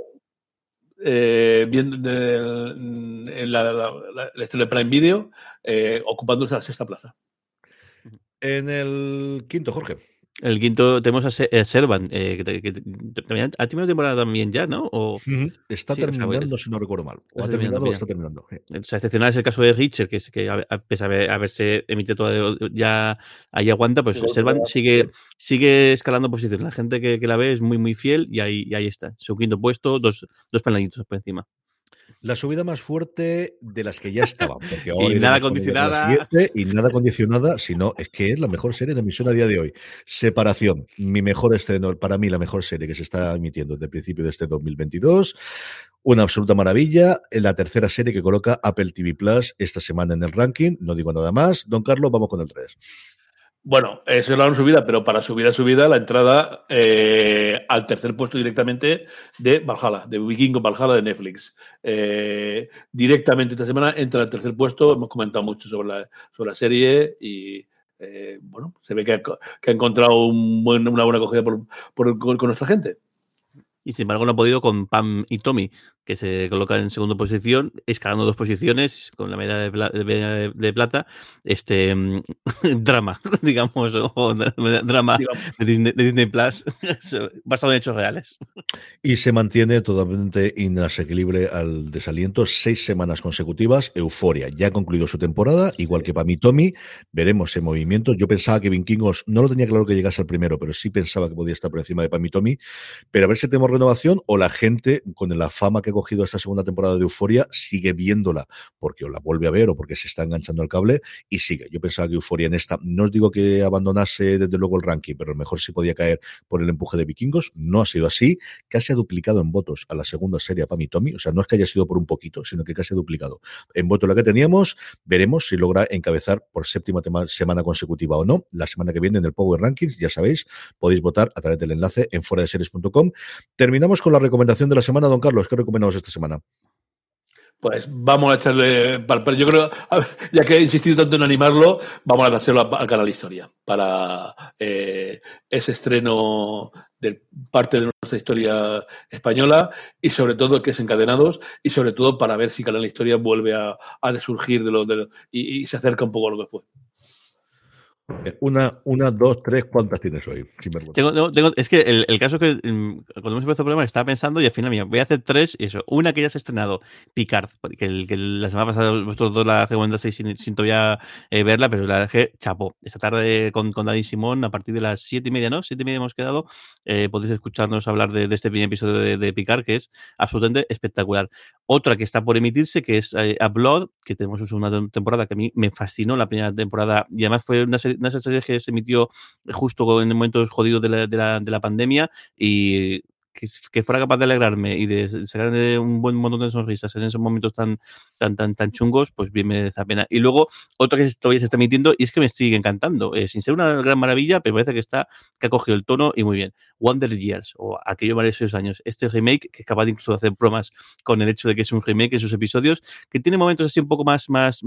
[1.03, 5.29] eh, bien de, en la, la, Prime Video,
[5.63, 7.15] eh, ocupándose la sexta plaza.
[8.41, 9.97] En el quinto, Jorge.
[10.41, 12.81] El quinto tenemos a, a Servan, eh, que, que, que,
[13.57, 14.87] ha terminado temporada también ya, ¿no?
[14.91, 15.53] O, uh -huh.
[15.67, 17.19] Está sí, terminando, o sea, si no recuerdo mal.
[17.33, 18.41] O ha terminado o está terminando.
[18.41, 21.29] O sea, excepcional es el caso de Richard, que, es, que a, a pesar de
[21.29, 23.17] haberse emitido todo, ya
[23.51, 26.63] ahí aguanta, pues Servan sigue, sigue escalando posiciones.
[26.63, 29.15] La gente que, que, la ve es muy, muy fiel y ahí, y ahí está.
[29.17, 31.47] Su quinto puesto, dos, dos peldañitos por encima.
[32.21, 34.57] La subida más fuerte de las que ya estaban.
[34.59, 36.27] Porque ahora y nada condicionada.
[36.53, 39.59] Y nada condicionada, sino es que es la mejor serie de emisión a día de
[39.59, 39.73] hoy.
[40.05, 43.91] Separación, mi mejor estreno, para mí la mejor serie que se está emitiendo desde el
[43.91, 45.35] principio de este 2022.
[46.03, 47.21] Una absoluta maravilla.
[47.31, 50.77] La tercera serie que coloca Apple TV Plus esta semana en el ranking.
[50.79, 51.65] No digo nada más.
[51.67, 52.77] Don Carlos, vamos con el 3.
[53.69, 58.15] Bueno, eso es la subida, pero para subir a subida la entrada eh, al tercer
[58.15, 59.03] puesto directamente
[59.39, 61.53] de Valhalla, de Vikingo Valhalla de Netflix.
[61.83, 66.55] Eh, directamente esta semana entra al tercer puesto, hemos comentado mucho sobre la, sobre la
[66.55, 67.67] serie y
[67.99, 69.21] eh, bueno, se ve que ha,
[69.69, 72.99] encontrado una buena acogida por, por, con nuestra gente.
[73.83, 75.71] Y sin embargo no ha podido con Pam y Tommy,
[76.07, 80.51] que se colocan en segunda posición, escalando dos posiciones con la medalla de, pla de,
[80.55, 81.05] de plata,
[81.43, 81.93] este
[82.77, 85.17] drama, digamos, o drama
[85.59, 86.63] de Disney, de Disney Plus,
[87.43, 88.39] basado en hechos reales.
[89.03, 95.17] Y se mantiene totalmente inasequible al desaliento, seis semanas consecutivas, Euforia, ya ha concluido su
[95.17, 96.73] temporada, igual que Pam y Tommy,
[97.11, 98.13] veremos ese movimiento.
[98.13, 101.29] Yo pensaba que Vikingos, no lo tenía claro que llegase al primero, pero sí pensaba
[101.29, 102.57] que podía estar por encima de Pam y Tommy,
[103.11, 106.23] pero a ver si tenemos renovación o la gente, con la fama que ha cogido
[106.23, 108.47] esta segunda temporada de Euforia, sigue viéndola
[108.77, 111.67] porque o la vuelve a ver o porque se está enganchando al cable y sigue.
[111.71, 115.15] Yo pensaba que Euforia en esta, no os digo que abandonase desde luego el ranking,
[115.17, 117.51] pero a lo mejor sí podía caer por el empuje de vikingos.
[117.55, 118.37] No ha sido así.
[118.67, 121.13] Casi ha duplicado en votos a la segunda serie a Pam y Tommy.
[121.13, 123.41] O sea, no es que haya sido por un poquito, sino que casi ha duplicado.
[123.73, 128.45] En voto la que teníamos, veremos si logra encabezar por séptima semana consecutiva o no.
[128.51, 130.45] La semana que viene en el Power Rankings, ya sabéis,
[130.77, 133.11] podéis votar a través del enlace en fuera de series.com.
[133.55, 135.47] Terminamos con la recomendación de la semana, don Carlos.
[135.47, 136.39] ¿Qué recomendamos esta semana?
[137.59, 139.03] Pues vamos a echarle.
[139.35, 139.71] Yo creo,
[140.31, 145.19] ya que he insistido tanto en animarlo, vamos a dárselo al canal Historia para eh,
[145.49, 151.71] ese estreno de parte de nuestra historia española y sobre todo que es encadenados y
[151.71, 154.19] sobre todo para ver si Canal Historia vuelve a, a de
[154.71, 156.61] lo, de lo, y, y se acerca un poco a lo que fue.
[158.23, 160.45] Eh, Una, una, dos, tres, ¿cuántas tienes hoy?
[160.93, 164.05] Tengo, tengo, tengo, es que el, caso que mm, cuando hemos empezado el programa estaba
[164.05, 165.83] pensando y al final, mira, voy a hacer tres y eso.
[165.87, 166.79] Una que ya se ha estrenado,
[167.13, 170.99] Picard, que, el, que la semana pasada vosotros dos la recomendasteis sin, sin todavía
[171.31, 172.77] eh, verla, pero la dejé chapó.
[172.81, 175.61] Esta tarde con, con Dani Simón, a partir de las siete y media, ¿no?
[175.61, 176.45] Siete y media hemos quedado.
[176.85, 181.29] Eh, podéis escucharnos hablar de, este primer episodio de, Picard, que es absolutamente espectacular.
[181.65, 185.33] Otra que está por emitirse, que es eh, A Blood, que tenemos una temporada que
[185.33, 188.59] a mí me fascinó la primera temporada y además fue una serie, una serie que
[188.59, 189.09] se emitió
[189.51, 193.01] justo en momentos jodidos de la, de la, de la pandemia y
[193.71, 195.49] que, fuera capaz de alegrarme y de sacar
[195.79, 197.79] un buen montón de sonrisas en esos momentos tan,
[198.17, 200.07] tan, tan, chungos, pues bien merece la pena.
[200.09, 203.27] Y luego, otra que todavía se está emitiendo y es que me sigue encantando, eh,
[203.27, 205.07] sin ser una gran maravilla, pero parece que está,
[205.39, 206.53] que ha cogido el tono y muy bien.
[206.79, 210.31] Wonder Years, o aquello varios años, este remake, que es capaz de incluso de hacer
[210.37, 210.71] bromas
[211.03, 213.79] con el hecho de que es un remake en sus episodios, que tiene momentos así
[213.79, 214.61] un poco más, más,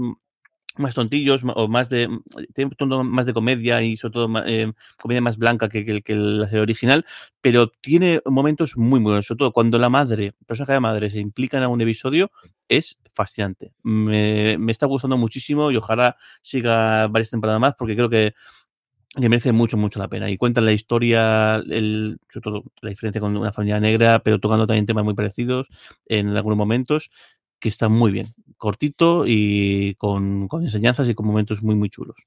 [0.77, 2.09] más tontillos o más de
[2.53, 6.15] tiene un más de comedia y sobre todo eh, comedia más blanca que, que, que,
[6.15, 7.05] la serie original
[7.41, 11.09] pero tiene momentos muy muy buenos sobre todo cuando la madre el personaje de madre
[11.09, 12.31] se implica en algún episodio
[12.67, 18.09] es fascinante me, me está gustando muchísimo y ojalá siga varias temporadas más porque creo
[18.09, 18.33] que
[19.19, 20.29] que merece mucho, mucho la pena.
[20.29, 24.65] Y cuentan la historia, el, sobre todo la diferencia con una familia negra, pero tocando
[24.65, 25.67] también temas muy parecidos
[26.05, 27.09] en algunos momentos
[27.61, 32.17] que está muy bien, cortito y con, con enseñanzas y con momentos muy, muy chulos.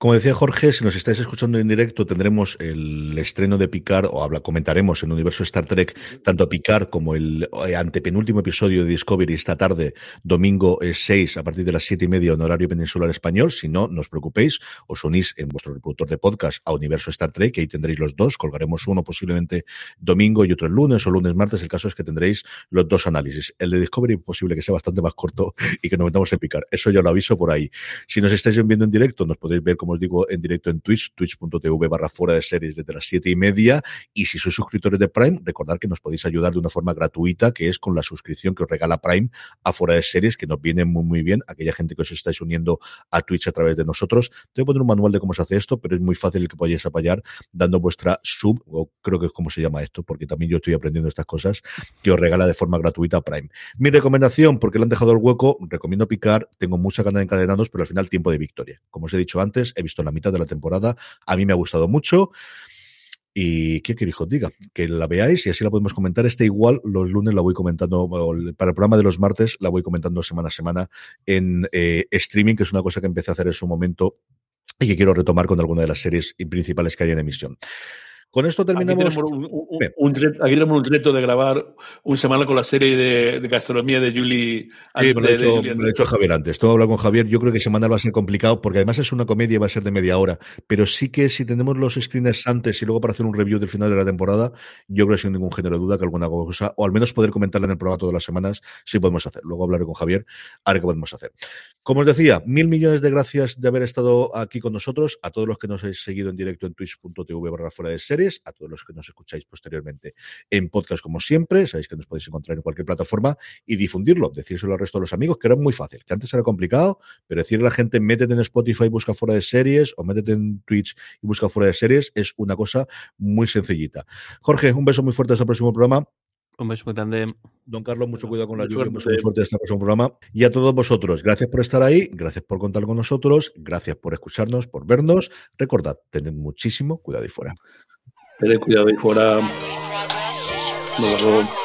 [0.00, 4.22] Como decía Jorge, si nos estáis escuchando en directo, tendremos el estreno de Picard, o
[4.22, 9.34] habla, comentaremos en Universo Star Trek, tanto Picard como el eh, antepenúltimo episodio de Discovery
[9.34, 9.92] esta tarde,
[10.22, 13.50] domingo 6, a partir de las siete y media en horario peninsular español.
[13.50, 17.30] Si no, no os preocupéis, os unís en vuestro reproductor de podcast a Universo Star
[17.30, 18.38] Trek, y ahí tendréis los dos.
[18.38, 19.66] Colgaremos uno posiblemente
[19.98, 21.62] domingo y otro el lunes o lunes martes.
[21.62, 23.54] El caso es que tendréis los dos análisis.
[23.58, 26.64] El de Discovery, posible que sea bastante más corto y que nos metamos en Picard.
[26.70, 27.70] Eso yo lo aviso por ahí.
[28.08, 30.80] Si nos estáis viendo en directo, nos podéis ver como os digo, en directo en
[30.80, 33.82] Twitch, twitch.tv barra fuera de series desde las siete y media.
[34.12, 37.52] Y si sois suscriptores de Prime, recordad que nos podéis ayudar de una forma gratuita,
[37.52, 39.30] que es con la suscripción que os regala Prime
[39.64, 41.40] a fuera de series, que nos viene muy, muy bien.
[41.46, 42.78] Aquella gente que os estáis uniendo
[43.10, 44.30] a Twitch a través de nosotros.
[44.52, 46.48] Te voy a poner un manual de cómo se hace esto, pero es muy fácil
[46.48, 47.22] que podáis apoyar
[47.52, 50.74] dando vuestra sub, o creo que es como se llama esto, porque también yo estoy
[50.74, 51.62] aprendiendo estas cosas,
[52.02, 53.48] que os regala de forma gratuita Prime.
[53.78, 56.48] Mi recomendación, porque le han dejado el hueco, recomiendo picar.
[56.58, 58.82] Tengo mucha ganas de encadenados, pero al final tiempo de victoria.
[58.90, 60.96] Como os he dicho antes, he visto la mitad de la temporada.
[61.26, 62.30] A mí me ha gustado mucho.
[63.32, 66.26] Y qué os diga, que la veáis y así la podemos comentar.
[66.26, 68.08] Este igual los lunes la voy comentando,
[68.56, 70.90] para el programa de los martes la voy comentando semana a semana
[71.26, 74.16] en eh, streaming, que es una cosa que empecé a hacer en su momento
[74.80, 77.56] y que quiero retomar con alguna de las series principales que hay en emisión.
[78.30, 79.04] Con esto terminamos.
[79.04, 81.74] Aquí tenemos un, un, un, reto, aquí tenemos un reto de grabar
[82.04, 84.68] un semana con la serie de, de gastronomía de Julie.
[85.00, 86.58] Sí, me lo, he hecho, me lo he hecho Javier antes.
[86.58, 87.26] Todo hablar con Javier.
[87.26, 89.66] Yo creo que semana va a ser complicado porque además es una comedia y va
[89.66, 90.38] a ser de media hora.
[90.66, 93.68] Pero sí que si tenemos los screeners antes y luego para hacer un review del
[93.68, 94.52] final de la temporada,
[94.86, 97.66] yo creo sin ningún género de duda que alguna cosa, o al menos poder comentarla
[97.66, 99.42] en el programa todas las semanas, sí podemos hacer.
[99.44, 100.24] Luego hablaré con Javier
[100.64, 101.32] a ver qué podemos hacer.
[101.82, 105.48] Como os decía, mil millones de gracias de haber estado aquí con nosotros, a todos
[105.48, 108.70] los que nos habéis seguido en directo en twitch.tv barra fuera de series, a todos
[108.70, 110.14] los que nos escucháis posteriormente
[110.50, 114.74] en podcast como siempre, sabéis que nos podéis encontrar en cualquier plataforma y difundirlo, decírselo
[114.74, 117.66] al resto de los amigos, que era muy fácil, que antes era complicado, pero decirle
[117.66, 120.96] a la gente, métete en Spotify y busca fuera de series, o métete en Twitch
[121.22, 122.86] y busca fuera de series, es una cosa
[123.16, 124.06] muy sencillita.
[124.42, 126.06] Jorge, un beso muy fuerte hasta el próximo programa.
[126.58, 127.24] Un beso muy grande.
[127.64, 130.12] Don Carlos, mucho cuidado con la lluvia, un beso muy fuerte hasta el próximo programa.
[130.32, 134.12] Y a todos vosotros, gracias por estar ahí, gracias por contar con nosotros, gracias por
[134.12, 135.30] escucharnos, por vernos.
[135.56, 137.54] Recordad, tened muchísimo cuidado ahí fuera.
[138.40, 139.38] Tened cuidado ahí fuera.
[140.98, 141.60] Nos vemos.